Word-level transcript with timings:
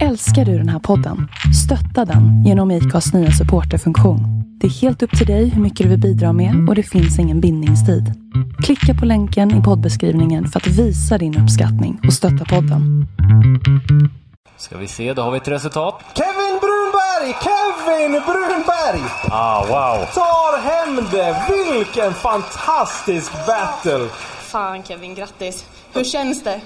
Älskar 0.00 0.44
du 0.44 0.58
den 0.58 0.68
här 0.68 0.78
podden? 0.78 1.28
Stötta 1.64 2.04
den 2.04 2.44
genom 2.44 2.70
IKAs 2.70 3.12
nya 3.12 3.30
supporterfunktion. 3.30 4.20
Det 4.60 4.66
är 4.66 4.70
helt 4.70 5.02
upp 5.02 5.18
till 5.18 5.26
dig 5.26 5.48
hur 5.48 5.62
mycket 5.62 5.84
du 5.84 5.90
vill 5.90 6.00
bidra 6.00 6.32
med 6.32 6.68
och 6.68 6.74
det 6.74 6.82
finns 6.82 7.18
ingen 7.18 7.40
bindningstid. 7.40 8.12
Klicka 8.64 8.94
på 9.00 9.06
länken 9.06 9.60
i 9.60 9.62
poddbeskrivningen 9.62 10.48
för 10.48 10.60
att 10.60 10.66
visa 10.66 11.18
din 11.18 11.38
uppskattning 11.42 12.00
och 12.06 12.12
stötta 12.12 12.44
podden. 12.44 13.06
Ska 14.56 14.78
vi 14.78 14.86
se, 14.86 15.14
då 15.14 15.22
har 15.22 15.30
vi 15.30 15.36
ett 15.36 15.48
resultat. 15.48 15.94
Kevin 16.14 16.58
Brunberg! 16.62 17.34
Kevin 17.44 18.12
Brunberg! 18.12 19.10
Ah, 19.30 19.60
wow! 19.60 20.06
Tar 20.14 20.60
hem 20.62 21.06
det! 21.10 21.36
Vilken 21.52 22.14
fantastisk 22.14 23.32
battle! 23.46 24.08
Fan 24.40 24.82
Kevin, 24.82 25.14
grattis. 25.14 25.64
Hur 25.94 26.04
känns 26.04 26.44
det? 26.44 26.60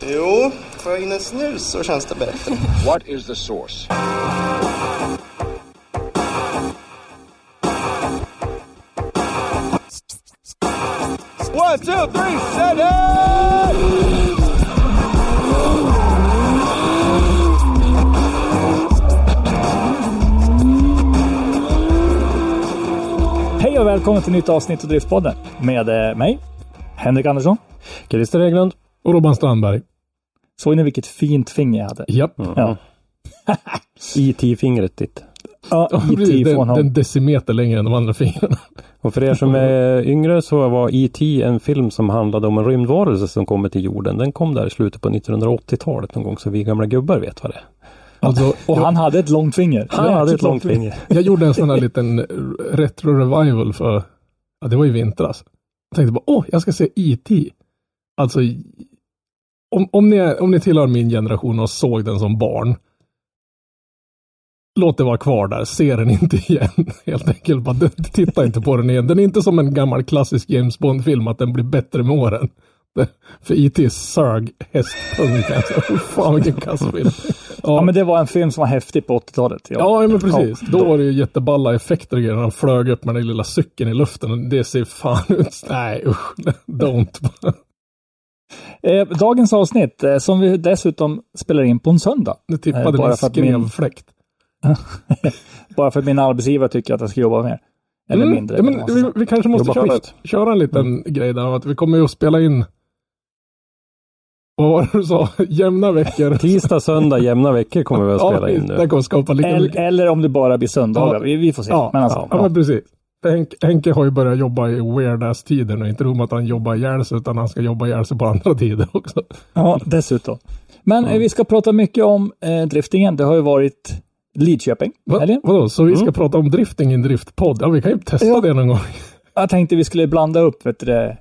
Jo, 0.00 0.50
får 0.78 0.92
jag 0.92 1.02
in 1.02 1.12
en 1.12 1.20
snus 1.20 1.62
så 1.62 1.82
känns 1.82 2.04
det 2.04 2.14
bättre. 2.14 2.54
What 2.86 3.08
is 3.08 3.26
the 3.26 3.34
source? 3.34 3.88
One, 11.54 11.78
two, 11.78 12.06
three, 12.12 12.38
set 12.54 12.78
it! 12.78 13.82
Hej 23.60 23.78
och 23.78 23.86
välkommen 23.86 24.22
till 24.22 24.32
nytt 24.32 24.48
avsnitt 24.48 24.82
av 24.82 24.88
Driftpodden 24.88 25.34
med 25.60 25.88
eh, 25.88 26.16
mig, 26.16 26.38
Henrik 26.96 27.26
Andersson. 27.26 27.56
Christer 28.08 28.40
Hägglund. 28.40 28.72
Och 29.02 29.12
Robban 29.12 29.36
Strandberg. 29.36 29.80
Såg 30.60 30.76
ni 30.76 30.82
vilket 30.82 31.06
fint 31.06 31.50
finger 31.50 31.80
jag 31.80 31.88
hade? 31.88 32.04
Japp. 32.08 32.34
Ja. 32.36 32.76
IT-fingret 34.16 34.96
ditt. 34.96 35.24
Ja, 35.70 36.02
IT 36.10 36.44
den, 36.44 36.68
den 36.68 36.92
decimeter 36.92 37.52
längre 37.52 37.78
än 37.78 37.84
de 37.84 37.94
andra 37.94 38.14
fingrarna. 38.14 38.58
Och 39.00 39.14
för 39.14 39.24
er 39.24 39.34
som 39.34 39.54
är 39.54 40.02
yngre 40.06 40.42
så 40.42 40.68
var 40.68 40.90
E.T. 40.92 41.42
en 41.42 41.60
film 41.60 41.90
som 41.90 42.10
handlade 42.10 42.46
om 42.46 42.58
en 42.58 42.64
rymdvarelse 42.64 43.28
som 43.28 43.46
kommer 43.46 43.68
till 43.68 43.84
jorden. 43.84 44.18
Den 44.18 44.32
kom 44.32 44.54
där 44.54 44.66
i 44.66 44.70
slutet 44.70 45.00
på 45.00 45.08
1980-talet 45.08 46.14
någon 46.14 46.24
gång 46.24 46.38
så 46.38 46.50
vi 46.50 46.64
gamla 46.64 46.86
gubbar 46.86 47.18
vet 47.18 47.42
vad 47.42 47.52
det 47.52 47.56
är. 47.56 47.64
Alltså, 48.20 48.54
och 48.66 48.78
han 48.78 48.96
hade 48.96 49.18
ett 49.18 49.28
långt 49.28 49.54
finger. 49.54 49.86
Han 49.90 50.12
hade 50.12 50.34
ett 50.34 50.42
långt 50.42 50.62
finger. 50.62 50.94
Jag 51.08 51.22
gjorde 51.22 51.46
en 51.46 51.54
sån 51.54 51.70
här 51.70 51.80
liten 51.80 52.20
retro-revival 52.72 53.72
för, 53.72 54.02
ja 54.60 54.68
det 54.68 54.76
var 54.76 54.86
i 54.86 54.90
vintras. 54.90 55.44
Jag 55.90 55.96
tänkte 55.96 56.12
bara, 56.12 56.24
åh, 56.26 56.44
jag 56.48 56.62
ska 56.62 56.72
se 56.72 56.88
E.T. 56.96 57.50
Alltså, 58.16 58.40
om, 59.72 59.88
om, 59.92 60.10
ni, 60.10 60.34
om 60.34 60.50
ni 60.50 60.60
tillhör 60.60 60.86
min 60.86 61.10
generation 61.10 61.60
och 61.60 61.70
såg 61.70 62.04
den 62.04 62.18
som 62.18 62.38
barn, 62.38 62.76
låt 64.80 64.98
det 64.98 65.04
vara 65.04 65.18
kvar 65.18 65.48
där, 65.48 65.64
se 65.64 65.96
den 65.96 66.10
inte 66.10 66.36
igen. 66.52 66.70
Helt 67.06 67.28
enkelt, 67.28 67.62
bara, 67.62 67.88
titta 68.12 68.44
inte 68.44 68.60
på 68.60 68.76
den 68.76 68.90
igen. 68.90 69.06
Den 69.06 69.18
är 69.18 69.22
inte 69.22 69.42
som 69.42 69.58
en 69.58 69.74
gammal 69.74 70.04
klassisk 70.04 70.50
James 70.50 70.78
Bond-film, 70.78 71.28
att 71.28 71.38
den 71.38 71.52
blir 71.52 71.64
bättre 71.64 72.02
med 72.02 72.18
åren. 72.18 72.48
För 73.42 73.54
E.T. 73.66 73.90
sög 73.90 74.50
hästpung 74.72 75.36
alltså. 75.56 75.80
Fy 75.88 75.98
Fan 75.98 76.34
vilken 76.34 76.54
kass 76.54 76.90
film. 76.90 77.10
Ja, 77.64 77.82
men 77.82 77.94
det 77.94 78.04
var 78.04 78.20
en 78.20 78.26
film 78.26 78.50
som 78.50 78.60
var 78.60 78.68
häftig 78.68 79.06
på 79.06 79.18
80-talet. 79.18 79.60
Ja, 79.70 80.06
men 80.08 80.20
precis. 80.20 80.62
Ja, 80.62 80.68
då 80.72 80.84
var 80.84 80.98
det 80.98 81.04
ju 81.04 81.12
jätteballa 81.12 81.74
effekter 81.74 82.16
och 82.16 82.22
grejer. 82.22 82.36
Han 82.36 82.50
flög 82.50 82.88
upp 82.88 83.04
med 83.04 83.14
den 83.14 83.26
lilla 83.26 83.44
cykeln 83.44 83.90
i 83.90 83.94
luften. 83.94 84.48
Det 84.48 84.64
ser 84.64 84.84
fan 84.84 85.24
ut. 85.28 85.64
Nej 85.68 86.02
usch. 86.06 86.34
Don't. 86.66 87.28
Eh, 88.82 89.08
dagens 89.08 89.52
avsnitt, 89.52 90.04
eh, 90.04 90.18
som 90.18 90.40
vi 90.40 90.56
dessutom 90.56 91.22
spelar 91.38 91.62
in 91.62 91.78
på 91.78 91.90
en 91.90 91.98
söndag. 92.00 92.36
Nu 92.48 92.54
Eh, 92.54 92.60
tippade 92.60 92.98
bara 92.98 93.08
min 93.08 93.16
för 93.16 93.26
att 93.26 93.36
min- 93.36 93.60
skrevfläkt. 93.68 94.04
Bara 95.76 95.90
för 95.90 96.00
att 96.00 96.06
min 96.06 96.18
arbetsgivare 96.18 96.68
tycker 96.68 96.94
att 96.94 97.00
jag 97.00 97.10
ska 97.10 97.20
jobba 97.20 97.42
mer. 97.42 97.58
Eller 98.10 98.22
Mm, 98.24 98.34
mindre. 98.34 98.56
ja, 98.56 98.62
men 98.62 98.86
vi, 98.86 99.04
vi 99.14 99.26
kanske 99.26 99.48
måste 99.48 99.72
köra, 99.72 99.98
köra 100.24 100.52
en 100.52 100.58
liten 100.58 101.02
grej 101.02 101.32
där. 101.32 101.56
Att 101.56 101.66
vi 101.66 101.74
kommer 101.74 101.98
ju 101.98 102.04
att 102.04 102.10
spela 102.10 102.40
in. 102.40 102.64
Vad 104.56 104.70
var 104.70 104.82
det 104.82 104.88
du 104.98 105.04
sa? 105.04 105.28
Jämna 105.48 105.92
veckor. 105.92 106.34
Tisdag, 106.36 106.80
söndag, 106.80 107.18
jämna 107.18 107.52
veckor 107.52 107.82
kommer 107.82 108.04
vi 108.06 108.12
att 108.12 108.20
spela 108.32 108.50
in 108.50 108.66
Det 108.66 108.78
nu. 108.78 108.88
kommer 108.88 109.02
skapa 109.02 109.32
lika 109.32 109.48
eller, 109.48 109.60
mycket. 109.60 109.78
eller 109.78 110.08
om 110.08 110.22
det 110.22 110.28
bara 110.28 110.58
blir 110.58 110.68
söndagar. 110.68 111.14
Ja. 111.14 111.20
Vi, 111.20 111.36
vi 111.36 111.52
får 111.52 111.62
se. 111.62 111.70
Ja, 111.70 111.90
men 111.92 112.02
alltså, 112.02 112.18
ja, 112.18 112.28
ja. 112.30 112.42
men 112.42 112.54
precis. 112.54 112.80
Henke, 113.24 113.56
Henke 113.62 113.92
har 113.92 114.04
ju 114.04 114.10
börjat 114.10 114.38
jobba 114.38 114.68
i 114.68 114.80
weird 114.80 115.22
ass 115.22 115.44
tider 115.44 115.76
nu. 115.76 115.88
Inte 115.88 116.04
nog 116.04 116.16
med 116.16 116.24
att 116.24 116.30
han 116.30 116.46
jobbar 116.46 116.74
ihjäl 116.74 117.04
sig, 117.04 117.18
utan 117.18 117.38
han 117.38 117.48
ska 117.48 117.60
jobba 117.60 117.86
ihjäl 117.86 118.04
sig 118.04 118.18
på 118.18 118.26
andra 118.26 118.54
tider 118.58 118.88
också. 118.92 119.22
Ja, 119.54 119.80
dessutom. 119.84 120.38
Men 120.84 121.04
eh, 121.04 121.18
vi 121.18 121.28
ska 121.28 121.44
prata 121.44 121.72
mycket 121.72 122.04
om 122.04 122.32
eh, 122.44 122.68
driftingen. 122.68 123.16
Det 123.16 123.24
har 123.24 123.34
ju 123.34 123.40
varit 123.40 124.02
Lidköping. 124.34 124.92
Va, 125.06 125.26
vadå, 125.42 125.68
så 125.68 125.84
vi 125.84 125.96
ska 125.96 126.12
prata 126.12 126.38
om 126.38 126.50
drifting 126.50 126.90
i 126.90 126.94
en 126.94 127.02
driftpodd? 127.02 127.58
Ja, 127.60 127.68
vi 127.68 127.82
kan 127.82 127.92
ju 127.92 127.98
testa 127.98 128.26
Ja. 128.26 128.40
det 128.40 128.52
någon 128.54 128.68
gång. 128.68 128.78
Jag 129.34 129.50
tänkte 129.50 129.76
vi 129.76 129.84
skulle 129.84 130.06
blanda 130.06 130.40
upp 130.40 130.66
vet 130.66 130.78
du, 130.80 131.14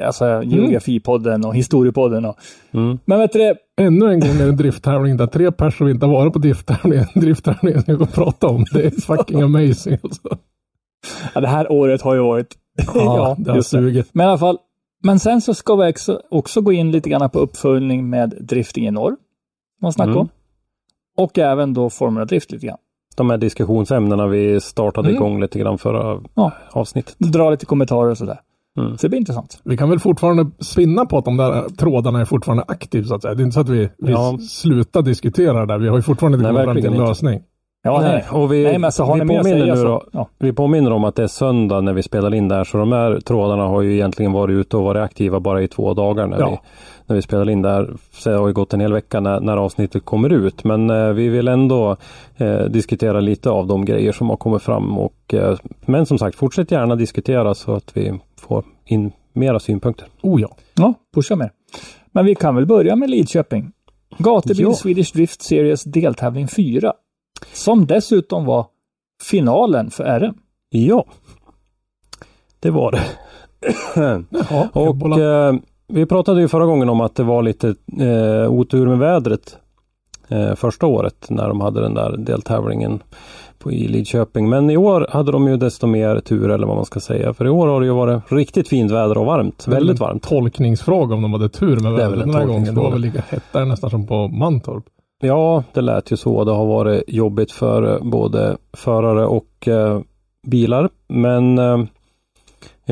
alltså, 0.00 0.42
geografipodden 0.44 1.44
och 1.44 1.56
historiepodden. 1.56 2.24
Och, 2.24 2.36
Mm. 2.70 2.98
Men 3.04 3.18
vet 3.18 3.32
du 3.32 3.54
Ännu 3.80 4.10
en 4.12 4.20
gång 4.20 4.30
är 4.30 4.38
det 4.38 4.44
en 4.48 4.56
drifttävling 4.56 5.16
där 5.16 5.26
tre 5.26 5.52
personer 5.52 5.90
inte 5.90 6.06
har 6.06 6.12
varit 6.12 6.32
på 6.32 6.38
drifttävlingen. 6.38 7.06
Drifttävlingen 7.14 7.82
ska 7.82 7.92
vi 7.92 7.98
gå 7.98 8.04
och 8.04 8.12
prata 8.12 8.46
om. 8.46 8.64
Det 8.72 8.84
är 8.86 8.90
fucking 8.90 9.40
amazing 9.42 9.96
alltså. 10.02 10.28
ja, 11.34 11.40
det 11.40 11.48
här 11.48 11.72
året 11.72 12.02
har 12.02 12.14
ju 12.14 12.20
varit... 12.20 12.56
Ja, 12.94 13.36
det 13.38 13.50
har 13.52 13.60
sugit. 13.60 14.08
Men 14.12 14.26
i 14.26 14.28
alla 14.28 14.38
fall, 14.38 14.58
men 15.02 15.18
sen 15.18 15.40
så 15.40 15.54
ska 15.54 15.76
vi 15.76 15.92
också, 15.92 16.20
också 16.30 16.60
gå 16.60 16.72
in 16.72 16.90
lite 16.90 17.10
grann 17.10 17.30
på 17.30 17.38
uppföljning 17.38 18.10
med 18.10 18.34
drifting 18.40 18.86
i 18.86 18.90
norr. 18.90 19.16
Man 19.82 19.92
snackar 19.92 20.10
Mm. 20.10 20.20
om. 20.20 20.28
Och 21.16 21.38
även 21.38 21.74
då 21.74 21.90
Formula 21.90 22.24
Drift 22.24 22.52
lite 22.52 22.66
grann. 22.66 22.78
De 23.16 23.30
här 23.30 23.36
diskussionsämnena 23.38 24.26
vi 24.26 24.60
startade 24.60 25.08
Mm. 25.08 25.16
igång 25.22 25.40
lite 25.40 25.58
grann 25.58 25.78
förra 25.78 26.20
Ja. 26.34 26.52
avsnittet. 26.72 27.18
Dra 27.18 27.50
lite 27.50 27.66
kommentarer 27.66 28.10
och 28.10 28.18
sådär. 28.18 28.40
Mm. 28.78 28.98
Så 28.98 29.06
det 29.06 29.08
blir 29.08 29.18
intressant. 29.18 29.60
Vi 29.64 29.76
kan 29.76 29.90
väl 29.90 29.98
fortfarande 29.98 30.46
spinna 30.60 31.06
på 31.06 31.18
att 31.18 31.24
de 31.24 31.36
där 31.36 31.68
trådarna 31.68 32.20
är 32.20 32.24
fortfarande 32.24 32.64
aktiva 32.68 33.06
så 33.06 33.14
att 33.14 33.22
säga. 33.22 33.34
Det 33.34 33.42
är 33.42 33.44
inte 33.44 33.54
så 33.54 33.60
att 33.60 33.68
vi, 33.68 33.88
vi 33.98 34.12
Ja. 34.12 34.38
slutar 34.48 35.02
diskutera 35.02 35.60
det 35.60 35.66
där. 35.66 35.78
Vi 35.78 35.88
har 35.88 35.96
ju 35.96 36.02
fortfarande 36.02 36.38
inte 36.38 36.48
kommit 36.48 36.64
fram 36.64 36.76
till 36.76 36.86
en 36.86 36.92
verkligen 36.92 37.32
inte. 37.32 37.44
Ja, 37.82 38.00
Nej, 38.00 38.10
nej. 38.30 38.40
och 38.42 38.52
vi, 38.52 38.62
nej, 38.64 38.72
men 38.72 38.84
alltså 38.84 39.02
har 39.02 39.14
vi 39.14 39.24
ni 39.24 39.36
påminner 39.36 39.66
nu 39.66 39.76
så... 39.76 39.84
då, 39.84 40.02
Ja. 40.12 40.28
Vi 40.38 40.52
påminner 40.52 40.92
om 40.92 41.04
att 41.04 41.14
det 41.14 41.22
är 41.22 41.26
söndag 41.26 41.80
när 41.80 41.92
vi 41.92 42.02
spelar 42.02 42.34
in 42.34 42.48
där, 42.48 42.64
så 42.64 42.78
de 42.78 42.92
här 42.92 43.20
trådarna 43.20 43.62
har 43.62 43.82
ju 43.82 43.94
egentligen 43.94 44.32
varit 44.32 44.54
ute 44.54 44.76
och 44.76 44.82
varit 44.84 45.02
aktiva 45.02 45.40
bara 45.40 45.62
i 45.62 45.68
två 45.68 45.94
dagar 45.94 46.26
när, 46.26 46.38
Ja. 46.40 46.50
vi, 46.50 46.56
när 47.06 47.16
vi 47.16 47.22
spelar 47.22 47.50
in 47.50 47.62
där. 47.62 47.96
Så 48.12 48.30
det 48.30 48.36
har 48.36 48.46
ju 48.48 48.52
gått 48.54 48.74
en 48.74 48.80
hel 48.80 48.92
vecka 48.92 49.20
när, 49.20 49.40
när 49.40 49.56
avsnittet 49.56 50.04
kommer 50.04 50.32
ut, 50.32 50.64
men 50.64 50.90
eh, 50.90 51.08
vi 51.08 51.28
vill 51.28 51.48
ändå 51.48 51.96
eh, 52.36 52.60
diskutera 52.60 53.20
lite 53.20 53.50
av 53.50 53.66
de 53.66 53.84
grejer 53.84 54.12
som 54.12 54.30
har 54.30 54.36
kommit 54.36 54.62
fram. 54.62 54.98
Och, 54.98 55.34
eh, 55.34 55.58
men 55.86 56.06
som 56.06 56.18
sagt, 56.18 56.36
fortsätt 56.36 56.70
gärna 56.70 56.96
diskutera 56.96 57.54
så 57.54 57.74
att 57.74 57.96
vi 57.96 58.20
får 58.40 58.64
in 58.84 59.12
mera 59.32 59.58
synpunkter. 59.60 60.08
Oh 60.22 60.40
ja. 60.40 60.48
ja, 60.74 60.94
pusha 61.14 61.36
mer. 61.36 61.50
Men 62.12 62.24
vi 62.24 62.34
kan 62.34 62.54
väl 62.54 62.66
börja 62.66 62.96
med 62.96 63.10
Lidköping. 63.10 63.72
Gatubil 64.18 64.60
Ja. 64.66 64.72
Swedish 64.72 65.12
Drift 65.14 65.42
Series 65.42 65.84
deltävling 65.84 66.48
4. 66.48 66.92
Som 67.52 67.86
dessutom 67.86 68.44
var 68.44 68.66
finalen 69.22 69.90
för 69.90 70.20
RM. 70.20 70.34
Ja, 70.70 71.04
det 72.60 72.70
var 72.70 72.92
det. 72.92 73.04
Jaha, 74.30 74.68
Och 74.72 75.18
eh, 75.18 75.54
vi 75.88 76.06
pratade 76.06 76.40
ju 76.40 76.48
förra 76.48 76.66
gången 76.66 76.88
om 76.88 77.00
att 77.00 77.14
det 77.14 77.22
var 77.22 77.42
lite 77.42 77.74
eh, 78.00 78.52
otur 78.52 78.86
med 78.86 78.98
vädret 78.98 79.56
eh, 80.28 80.54
första 80.54 80.86
året 80.86 81.26
när 81.30 81.48
de 81.48 81.60
hade 81.60 81.80
den 81.80 81.94
där 81.94 82.16
deltävlingen 82.16 83.02
på, 83.58 83.72
i 83.72 83.88
Lidköping. 83.88 84.48
Men 84.48 84.70
i 84.70 84.76
år 84.76 85.06
hade 85.10 85.32
de 85.32 85.48
ju 85.48 85.56
desto 85.56 85.86
mer 85.86 86.20
tur 86.20 86.50
eller 86.50 86.66
vad 86.66 86.76
man 86.76 86.84
ska 86.84 87.00
säga. 87.00 87.34
För 87.34 87.46
i 87.46 87.48
år 87.48 87.66
har 87.66 87.80
det 87.80 87.86
ju 87.86 87.92
varit 87.92 88.32
riktigt 88.32 88.68
fint 88.68 88.90
väder 88.90 89.18
och 89.18 89.26
varmt. 89.26 89.68
Väldigt 89.68 90.00
varmt. 90.00 90.22
Tolkningsfråga 90.22 91.14
om 91.14 91.22
de 91.22 91.32
hade 91.32 91.48
tur 91.48 91.80
med 91.80 91.92
vädret 91.92 92.22
en 92.22 92.28
den 92.28 92.34
här 92.34 92.46
gången. 92.46 92.74
Det 92.74 92.80
var 92.80 92.90
väl 92.90 93.00
lika 93.00 93.22
hett 93.28 93.44
där 93.52 93.64
nästan 93.64 93.90
som 93.90 94.06
på 94.06 94.28
Mantorp. 94.28 94.84
Ja, 95.20 95.64
det 95.72 95.80
lät 95.80 96.12
ju 96.12 96.16
så. 96.16 96.44
Det 96.44 96.52
har 96.52 96.66
varit 96.66 97.04
jobbigt 97.06 97.52
för 97.52 97.94
eh, 97.94 98.02
både 98.02 98.56
förare 98.72 99.26
och 99.26 99.68
eh, 99.68 100.00
bilar. 100.46 100.88
Men 101.08 101.58
eh, 101.58 101.80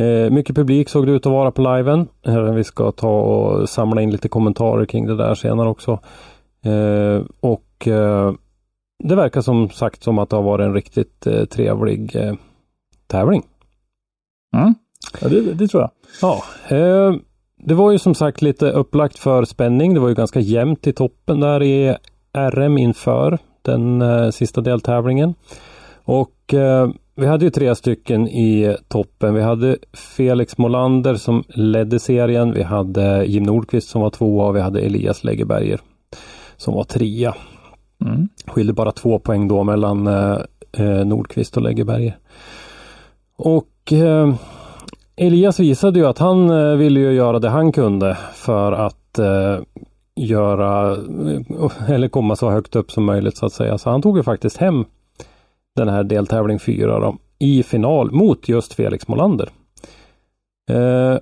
eh, 0.05 0.31
mycket 0.31 0.57
publik 0.57 0.89
såg 0.89 1.07
det 1.07 1.13
ut 1.13 1.27
att 1.27 1.33
vara 1.33 1.51
på 1.51 1.63
liven. 1.77 2.09
Eh, 2.27 2.53
Vi 2.53 2.65
ska 2.65 2.93
ta 2.93 3.21
och 3.21 3.69
samla 3.69 4.03
in 4.03 4.11
lite 4.11 4.29
kommentarer 4.29 4.85
kring 4.85 5.07
det 5.07 5.17
där 5.17 5.35
senare 5.35 5.69
också. 5.69 5.99
Eh, 6.65 7.23
och 7.41 7.63
det 9.05 9.15
verkar 9.15 9.41
som 9.41 9.71
sagt 9.71 10.03
som 10.03 10.19
att 10.19 10.31
det 10.31 10.37
har 10.37 10.43
varit 10.43 10.65
en 10.65 10.75
riktigt 10.75 11.27
trevlig 11.51 12.17
tävling. 13.07 13.43
Mm. 14.57 14.75
Ja, 15.21 15.29
det, 15.29 15.55
det 15.55 15.69
tror 15.69 15.83
jag. 15.83 15.91
Ja, 16.23 16.43
det 17.57 17.75
var 17.75 17.91
ju 17.91 17.99
som 17.99 18.15
sagt 18.15 18.43
lite 18.43 18.71
upplagt 18.71 19.19
för 19.19 19.45
spänning. 19.45 19.95
Det 19.95 20.01
var 20.01 20.09
ju 20.09 20.15
ganska 20.15 20.41
jämnt 20.41 20.87
i 20.87 20.93
toppen 20.93 21.41
där 21.41 21.63
i 21.63 21.97
RM 22.37 22.79
inför 22.79 23.39
den 23.63 24.03
eh, 24.03 24.31
sista 24.31 24.61
deltävlingen. 24.61 25.35
Och 26.05 26.55
eh, 26.55 26.89
vi 27.15 27.27
hade 27.27 27.45
ju 27.45 27.51
tre 27.51 27.75
stycken 27.75 28.29
i 28.29 28.77
toppen. 28.89 29.35
Vi 29.35 29.43
hade 29.43 29.77
Felix 30.17 30.59
Molander 30.59 31.15
som 31.15 31.45
ledde 31.49 31.99
serien. 31.99 32.53
Vi 32.53 32.63
hade 32.63 33.25
Jim 33.25 33.43
Nordqvist 33.43 33.89
som 33.89 34.01
var 34.01 34.11
tvåa 34.11 34.47
och 34.47 34.57
vi 34.57 34.61
hade 34.61 34.81
Elias 34.81 35.25
Läggeberger 35.25 35.81
som 36.57 36.75
var 36.75 36.85
trea. 36.85 37.35
Mm. 38.05 38.29
Skilde 38.47 38.73
bara 38.73 38.93
två 38.93 39.19
poäng 39.19 39.49
då 39.49 39.65
mellan 39.65 40.07
eh, 40.07 40.39
eh, 40.73 41.05
Nordqvist 41.07 41.57
och 41.57 41.63
Läggeberger. 41.63 42.17
Och 43.37 43.93
eh, 43.93 44.35
Elias 45.17 45.61
visade 45.61 45.99
ju 45.99 46.07
att 46.07 46.19
han 46.19 46.51
eh, 46.51 46.77
ville 46.77 47.01
ju 47.01 47.13
göra 47.13 47.39
det 47.39 47.49
han 47.49 47.73
kunde 47.73 48.19
för 48.35 48.73
att 48.73 49.19
eh, 49.19 49.59
göra 50.17 50.97
eller 51.89 52.09
komma 52.09 52.37
så 52.37 52.51
högt 52.51 52.77
upp 52.77 52.91
som 52.91 53.05
möjligt 53.05 53.37
så 53.37 53.47
att 53.47 53.53
säga. 53.53 53.79
Så 53.79 53.91
han 53.91 54.03
tog 54.03 54.17
ju 54.17 54.23
faktiskt 54.23 54.57
hem 54.57 54.85
den 55.77 55.89
här 55.89 56.05
deltävling 56.05 56.59
4 56.59 57.01
då, 57.01 57.17
i 57.39 57.63
final 57.63 58.13
mot 58.13 58.49
just 58.49 58.75
Felix 58.75 59.09
Molander. 59.09 59.51
Eh, 60.71 61.19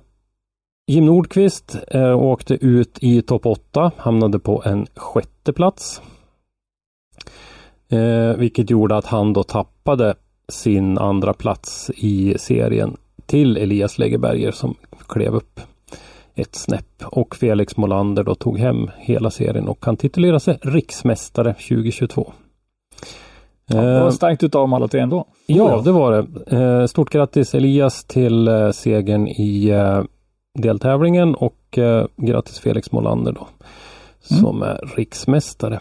Jim 0.87 1.05
Nordqvist 1.05 1.77
eh, 1.87 2.17
åkte 2.17 2.53
ut 2.53 2.97
i 3.01 3.21
topp 3.21 3.45
8, 3.45 3.91
hamnade 3.97 4.39
på 4.39 4.63
en 4.65 4.87
sjätte 4.95 5.53
plats. 5.53 6.01
Eh, 7.89 8.37
vilket 8.37 8.69
gjorde 8.69 8.97
att 8.97 9.05
han 9.05 9.33
då 9.33 9.43
tappade 9.43 10.15
sin 10.49 10.97
andra 10.97 11.33
plats 11.33 11.91
i 11.95 12.35
serien 12.37 12.97
till 13.25 13.57
Elias 13.57 13.97
Legeberger 13.97 14.51
som 14.51 14.75
klev 15.07 15.35
upp 15.35 15.59
ett 16.35 16.55
snäpp 16.55 17.03
och 17.05 17.35
Felix 17.35 17.77
Molander 17.77 18.23
då 18.23 18.35
tog 18.35 18.59
hem 18.59 18.89
hela 18.97 19.31
serien 19.31 19.67
och 19.67 19.83
kan 19.83 19.97
titulera 19.97 20.39
sig 20.39 20.59
riksmästare 20.61 21.53
2022. 21.53 22.33
Det 23.67 23.99
var 23.99 24.11
starkt 24.11 24.43
utav 24.43 24.61
dem 24.61 24.73
alla 24.73 24.87
tre 24.87 24.99
ändå. 24.99 25.27
Ja, 25.45 25.81
det 25.81 25.91
var 25.91 26.11
det. 26.11 26.57
Eh, 26.57 26.85
Stort 26.85 27.09
grattis 27.09 27.55
Elias 27.55 28.03
till 28.03 28.47
eh, 28.47 28.71
segern 28.71 29.27
i 29.27 29.69
eh, 29.69 30.03
deltävlingen 30.59 31.35
och 31.35 31.77
eh, 31.77 32.05
grattis 32.17 32.59
Felix 32.59 32.91
Molander 32.91 33.31
då. 33.31 33.47
Som 34.19 34.61
är 34.61 34.89
riksmästare. 34.95 35.79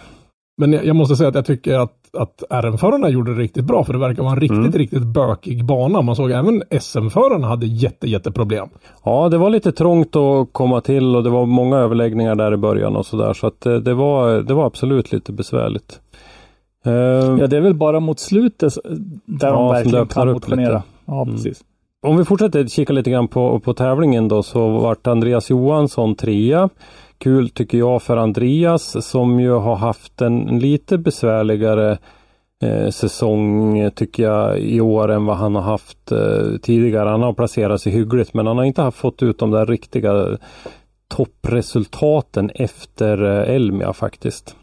Men 0.57 0.73
jag, 0.73 0.97
måste 0.97 1.17
säga 1.17 1.29
att 1.29 1.35
jag 1.35 1.47
tycker 1.47 1.79
att, 1.79 2.15
att 2.19 2.43
RM-förarna 2.65 3.09
gjorde 3.09 3.35
det 3.35 3.41
riktigt 3.41 3.65
bra, 3.65 3.85
för 3.85 3.93
det 3.93 3.99
verkar 3.99 4.23
vara 4.23 4.33
en 4.33 4.41
riktigt, 4.41 4.59
Mm. 4.59 4.73
riktigt 4.73 5.03
bökig 5.03 5.65
bana. 5.65 6.03
Man 6.03 6.17
såg 6.17 6.31
även 6.31 6.63
SM-förarna 6.81 7.47
hade 7.47 7.67
jätte, 7.67 8.07
jätteproblem. 8.11 8.69
Ja, 9.05 9.29
det 9.29 9.39
var 9.39 9.51
lite 9.51 9.73
trångt 9.73 10.17
att 10.17 10.49
komma 10.53 10.81
till 10.81 11.17
och 11.17 11.23
det 11.25 11.31
var 11.31 11.47
många 11.47 11.77
överläggningar 11.77 12.35
där 12.35 12.55
i 12.55 12.57
början 12.57 12.97
och 12.97 13.07
sådär. 13.07 13.33
Så 13.33 13.47
att 13.47 13.67
eh, 13.67 13.75
det 13.75 13.95
var, 13.95 14.35
det 14.43 14.55
var 14.55 14.67
absolut 14.67 15.13
lite 15.13 15.33
besvärligt. 15.33 16.01
Eh, 16.85 16.93
Ja, 17.41 17.47
det 17.47 17.57
är 17.57 17.61
väl 17.61 17.75
bara 17.75 18.01
mot 18.01 18.21
slutet 18.21 18.75
där 19.27 19.49
Ja, 19.49 19.53
de 19.55 19.69
verkligen 19.69 20.07
kan 20.07 20.29
upp 20.29 20.35
motionera. 20.35 20.69
lite. 20.75 20.83
Ja, 21.07 21.23
Mm. 21.23 21.35
precis. 21.35 21.61
Om 22.07 22.17
vi 22.17 22.25
fortsätter 22.25 22.67
kika 22.67 22.93
lite 22.93 23.11
grann 23.11 23.29
på, 23.29 23.61
på 23.61 23.75
tävlingen 23.75 24.29
då 24.29 24.43
så 24.43 24.69
vart 24.69 25.07
Andreas 25.07 25.51
Johansson 25.51 26.15
trea. 26.15 26.69
Kul 27.25 27.49
tycker 27.51 27.79
jag 27.79 28.03
för 28.03 28.17
Andreas 28.17 29.07
som 29.07 29.41
ju 29.41 29.51
har 29.51 29.77
haft 29.77 30.21
en 30.21 30.59
lite 30.59 30.99
besvärligare 30.99 31.99
eh, 32.63 32.91
säsong 32.91 33.91
tycker 33.91 34.23
jag 34.23 34.59
i 34.59 34.81
år 34.81 35.11
än 35.11 35.27
vad 35.27 35.37
han 35.37 35.55
har 35.55 35.63
haft 35.63 36.13
eh, 36.13 36.59
tidigare. 36.63 37.09
Han 37.09 37.23
har 37.23 37.33
placerat 37.33 37.81
sig 37.81 37.93
hyggligt 37.93 38.35
men 38.35 38.47
han 38.47 38.59
har 38.59 38.65
inte 38.65 38.83
haft 38.83 38.99
fått 38.99 39.23
ut 39.23 39.39
de 39.39 39.51
där 39.51 39.67
riktiga 39.67 40.39
toppresultaten 41.09 42.51
efter 42.55 43.23
eh, 43.25 43.55
Elmia 43.55 43.93
faktiskt. 43.93 44.57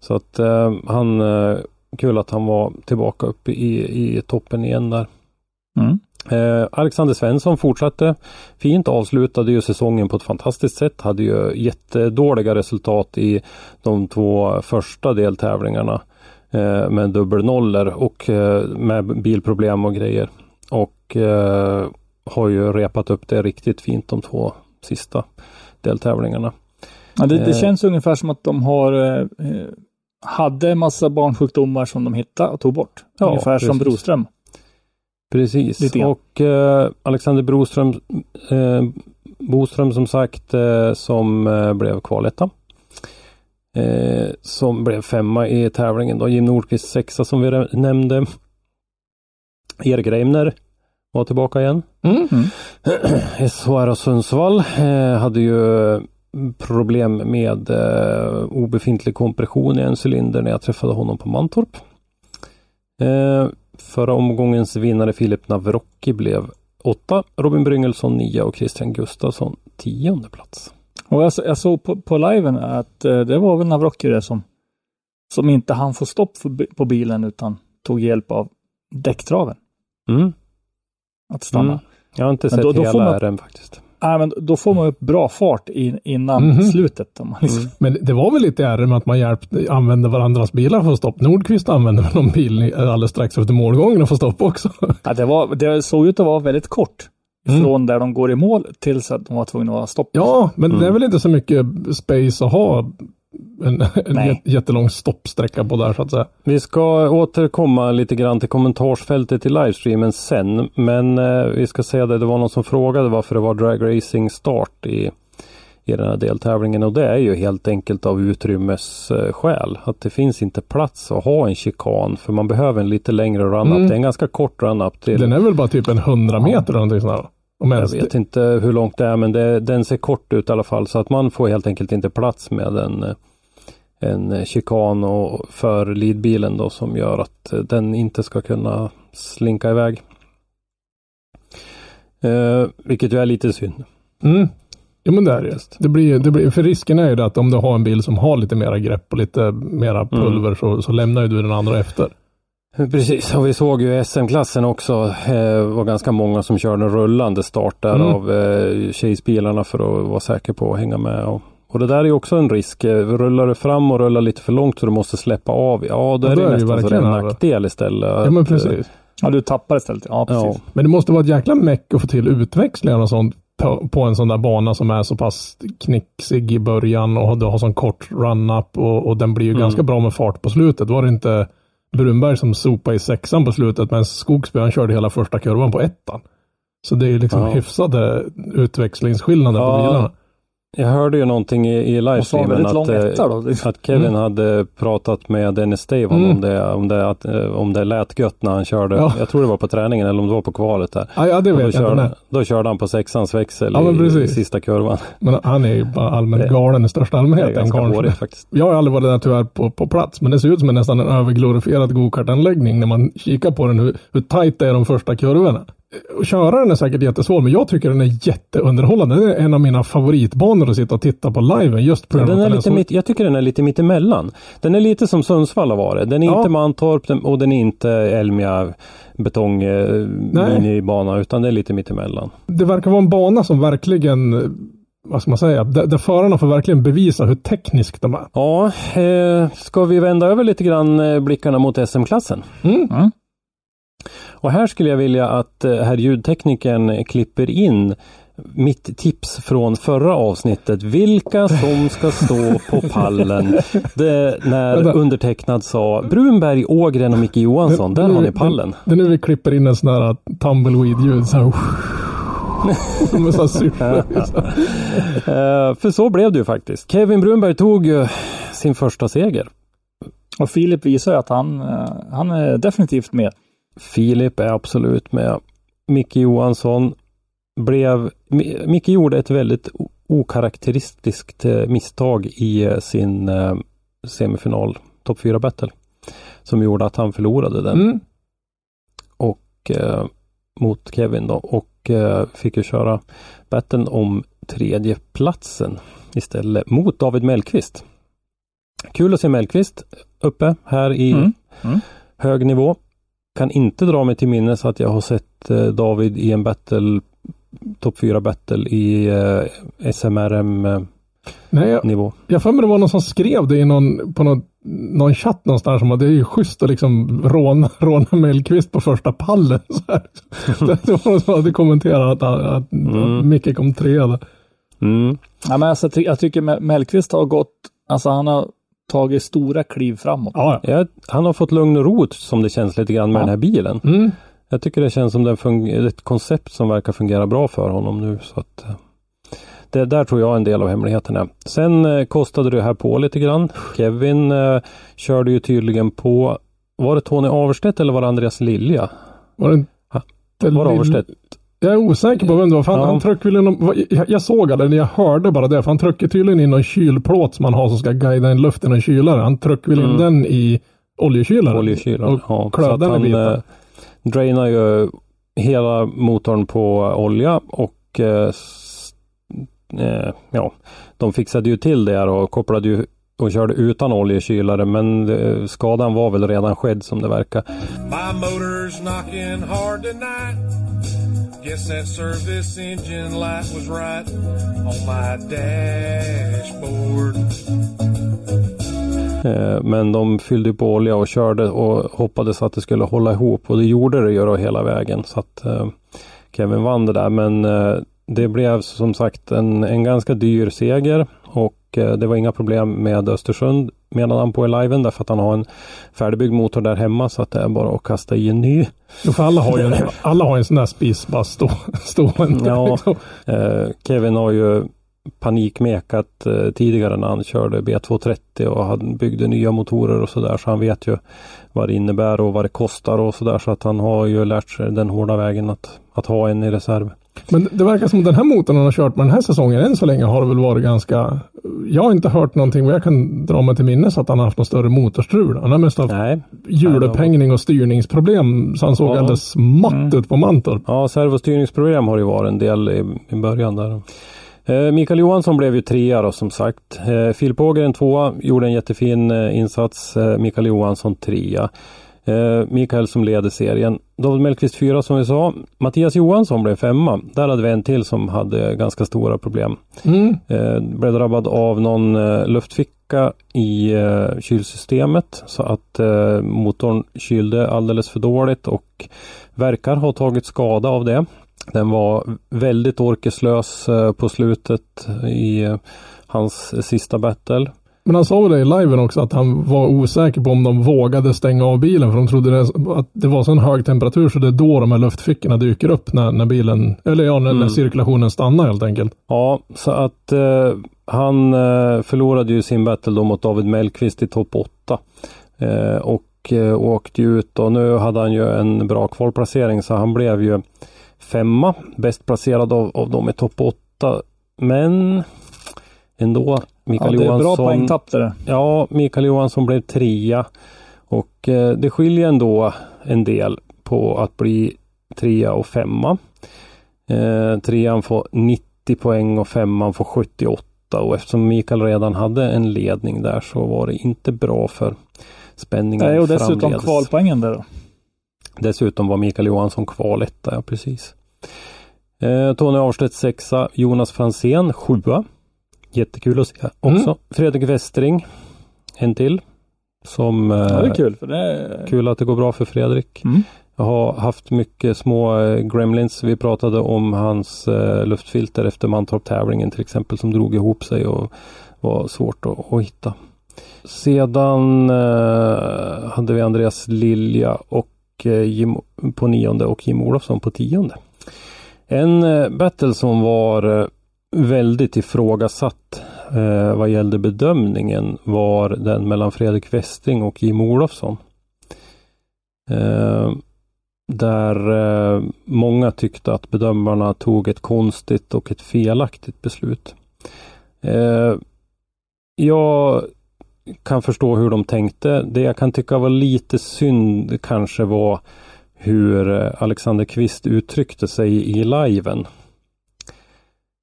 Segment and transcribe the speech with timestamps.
[0.00, 1.58] Så att eh, han, eh,
[1.98, 5.06] kul att han var tillbaka uppe i, i toppen igen där.
[5.80, 5.98] Mm.
[6.28, 8.14] Eh, Alexander Svensson fortsatte
[8.58, 11.00] fint, avslutade ju säsongen på ett fantastiskt sätt.
[11.00, 13.40] Hade ju jättedåliga resultat i
[13.82, 16.02] de två första deltävlingarna
[16.50, 20.28] eh, med dubbelnollor och eh, med bilproblem och grejer.
[20.70, 21.86] Och eh,
[22.24, 24.52] har ju repat upp det riktigt fint de två
[24.82, 25.24] sista
[25.80, 26.52] deltävlingarna.
[27.16, 29.28] Ja, det, det känns ungefär som att de har
[30.26, 33.04] hade massa barnsjukdomar som de hittade och tog bort.
[33.18, 33.84] Ja, ungefär som precis.
[33.84, 34.26] Broström.
[35.30, 36.10] Precis, Lite grann.
[36.10, 38.00] och eh, Alexander Broström,
[38.50, 38.82] eh,
[39.38, 42.50] Boström som sagt som som eh, blev kvaletta.
[43.76, 46.28] Eh, som blev femma i tävlingen då.
[46.28, 48.26] Jim Nordqvist sexa som vi nämnde.
[49.84, 50.54] Erik Reimner
[51.12, 51.82] var tillbaka igen.
[52.02, 52.28] Mm.
[53.50, 56.00] SHR och Sundsvall eh, hade ju
[56.58, 61.76] problem med eh, obefintlig kompression i en cylinder när jag träffade honom på Mantorp.
[63.80, 66.50] Förra omgångens vinnare Filip Navrocki blev
[66.84, 70.74] åtta, Robin Bryngelsson nia och Christian Gustafsson tionde plats.
[71.08, 74.42] Och jag, jag såg på, på liven att eh, det var väl Navrocki det som,
[75.34, 78.48] som inte han få stopp för, på bilen utan tog hjälp av
[78.94, 79.56] däcktraven
[80.10, 80.32] Mm.
[81.34, 81.72] att stanna.
[81.72, 81.84] Mm.
[82.16, 83.82] Jag har inte Men sett då- då hela man- RM faktiskt.
[84.02, 86.62] Nej, men då får man upp bra fart in, innan Mhm.
[86.62, 87.20] slutet.
[87.20, 87.70] Om man liksom.
[87.78, 90.98] Men det var väl lite i RM att man hjälpte, använde varandras bilar för att
[90.98, 91.24] stoppa.
[91.28, 94.70] Nordqvist använde väl någon bil alldeles strax efter målgången och få stopp också.
[95.04, 97.08] Ja, det, var, det såg ut att vara väldigt kort.
[97.48, 97.62] Mm.
[97.62, 100.10] Från där de går i mål tills att de var tvungna att ha stopp.
[100.12, 102.90] Ja, men det är väl inte så mycket space att ha
[103.64, 106.26] en, en jättelång stoppsträcka på där så att säga.
[106.44, 110.68] Vi ska återkomma lite grann till kommentarsfältet i livestreamen sen.
[110.74, 114.30] Men eh, vi ska säga det, det var någon som frågade varför det var dragracing
[114.30, 115.10] start i,
[115.84, 116.82] i den här deltävlingen.
[116.82, 119.78] Och det är ju helt enkelt av utrymmesskäl.
[119.84, 122.16] Att det finns inte plats att ha en chikan.
[122.16, 123.76] För man behöver en lite längre run-up.
[123.76, 123.88] Mm.
[123.88, 125.20] Det är en ganska kort run-up till.
[125.20, 127.39] Den är väl bara typ en 100 meter eller någonting sånt där.
[127.60, 130.52] Om Jag vet inte hur långt det är men det, den ser kort ut i
[130.52, 130.86] alla fall.
[130.86, 133.04] Så att man får helt enkelt inte plats med en,
[134.00, 140.02] en chikan och för leadbilen då som gör att den inte ska kunna slinka iväg.
[142.20, 143.84] Eh, vilket ju är lite synd.
[144.22, 144.48] Mm.
[145.04, 145.58] Jo men det är det.
[145.78, 148.18] Det blir, det blir, för risken är ju att om du har en bil som
[148.18, 151.78] har lite mera grepp och lite mera pulver så, så lämnar ju du den andra
[151.78, 152.08] efter.
[152.76, 155.14] Precis, och vi såg ju SM-klassen också.
[155.26, 158.06] Det var ganska många som körde en rullande start där Mm.
[158.06, 161.24] av eh, Chase-bilarna för att vara säker på att hänga med.
[161.24, 162.84] Och, och det där är ju också en risk.
[162.84, 165.84] Eh, Rullar du fram och rullar lite för långt så du måste släppa av.
[165.86, 168.10] Ja, då Ja, är då det är nästan så en nackdel istället.
[168.24, 168.90] Ja men eh, precis.
[169.22, 170.06] Ja, du tappar istället.
[170.08, 170.44] Ja, precis.
[170.64, 173.88] Ja, Men det måste vara ett jäkla meck att få till utväxlingar och sånt på,
[173.92, 177.58] på en sån där bana som är så pass knixig i början och du har
[177.58, 179.60] sån kort run-up och, och den blir ju Mm.
[179.60, 180.90] ganska bra med fart på slutet.
[180.90, 181.48] Var det inte
[181.96, 185.80] Brunberg som sopade i sexan på slutet men Skogsby han körde hela första kurvan på
[185.80, 186.20] ettan.
[186.88, 187.48] Så det är liksom Ja.
[187.48, 189.76] hyfsade utväxlingsskillnader på Ja.
[189.88, 190.10] bilarna.
[190.76, 192.84] Jag hörde ju någonting i, i livestreamen att, eh.
[192.86, 194.14] Det- att Kevin Mm.
[194.20, 196.30] hade pratat med Dennis Stavon Mm.
[196.30, 198.96] om, det, om, det, att, eh, om det lät gött när han körde.
[198.96, 199.12] Ja.
[199.18, 201.06] Jag tror det var på träningen eller om det var på kvalet där.
[201.16, 201.78] Ja, ja det vet då, jag inte.
[201.78, 202.10] körde, nej.
[202.30, 204.98] då körde han på sexans växel Ja, i, i sista kurvan.
[205.18, 207.54] Men han är ju bara allmänt Det- galen i största Det är allmänhet.
[207.54, 207.94] ganska karln.
[207.94, 208.48] hårigt faktiskt.
[208.50, 210.74] Jag har aldrig varit där tyvärr på, på plats, men det ser ut som en
[210.74, 214.84] nästan en överglorifierad gokartanläggning när man kikar på den, hur, hur tajt det är de
[214.84, 215.60] första kurvorna.
[216.18, 219.14] Och köra den är säkert jättesvår, men jag tycker den är jätteunderhållande.
[219.26, 222.26] Det är en av mina favoritbanor att sitta och titta på liven just på av
[222.26, 222.72] Den att är den lite så...
[222.72, 224.30] mitt, jag tycker den är lite mitt emellan.
[224.60, 226.10] Den är lite som Sundsvall har varit.
[226.10, 226.36] Den är Ja.
[226.38, 228.68] inte Mantorp den- och den är inte Elmia
[229.18, 230.06] betong eh,
[230.60, 232.30] minibana utan det är lite mitt emellan.
[232.46, 234.40] Det verkar vara en bana som verkligen, eh,
[235.08, 238.26] vad ska man säga, där, där förarna får verkligen bevisa hur teknisk de är.
[238.32, 238.66] Ja,
[239.00, 242.42] eh, ska vi vända över lite grann eh, blickarna mot SM-klassen?
[242.62, 242.88] Mm.
[242.90, 243.10] Mm.
[244.30, 247.94] Och här skulle jag vilja att eh, herr ljudteknikern klipper in
[248.54, 250.82] mitt tips från förra avsnittet.
[250.82, 253.58] Vilka som ska stå på pallen.
[253.94, 257.94] Det, när undertecknad sa Brunberg, Ågren och Micke Johansson.
[257.94, 258.74] Där har ni pallen.
[258.84, 261.26] Det är nu vi klipper in en sån här tumbleweed-ljud.
[261.26, 261.52] Så här,
[263.32, 264.04] så syfte.
[265.14, 266.92] Eh, för så blev det ju faktiskt.
[266.92, 267.86] Kevin Brunberg tog
[268.52, 269.48] sin första seger.
[270.38, 273.32] Och Filip visar ju att han, eh, han är definitivt med.
[273.76, 275.40] Filip är absolut med.
[275.86, 276.94] Micke Johansson
[277.60, 278.10] blev...
[278.28, 279.68] Mi- Micke gjorde ett väldigt
[280.08, 283.54] okaraktäristiskt eh, misstag i eh, sin eh,
[284.06, 285.68] semifinal, topp 4 battle.
[286.42, 288.00] Som gjorde att han förlorade den Mm.
[289.16, 290.06] och, eh,
[290.60, 293.00] mot Kevin då och eh, fick ju köra
[293.48, 295.78] battlen om tredje platsen
[296.14, 297.84] istället mot David Mellqvist.
[298.92, 299.84] Kul att se Mellqvist
[300.20, 301.32] uppe här i Mm.
[301.62, 301.80] Mm.
[302.16, 302.76] hög nivå.
[303.38, 307.00] Kan inte dra mig till minnes att jag har sett eh, David i en battle
[307.80, 310.80] topp 4 battle i eh, SMRM eh,
[311.50, 312.12] Nej, jag, nivå.
[312.26, 314.42] jag får mig det var någon som skrev det i någon, på någon,
[314.92, 318.80] någon chatt någonstans om att det är ju schysst att liksom råna, råna Mellqvist på
[318.80, 319.60] första pallen.
[319.68, 320.02] Så här.
[320.86, 323.18] Det var någon som hade kommenterat att, att, Mm.
[323.18, 324.18] att Micke kom trea där.
[324.82, 325.18] Mm.
[325.48, 327.52] Ja, men alltså, jag ty- jag tycker Me- Mellqvist har gått,
[327.88, 328.48] alltså han har
[328.90, 330.32] tagit stora kliv framåt.
[330.36, 330.70] Ja, ja.
[330.78, 333.22] Ja, han har fått lugn och ro som det känns lite grann med Ja.
[333.22, 333.80] den här bilen.
[333.84, 334.10] Mm.
[334.48, 338.00] Jag tycker det känns som det fun- ett koncept som verkar fungera bra för honom
[338.00, 338.18] nu.
[338.22, 338.70] Så att, eh,
[339.70, 341.28] det där tror jag är en del av hemligheten är.
[341.46, 343.48] Sen eh, kostade det här på lite grann.
[343.76, 344.60] Kevin eh,
[344.96, 346.38] körde ju tydligen på,
[346.76, 348.90] var det Tony Averstedt eller var det Andreas Lilja?
[349.36, 349.70] Var det inte
[350.50, 351.08] Var det Averstedt?
[351.62, 352.62] Jag är osäker på vem det var.
[352.62, 352.86] För han, Ja.
[352.86, 355.62] han tryckte väl in någon, jag, jag såg det jag hörde bara det.
[355.62, 358.72] För han trycker tydligen in någon kylplåt som man har som ska guida in luften
[358.72, 359.20] i en kylare.
[359.20, 359.98] Han tryckte väl in Mm.
[359.98, 360.60] den i
[360.98, 361.58] oljekylaren.
[361.58, 362.14] Oljekylaren.
[362.14, 363.40] Och Ja, klödde så att den i han eh,
[364.02, 364.88] drainar ju
[365.36, 368.32] hela motorn på olja och eh,
[369.78, 370.52] eh, ja,
[370.96, 372.84] de fixade ju till det och kopplade ju
[373.18, 377.42] och körde utan oljekylare men eh, skadan var väl redan skedd som det verkar.
[377.90, 380.69] My motor's knocking hard tonight.
[381.42, 384.06] Guess that service engine light was right
[384.66, 387.16] on my dashboard.
[389.24, 393.50] Eh, men de fyllde på olja och körde och hoppades att det skulle hålla ihop
[393.50, 395.04] och det gjorde det ju då hela vägen.
[395.04, 395.68] Så att eh,
[396.32, 397.74] Kevin vann det där men eh,
[398.06, 403.08] det blev som sagt en, en ganska dyr seger och det var inga problem med
[403.08, 405.44] Östersund medan han på i liven därför att han har en
[405.92, 408.66] färdigbyggd motor där hemma så att det är bara att kasta i en ny.
[409.02, 411.50] Jo, för alla har ju en, alla har en sån där spis bara stå,
[411.84, 412.48] stående.
[412.48, 412.78] Ja.
[413.26, 414.64] Eh, Kevin har ju
[415.18, 420.50] panikmekat eh, tidigare när han körde B230 och han byggde nya motorer och sådär så
[420.50, 420.96] han vet ju
[421.52, 424.50] vad det innebär och vad det kostar och sådär så att han har ju lärt
[424.50, 426.90] sig den hårda vägen att, att ha en i reserv.
[427.30, 429.60] Men det verkar som att den här motorn han har kört med den här säsongen
[429.60, 431.20] än så länge har det väl varit ganska...
[431.66, 434.26] Jag har inte hört någonting vad jag kan dra mig till minnes att han har
[434.26, 435.38] haft någon större motorstrul.
[435.42, 436.20] Han har mest haft Nej.
[436.48, 438.98] hjulupphängning och styrningsproblem så han såg Ja.
[438.98, 439.98] alldeles matt Mm.
[439.98, 440.62] ut på Mantorp.
[440.66, 443.82] Ja, servostyrningsproblem har ju varit en del i, i början där.
[444.44, 446.80] Eh, Mikael Johansson blev ju trea då som sagt.
[446.88, 449.96] Eh, Filip Ågren tvåa, gjorde en jättefin eh, insats.
[449.96, 451.48] Eh, Mikael Johansson trea.
[452.04, 453.78] Eh, Mikael som leder serien.
[453.96, 455.34] David Mellqvist fyra som vi sa.
[455.58, 457.00] Mattias Johansson blev femma.
[457.14, 459.56] Där hade vi en till som hade ganska stora problem.
[459.84, 460.16] Mm.
[460.28, 467.50] Eh, blev drabbad av någon eh, luftficka i eh, kylsystemet så att eh, motorn kylde
[467.50, 468.88] alldeles för dåligt och
[469.34, 471.04] verkar ha tagit skada av det.
[471.52, 475.56] Den var väldigt orkeslös på slutet i
[476.06, 477.50] hans sista battle.
[477.84, 480.62] Men han sa väl det i liven också att han var osäker på om de
[480.62, 482.40] vågade stänga av bilen för de trodde det,
[482.76, 485.68] att det var så en hög temperatur så det är då de här luftfickorna dyker
[485.68, 488.92] upp när, när bilen, eller ja, när, när cirkulationen stannar helt enkelt.
[489.08, 490.52] Ja, så att eh,
[490.84, 494.78] han eh, förlorade ju sin battle då mot David Mellqvist i topp 8.
[495.38, 499.74] Eh, och eh, åkte ju ut och nu hade han ju en bra kvalplacering så
[499.74, 500.40] han blev ju
[500.98, 504.02] femma, bäst placerad av, av dem i topp 8.
[504.36, 505.02] Men
[505.98, 507.46] ändå, Ja, Mikael det är bra Johansson.
[507.46, 508.12] poängtapp det där.
[508.26, 510.26] Ja, Mikael Johansson blev trea.
[510.88, 514.56] Och eh, det skiljer ändå en del på att bli
[514.96, 515.98] trea och femma.
[516.90, 520.44] Eh, trean får 90 poäng och femman får 78.
[520.72, 524.74] Och eftersom Mikael redan hade en ledning där så var det inte bra för
[525.36, 526.64] spänningen Nej, och dessutom framledes.
[526.64, 527.44] kvalpoängen där då.
[528.38, 530.94] Dessutom var Mikael Johansson kvaletta, ja precis.
[532.02, 535.04] Eh, Tony Ahlstedt sexa, Jonas Fransén sjua.
[535.72, 536.96] Jättekul att se också.
[537.10, 538.06] Fredrik Westring,
[538.76, 539.20] en till.
[539.84, 540.96] Som, eh, Ja, det är kul.
[540.96, 541.66] För det är...
[541.66, 543.04] kul att det går bra för Fredrik.
[543.04, 543.22] Mm.
[543.56, 546.04] Jag har haft mycket små eh, gremlins.
[546.04, 551.12] Vi pratade om hans eh, luftfilter efter Mantorp-tävlingen till exempel som drog ihop sig och
[551.60, 552.94] var svårt att, att hitta.
[553.64, 557.68] Sedan eh, hade vi Andreas Lilja och
[558.04, 558.56] eh, Jim
[558.94, 560.74] på nionde och Jim Olofsson på tionde.
[561.66, 563.66] En eh, battle som var eh,
[564.16, 565.82] väldigt ifrågasatt
[566.14, 570.96] eh, vad gällde bedömningen var den mellan Fredrik Westing och Jim Olofsson.
[572.50, 573.12] Eh,
[573.92, 579.74] där eh, många tyckte att bedömarna tog ett konstigt och ett felaktigt beslut.
[580.60, 581.14] Eh,
[582.14, 582.84] jag
[583.62, 585.02] kan förstå hur de tänkte.
[585.02, 588.00] Det jag kan tycka var lite synd kanske var
[588.54, 592.06] hur eh, Alexander Kvist uttryckte sig i liven.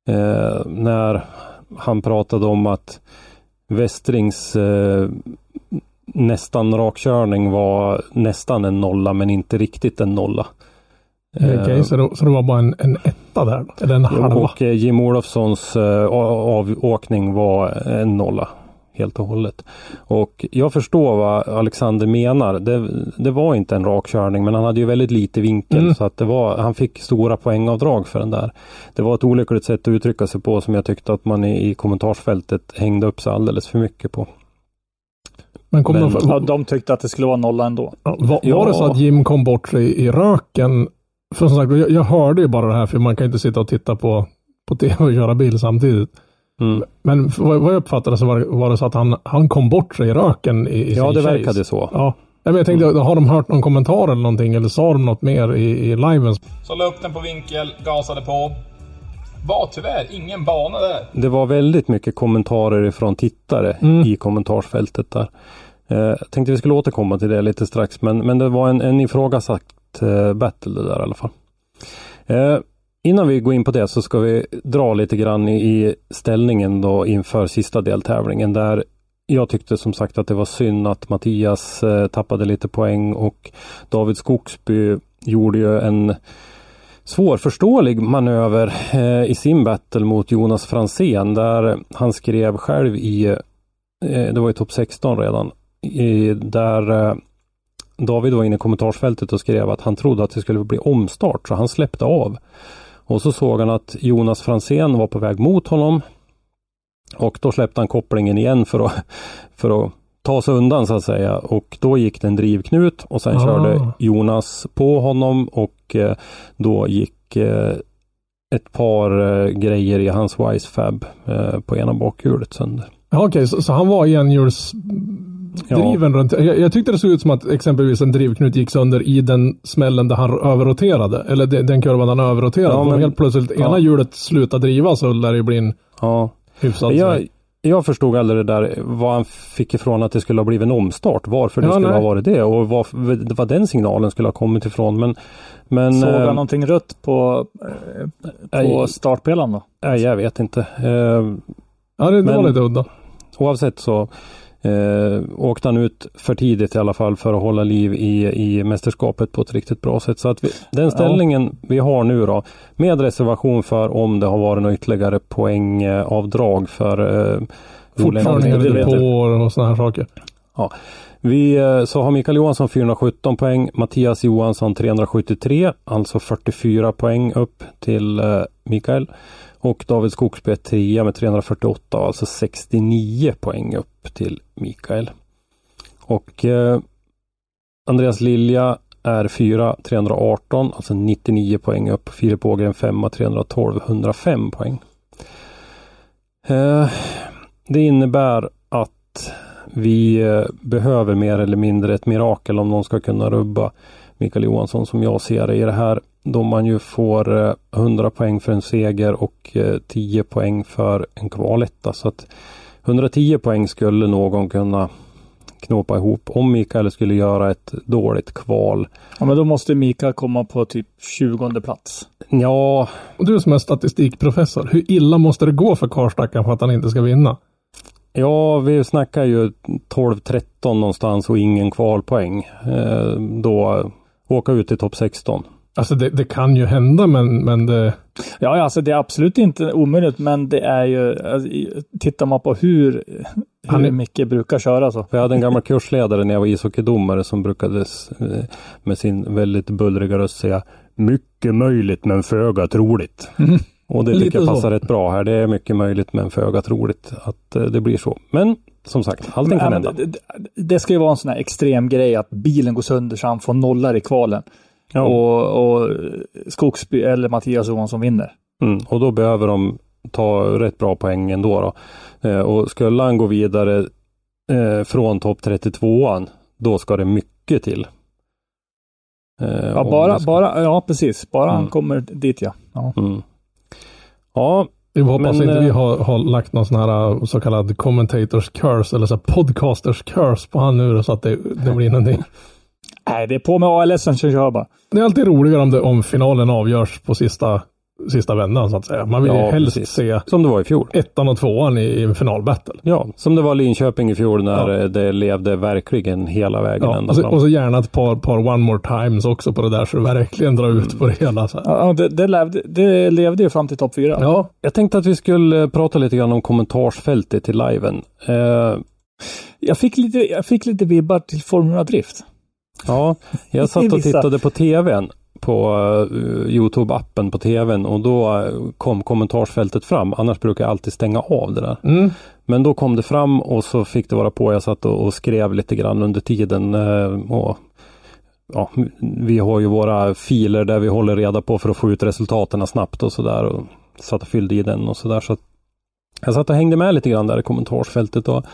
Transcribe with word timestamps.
Eh, 0.08 0.66
när 0.66 1.26
han 1.78 2.02
pratade 2.02 2.46
om 2.46 2.68
att 2.68 3.00
Westrings 3.70 4.56
eh, 4.56 5.10
nästan 6.06 6.78
rakkörning 6.78 7.52
var 7.52 8.02
nästan 8.12 8.66
en 8.66 8.82
nolla 8.82 9.14
men 9.14 9.30
inte 9.30 9.58
riktigt 9.58 10.02
en 10.02 10.16
nolla. 10.16 10.48
Okej, 11.36 11.78
Eh, 11.78 11.84
så, 11.84 11.98
det, 11.98 12.16
så 12.16 12.26
det 12.26 12.32
var 12.32 12.44
bara 12.44 12.60
en, 12.60 12.76
en 12.78 12.98
etta 13.04 13.46
där? 13.46 13.66
Eller 13.82 13.96
en 13.96 14.06
halva? 14.06 14.36
Och 14.36 14.62
Jim 14.62 15.00
Olofssons 15.00 15.76
eh, 15.76 16.06
avåkning 16.06 17.34
var 17.34 17.88
en 17.88 18.18
nolla 18.18 18.48
helt 18.98 19.20
och 19.20 19.26
hållet. 19.28 19.66
Och 19.98 20.46
jag 20.52 20.74
förstår 20.74 21.18
vad 21.18 21.48
Alexander 21.48 22.08
menar. 22.08 22.60
Det, 22.60 22.90
det 23.24 23.32
var 23.32 23.56
inte 23.56 23.76
en 23.76 23.86
rak 23.86 24.08
körning 24.08 24.44
men 24.44 24.54
han 24.54 24.64
hade 24.64 24.80
ju 24.80 24.86
väldigt 24.86 25.12
lite 25.12 25.42
vinkel 25.42 25.80
Mm. 25.80 25.96
så 25.96 26.04
att 26.06 26.18
det 26.18 26.26
var, 26.26 26.58
han 26.58 26.74
fick 26.74 27.00
stora 27.00 27.38
poängavdrag 27.38 28.08
för 28.08 28.20
den 28.20 28.32
där. 28.32 28.52
Det 28.96 29.02
var 29.02 29.16
ett 29.16 29.24
olyckligt 29.24 29.64
sätt 29.66 29.82
att 29.82 29.88
uttrycka 29.88 30.28
sig 30.28 30.42
på 30.42 30.62
som 30.62 30.74
jag 30.74 30.86
tyckte 30.86 31.14
att 31.14 31.26
man 31.26 31.44
i, 31.44 31.70
i 31.70 31.76
kommentarsfältet 31.76 32.62
hängde 32.76 33.08
upp 33.08 33.22
sig 33.22 33.34
alldeles 33.34 33.68
för 33.68 33.80
mycket 33.80 34.12
på. 34.12 34.28
Men 35.70 35.84
kom 35.84 35.96
Men- 35.96 36.14
de, 36.14 36.20
Ja, 36.30 36.40
de 36.40 36.66
tyckte 36.66 36.94
att 36.94 37.00
det 37.00 37.10
skulle 37.10 37.28
vara 37.28 37.38
nolla 37.38 37.66
ändå. 37.66 37.94
Ja, 38.04 38.16
var, 38.20 38.40
Ja. 38.44 38.58
var 38.58 38.68
det 38.68 38.74
så 38.74 38.86
att 38.86 38.98
Jim 38.98 39.24
kom 39.24 39.44
bort 39.44 39.70
sig 39.70 39.96
i 40.02 40.12
röken? 40.12 40.88
För 41.36 41.48
som 41.48 41.58
sagt, 41.58 41.72
jag, 41.72 41.90
jag 41.92 42.04
hörde 42.04 42.42
ju 42.42 42.48
bara 42.48 42.68
det 42.68 42.74
här 42.74 42.86
för 42.86 43.00
man 43.00 43.16
kan 43.16 43.26
inte 43.26 43.40
sitta 43.40 43.60
och 43.60 43.68
titta 43.68 43.96
på, 43.96 44.26
på 44.68 44.76
tv 44.76 44.96
och 45.06 45.12
köra 45.14 45.36
bil 45.36 45.60
samtidigt. 45.60 46.10
Mm. 46.62 46.84
Men 47.04 47.32
vad 47.38 47.56
jag 47.56 47.74
uppfattade 47.76 48.18
så 48.18 48.26
var 48.26 48.40
det, 48.40 48.46
var 48.46 48.70
det 48.70 48.78
så 48.78 48.86
att 48.86 48.94
han, 48.94 49.16
han 49.24 49.50
kom 49.50 49.70
bort 49.70 49.96
sig 49.96 50.10
i 50.10 50.14
röken 50.14 50.68
i, 50.68 50.72
i 50.72 50.94
Ja, 50.96 51.06
sin 51.06 51.14
det 51.14 51.22
chase. 51.22 51.38
verkade 51.38 51.66
så. 51.66 51.90
Ja. 51.94 52.14
Nej, 52.44 52.54
men 52.54 52.56
jag 52.56 52.66
tänkte, 52.66 52.86
har 52.86 53.16
de 53.16 53.30
hört 53.30 53.48
någon 53.48 53.62
kommentar 53.62 54.04
eller 54.04 54.22
någonting 54.22 54.54
eller 54.56 54.70
sa 54.70 54.94
de 54.94 55.06
något 55.06 55.22
mer 55.22 55.56
i, 55.56 55.64
i 55.92 55.96
liven? 55.96 56.36
Så 56.64 56.76
la 56.76 56.86
upp 56.86 57.02
den 57.02 57.14
på 57.14 57.20
vinkel, 57.20 57.74
gasade 57.86 58.22
på. 58.22 58.52
Var 59.48 59.70
tyvärr 59.72 60.08
ingen 60.12 60.46
bana 60.46 60.80
där. 60.80 61.06
Det 61.14 61.30
var 61.30 61.46
väldigt 61.46 61.88
mycket 61.88 62.16
kommentarer 62.16 62.84
ifrån 62.86 63.16
tittare 63.16 63.72
Mm. 63.82 64.02
i 64.08 64.16
kommentarsfältet 64.16 65.12
där. 65.12 65.30
Eh, 65.88 65.98
jag 65.98 66.32
tänkte 66.32 66.52
vi 66.52 66.58
skulle 66.58 66.74
återkomma 66.74 67.18
till 67.20 67.30
det 67.30 67.42
lite 67.42 67.68
strax 67.68 68.02
men, 68.02 68.18
men 68.18 68.38
det 68.38 68.50
var 68.50 68.70
en, 68.70 68.82
en 68.82 69.00
ifrågasatt 69.02 69.62
eh, 70.02 70.34
battle 70.34 70.74
det 70.82 70.88
där 70.88 71.00
i 71.00 71.04
alla 71.04 71.16
fall. 71.16 71.30
Innan 73.08 73.28
vi 73.28 73.40
går 73.40 73.54
in 73.54 73.64
på 73.64 73.72
det 73.72 73.88
så 73.88 74.02
ska 74.02 74.20
vi 74.20 74.46
dra 74.64 74.94
lite 74.94 75.18
grann 75.18 75.50
i, 75.50 75.96
ställningen 76.10 76.82
då 76.82 77.06
inför 77.06 77.48
sista 77.48 77.82
deltävlingen 77.82 78.54
där 78.54 78.84
jag 79.26 79.50
tyckte 79.50 79.78
som 79.78 79.94
sagt 79.94 80.18
att 80.18 80.28
det 80.28 80.34
var 80.34 80.46
synd 80.46 80.88
att 80.88 81.10
Mattias 81.10 81.84
eh, 81.84 82.08
tappade 82.08 82.46
lite 82.46 82.68
poäng 82.68 83.14
och 83.14 83.52
David 83.90 84.18
Skogsby 84.18 84.98
gjorde 85.26 85.58
ju 85.58 85.80
en 85.80 86.16
svårförståelig 87.04 88.02
manöver 88.02 88.74
eh, 88.94 89.32
i 89.32 89.36
sin 89.36 89.64
battle 89.64 90.06
mot 90.06 90.32
Jonas 90.32 90.66
Fransén 90.66 91.34
där 91.34 91.80
han 91.94 92.14
skrev 92.14 92.58
själv 92.58 92.96
i, 92.96 93.26
eh, 94.06 94.34
det 94.34 94.40
var 94.40 94.50
i 94.50 94.54
topp 94.54 94.72
16 94.72 95.18
redan, 95.18 95.52
i, 95.82 96.34
där 96.34 97.10
eh, 97.10 97.16
David 97.98 98.34
var 98.34 98.44
inne 98.44 98.56
i 98.56 98.60
kommentarsfältet 98.60 99.34
och 99.34 99.40
skrev 99.40 99.70
att 99.70 99.82
han 99.82 99.96
trodde 99.96 100.24
att 100.24 100.34
det 100.34 100.42
skulle 100.42 100.64
bli 100.64 100.78
omstart 100.78 101.48
så 101.48 101.56
han 101.56 101.68
släppte 101.68 102.06
av. 102.06 102.38
Och 103.08 103.22
så 103.22 103.32
såg 103.32 103.60
han 103.60 103.70
att 103.70 103.96
Jonas 104.00 104.42
Fransén 104.42 104.98
var 104.98 105.08
på 105.08 105.20
väg 105.20 105.40
mot 105.40 105.68
honom 105.68 106.02
och 107.18 107.40
då 107.42 107.52
släppte 107.52 107.82
han 107.82 107.88
kopplingen 107.88 108.38
igen 108.38 108.66
för 108.66 108.86
att, 108.86 108.94
för 109.56 109.86
att 109.86 109.92
ta 110.22 110.42
sig 110.42 110.54
undan 110.54 110.88
så 110.88 110.94
att 110.96 111.04
säga 111.04 111.38
och 111.38 111.78
då 111.82 111.98
gick 111.98 112.22
det 112.22 112.28
en 112.28 112.36
drivknut 112.36 113.06
och 113.10 113.22
sen 113.22 113.36
Ah. 113.38 113.46
körde 113.46 113.92
Jonas 114.00 114.68
på 114.74 115.00
honom 115.00 115.48
och 115.48 115.96
eh, 115.96 116.16
då 116.58 116.88
gick 116.88 117.36
eh, 117.36 117.74
ett 118.56 118.72
par 118.72 119.42
eh, 119.46 119.48
grejer 119.50 120.00
i 120.00 120.08
hans 120.08 120.40
Wisefab 120.40 121.06
eh, 121.26 121.60
på 121.60 121.78
ena 121.78 121.94
bakhjulet 121.94 122.54
sönder. 122.54 122.86
Ja, 123.10 123.26
Okej, 123.26 123.48
så, 123.48 123.62
så 123.62 123.74
han 123.74 123.88
var 123.88 124.06
enhjuls 124.06 124.72
driven 125.70 126.14
runt. 126.14 126.32
Jag, 126.32 126.60
jag 126.60 126.72
tyckte 126.72 126.92
det 126.92 127.00
såg 127.00 127.12
ut 127.12 127.22
som 127.22 127.32
att 127.32 127.46
exempelvis 127.46 128.02
en 128.02 128.12
drivknut 128.12 128.56
gick 128.56 128.70
sönder 128.70 129.08
i 129.08 129.22
den 129.22 129.58
smällen 129.64 130.08
där 130.08 130.16
han 130.16 130.40
överroterade. 130.40 131.26
Eller 131.30 131.46
den, 131.46 131.66
den 131.66 131.82
kurvan 131.82 132.08
han 132.08 132.20
överroterade. 132.20 132.74
Ja, 132.74 132.80
Om 132.80 132.90
men- 132.90 133.00
helt 133.00 133.18
plötsligt 133.18 133.52
ja. 133.58 133.66
ena 133.68 133.80
hjulet 133.80 134.14
slutar 134.14 134.60
driva 134.60 134.96
så 134.96 135.14
lär 135.14 135.32
det 135.32 135.38
ju 135.38 135.44
bli 135.44 135.58
en 135.58 135.74
Ja, 136.02 136.30
hyfsad 136.60 136.94
jag, 136.94 137.28
jag 137.62 137.86
förstod 137.86 138.16
aldrig 138.16 138.40
det 138.46 138.54
där 138.54 138.74
vad 138.84 139.14
han 139.14 139.26
fick 139.26 139.74
ifrån 139.74 140.04
att 140.04 140.12
det 140.12 140.22
skulle 140.22 140.40
ha 140.42 140.46
blivit 140.46 140.66
en 140.66 140.72
omstart. 140.72 141.28
Varför 141.28 141.62
det 141.62 141.68
Ja, 141.68 141.74
skulle 141.74 141.88
nej. 141.88 141.98
ha 142.02 142.10
varit 142.10 142.26
det 142.26 142.44
och 142.44 142.70
var, 142.70 142.88
vad 143.36 143.48
den 143.48 143.68
signalen 143.68 144.12
skulle 144.12 144.28
ha 144.28 144.34
kommit 144.34 144.66
ifrån. 144.66 145.00
Men, 145.00 145.16
men 145.68 145.94
Såg 145.94 146.10
eh, 146.10 146.16
han 146.20 146.36
någonting 146.36 146.66
rött 146.66 146.98
på, 147.02 147.46
eh, 147.62 148.08
på 148.50 148.58
nej, 148.80 148.88
startpelaren 148.88 149.52
då? 149.52 149.64
nej, 149.84 150.02
jag 150.02 150.16
vet 150.16 150.40
inte. 150.40 150.60
Eh, 150.78 151.34
Ja, 152.00 152.10
det, 152.12 152.22
det 152.22 152.32
var 152.34 152.42
men- 152.42 152.46
lite 152.46 152.60
udda. 152.60 152.86
Oavsett 153.38 153.80
så 153.80 154.08
eh, 154.68 155.22
åkte 155.38 155.68
han 155.68 155.78
ut 155.78 156.08
för 156.14 156.36
tidigt 156.36 156.76
i 156.76 156.78
alla 156.78 156.94
fall 156.94 157.16
för 157.16 157.34
att 157.34 157.42
hålla 157.42 157.64
liv 157.64 157.94
i, 157.94 158.32
i 158.34 158.64
mästerskapet 158.64 159.32
på 159.32 159.42
ett 159.42 159.54
riktigt 159.54 159.82
bra 159.82 160.00
sätt. 160.00 160.20
Så 160.20 160.30
att 160.30 160.44
vi, 160.44 160.50
den 160.72 160.92
ställningen 160.92 161.58
vi 161.62 161.80
har 161.80 162.04
nu 162.04 162.26
då 162.26 162.44
med 162.76 163.02
reservation 163.02 163.64
för 163.64 163.96
om 163.96 164.20
det 164.20 164.28
har 164.28 164.38
varit 164.38 164.64
något 164.64 164.74
ytterligare 164.74 165.20
poängavdrag 165.20 166.70
för 166.70 167.32
eh, 167.34 167.42
Fortfarande 167.98 168.86
på 168.86 168.92
och 169.22 169.54
sådana 169.54 169.70
här 169.70 169.76
saker. 169.76 170.08
Vi 171.22 171.56
eh, 171.56 171.86
så 171.86 172.02
har 172.02 172.12
Mikael 172.12 172.36
Johansson 172.36 172.70
417 172.70 173.38
poäng, 173.38 173.70
Mattias 173.74 174.24
Johansson 174.24 174.76
373, 174.76 175.74
alltså 175.84 176.20
44 176.20 176.92
poäng 176.92 177.34
upp 177.34 177.64
till 177.80 178.20
eh, 178.20 178.42
Mikael. 178.64 179.12
Och 179.68 179.86
David 179.88 180.12
Skogsby 180.12 180.52
är 180.52 180.56
trea 180.56 181.04
med 181.04 181.16
348, 181.16 181.98
alltså 181.98 182.26
69 182.26 183.34
poäng 183.40 183.76
upp 183.76 184.14
till 184.14 184.42
Mikael. 184.56 185.10
Och 186.02 186.46
eh, 186.46 186.80
Andreas 187.90 188.22
Lilja 188.22 188.78
är 189.04 189.28
4, 189.28 189.76
318, 189.84 190.72
alltså 190.76 190.94
99 190.94 191.58
poäng 191.58 191.90
upp. 191.90 192.10
Filip 192.10 192.46
Ågren 192.46 192.74
5, 192.74 193.10
312, 193.12 193.82
105 193.88 194.52
poäng. 194.52 194.82
Eh, 196.48 196.90
det 197.68 197.80
innebär 197.80 198.50
att 198.70 199.34
vi 199.66 200.22
eh, 200.22 200.46
behöver 200.62 201.16
mer 201.16 201.40
eller 201.40 201.58
mindre 201.58 201.96
ett 201.96 202.06
mirakel 202.06 202.60
om 202.60 202.70
någon 202.70 202.84
ska 202.84 203.00
kunna 203.00 203.30
rubba 203.30 203.72
Mikael 204.18 204.46
Johansson 204.46 204.86
som 204.86 205.04
jag 205.04 205.22
ser 205.22 205.48
det 205.48 205.56
i 205.56 205.62
det 205.62 205.72
här. 205.72 206.00
Då 206.24 206.44
man 206.44 206.66
ju 206.66 206.80
får 206.80 207.48
eh, 207.48 207.54
100 207.76 208.10
poäng 208.10 208.40
för 208.40 208.52
en 208.52 208.62
seger 208.62 209.24
och 209.24 209.52
eh, 209.54 209.78
10 209.88 210.24
poäng 210.24 210.64
för 210.64 211.08
en 211.16 211.30
kvaletta. 211.30 211.94
Så 211.94 212.08
att 212.08 212.28
110 212.86 213.38
poäng 213.38 213.68
skulle 213.68 214.08
någon 214.08 214.50
kunna 214.50 214.90
knåpa 215.60 215.98
ihop 215.98 216.22
om 216.26 216.52
Mikael 216.52 216.92
skulle 216.92 217.14
göra 217.14 217.52
ett 217.52 217.74
dåligt 217.86 218.34
kval. 218.34 218.88
Ja, 219.20 219.26
men 219.26 219.38
då 219.38 219.44
måste 219.44 219.76
Mikael 219.76 220.14
komma 220.14 220.44
på 220.44 220.66
typ 220.66 220.88
20 221.20 221.62
plats. 221.62 222.08
Ja, 222.30 222.90
Och 223.18 223.26
du 223.26 223.40
som 223.40 223.54
är 223.54 223.58
statistikprofessor, 223.58 224.70
hur 224.72 224.92
illa 224.92 225.18
måste 225.18 225.46
det 225.46 225.52
gå 225.52 225.76
för 225.76 225.88
karlstackaren 225.88 226.46
för 226.46 226.52
att 226.52 226.62
han 226.62 226.72
inte 226.72 226.90
ska 226.90 227.02
vinna? 227.02 227.38
ja 228.14 228.60
vi 228.60 228.84
snackar 228.84 229.24
ju 229.24 229.52
12-13 229.90 230.42
någonstans 230.64 231.30
och 231.30 231.38
ingen 231.38 231.72
kvalpoäng. 231.72 232.44
Eh, 232.66 233.12
då 233.44 233.92
åka 234.28 234.52
ut 234.52 234.72
i 234.72 234.78
topp 234.78 234.96
16. 234.96 235.44
Alltså 235.76 235.96
det, 235.96 236.10
det 236.10 236.24
kan 236.24 236.56
ju 236.56 236.66
hända 236.66 237.08
men, 237.08 237.46
men 237.46 237.66
det... 237.66 237.94
Ja, 238.40 238.62
alltså 238.62 238.82
det 238.82 238.92
är 238.92 238.96
absolut 238.96 239.38
inte 239.38 239.74
omöjligt, 239.74 240.20
men 240.20 240.50
det 240.50 240.60
är 240.60 240.86
ju, 240.86 241.20
alltså, 241.20 241.50
tittar 242.00 242.26
man 242.26 242.40
på 242.40 242.54
hur, 242.54 243.04
Han 243.68 243.82
hur 243.82 243.88
är- 243.88 243.92
Micke 243.92 244.28
brukar 244.28 244.60
köra 244.60 244.92
så. 244.92 245.06
Jag 245.12 245.20
hade 245.20 245.36
en 245.36 245.42
gammal 245.42 245.62
kursledare 245.62 246.24
när 246.24 246.34
jag 246.34 246.40
var 246.40 246.48
ishockeydomare 246.48 247.24
som 247.24 247.44
brukade 247.44 247.80
eh, 248.20 248.26
med 248.84 248.98
sin 248.98 249.36
väldigt 249.36 249.70
bullriga 249.70 250.18
röst 250.18 250.38
säga 250.38 250.64
Mycket 250.96 251.56
möjligt 251.56 252.06
men 252.06 252.24
föga 252.24 252.68
troligt. 252.68 253.30
Och 253.88 254.06
det 254.06 254.20
tycker 254.20 254.40
jag 254.40 254.48
så. 254.48 254.54
passar 254.54 254.72
rätt 254.72 254.88
bra 254.88 255.12
här. 255.12 255.24
Det 255.24 255.32
är 255.32 255.48
mycket 255.48 255.76
möjligt 255.76 256.14
men 256.14 256.32
föga 256.32 256.62
troligt 256.62 257.12
att 257.24 257.56
eh, 257.56 257.62
det 257.64 257.82
blir 257.82 257.98
så. 257.98 258.18
Men 258.32 258.56
som 258.88 259.04
sagt, 259.04 259.30
allting 259.34 259.60
kan 259.60 259.74
hända. 259.74 259.92
det, 259.92 260.06
det, 260.06 260.20
det 260.56 260.80
ska 260.80 260.94
ju 260.94 261.00
vara 261.00 261.12
en 261.12 261.18
sån 261.18 261.32
här 261.32 261.38
extrem 261.38 261.90
grej 261.90 262.16
att 262.16 262.30
bilen 262.30 262.74
går 262.74 262.82
sönder 262.82 263.16
så 263.16 263.28
han 263.28 263.40
får 263.40 263.54
nollar 263.54 263.96
i 263.96 264.02
kvalen. 264.02 264.44
Ja. 264.94 265.02
Och, 265.02 265.82
och 265.82 265.90
Skogsby 266.48 267.02
eller 267.02 267.30
Mattias 267.30 267.68
Johansson 267.68 268.02
vinner. 268.02 268.32
Mm, 268.64 268.80
och 268.88 269.00
då 269.00 269.12
behöver 269.12 269.48
de 269.48 269.78
ta 270.12 270.44
rätt 270.60 270.78
bra 270.78 270.96
poäng 270.96 271.32
ändå. 271.32 271.62
Då. 271.62 271.74
Eh, 272.30 272.40
och 272.40 272.72
skulle 272.72 273.04
han 273.04 273.18
gå 273.18 273.28
vidare 273.28 273.86
eh, 274.52 274.84
från 274.84 275.20
topp 275.20 275.40
32an, 275.42 276.28
då 276.58 276.78
ska 276.78 276.98
det 276.98 277.06
mycket 277.06 277.64
till. 277.64 277.88
Eh, 279.42 279.66
Ja, 279.76 279.84
bara, 279.84 280.20
ska- 280.20 280.26
bara, 280.26 280.64
ja 280.64 280.82
precis. 280.82 281.32
Bara 281.32 281.50
han 281.52 281.60
Mm. 281.60 281.70
kommer 281.70 282.00
dit 282.02 282.42
ja. 282.42 282.54
ja. 282.74 282.94
Mm. 282.98 283.22
Ja, 284.34 284.68
Vi 284.98 285.04
hoppas 285.04 285.38
Men, 285.38 285.50
inte 285.50 285.60
eh, 285.60 285.64
vi 285.64 285.70
har, 285.70 285.98
har 285.98 286.18
lagt 286.18 286.54
någon 286.54 286.66
sån 286.66 286.80
här 286.80 287.12
uh, 287.12 287.24
så 287.24 287.40
kallad 287.40 287.78
commentators 287.78 288.50
curse 288.50 288.96
eller 288.96 289.06
så 289.06 289.18
podcasters 289.18 290.04
curse 290.04 290.50
på 290.50 290.60
han 290.60 290.78
nu 290.78 291.04
så 291.04 291.14
att 291.14 291.22
det, 291.22 291.38
det 291.66 291.72
blir 291.72 291.90
någonting. 291.90 292.24
Nej, 293.10 293.28
det 293.28 293.36
är 293.36 293.40
på 293.40 293.60
med 293.60 293.70
ALS 293.70 294.04
som 294.04 294.18
kör 294.18 294.52
bara. 294.52 294.66
Det 294.92 295.00
är 295.00 295.04
alltid 295.04 295.28
roligare 295.28 295.62
om, 295.62 295.72
det, 295.72 295.82
om 295.82 296.04
finalen 296.04 296.50
avgörs 296.50 297.00
på 297.00 297.16
sista, 297.16 297.62
sista 298.12 298.36
vändan 298.36 298.70
så 298.70 298.78
att 298.78 298.86
säga. 298.86 299.06
Man 299.06 299.24
vill 299.24 299.32
ju 299.32 299.38
Ja, 299.38 299.52
helst 299.52 299.76
precis. 299.76 299.90
se 299.94 300.20
som 300.26 300.44
det 300.44 300.50
var 300.50 300.62
i 300.62 300.64
fjol. 300.64 300.88
ettan 300.94 301.28
och 301.28 301.38
tvåan 301.38 301.78
i, 301.78 301.82
i 301.82 302.04
en 302.04 302.16
finalbattle. 302.16 302.74
Ja, 302.82 303.08
som 303.16 303.36
det 303.36 303.42
var 303.42 303.56
Linköping 303.56 304.12
i 304.12 304.16
fjol 304.16 304.44
när 304.44 304.70
Ja. 304.70 304.88
det 304.88 305.12
levde 305.12 305.56
verkligen 305.56 306.28
hela 306.28 306.62
vägen 306.62 306.90
Ja, 306.90 306.98
ända 306.98 307.10
och, 307.10 307.16
så, 307.16 307.22
fram. 307.22 307.34
och 307.34 307.42
så 307.42 307.48
gärna 307.48 307.78
ett 307.80 307.92
par, 307.92 308.16
par 308.16 308.38
one 308.38 308.58
more 308.58 308.80
times 308.80 309.26
också 309.26 309.54
på 309.54 309.62
det 309.62 309.70
där 309.70 309.86
så 309.86 309.98
det 309.98 310.04
verkligen 310.04 310.56
drar 310.56 310.70
ut 310.70 311.00
på 311.00 311.08
det 311.08 311.20
hela. 311.20 311.48
Så. 311.48 311.62
Ja, 311.66 311.94
det, 311.94 312.10
det, 312.10 312.28
levde, 312.28 312.62
det 312.66 313.12
levde 313.12 313.44
ju 313.44 313.50
fram 313.50 313.68
till 313.68 313.78
topp 313.78 313.96
fyra. 313.96 314.18
Ja, 314.22 314.50
Jag 314.62 314.74
tänkte 314.74 314.98
att 314.98 315.06
vi 315.06 315.16
skulle 315.16 315.68
prata 315.68 316.00
lite 316.00 316.18
grann 316.18 316.32
om 316.32 316.42
kommentarsfältet 316.42 317.44
till 317.44 317.58
liven. 317.58 318.02
Eh, 318.28 318.78
Jag, 319.60 319.78
fick 319.78 319.98
lite, 319.98 320.18
jag 320.20 320.46
fick 320.46 320.66
lite 320.66 320.86
vibbar 320.86 321.20
till 321.20 321.42
Formula 321.42 321.84
Drift. 321.84 322.24
Ja, 322.88 323.16
jag 323.52 323.70
satt 323.70 323.94
och 323.94 324.02
tittade 324.02 324.40
på 324.40 324.50
tvn 324.50 325.10
på 325.38 325.74
uh, 326.12 326.48
Youtube-appen 326.48 327.32
på 327.32 327.38
tvn 327.38 327.86
och 327.86 328.00
då 328.00 328.38
eh, 328.38 328.54
kom 328.78 329.04
kommentarsfältet 329.04 329.86
fram. 329.86 330.14
Annars 330.18 330.40
brukar 330.40 330.64
jag 330.64 330.72
alltid 330.72 330.94
stänga 330.94 331.20
av 331.20 331.54
det 331.54 331.62
där. 331.62 331.78
mm. 331.84 332.12
Men 332.46 332.64
då 332.64 332.74
kom 332.74 332.96
det 332.96 333.04
fram 333.04 333.42
och 333.42 333.64
så 333.64 333.86
fick 333.86 334.10
det 334.10 334.16
vara 334.16 334.32
på. 334.32 334.54
Jag 334.54 334.64
satt 334.64 334.86
och, 334.86 335.06
och 335.06 335.14
skrev 335.14 335.54
lite 335.54 335.76
grann 335.76 336.04
under 336.04 336.22
tiden. 336.22 336.76
eh, 336.76 337.32
och, 337.32 337.58
ja, 338.54 338.70
vi 339.00 339.40
har 339.40 339.60
ju 339.60 339.68
våra 339.68 340.14
filer 340.14 340.66
där 340.66 340.80
vi 340.80 340.88
håller 340.88 341.16
reda 341.16 341.42
på 341.42 341.60
för 341.60 341.70
att 341.70 341.78
få 341.78 341.92
ut 341.92 342.04
resultaten 342.04 342.68
snabbt 342.68 343.04
och 343.04 343.14
sådär. 343.14 343.44
Och 343.44 343.64
satt 344.00 344.22
och 344.22 344.28
fyllde 344.28 344.56
i 344.56 344.64
den 344.64 344.88
och 344.88 344.98
sådär. 344.98 345.20
Så 345.20 345.38
jag 346.22 346.34
satt 346.34 346.50
och 346.50 346.56
hängde 346.56 346.78
med 346.78 346.94
lite 346.96 347.10
grann 347.10 347.28
där 347.28 347.40
i 347.40 347.44
kommentarsfältet. 347.44 348.28
Och 348.28 348.46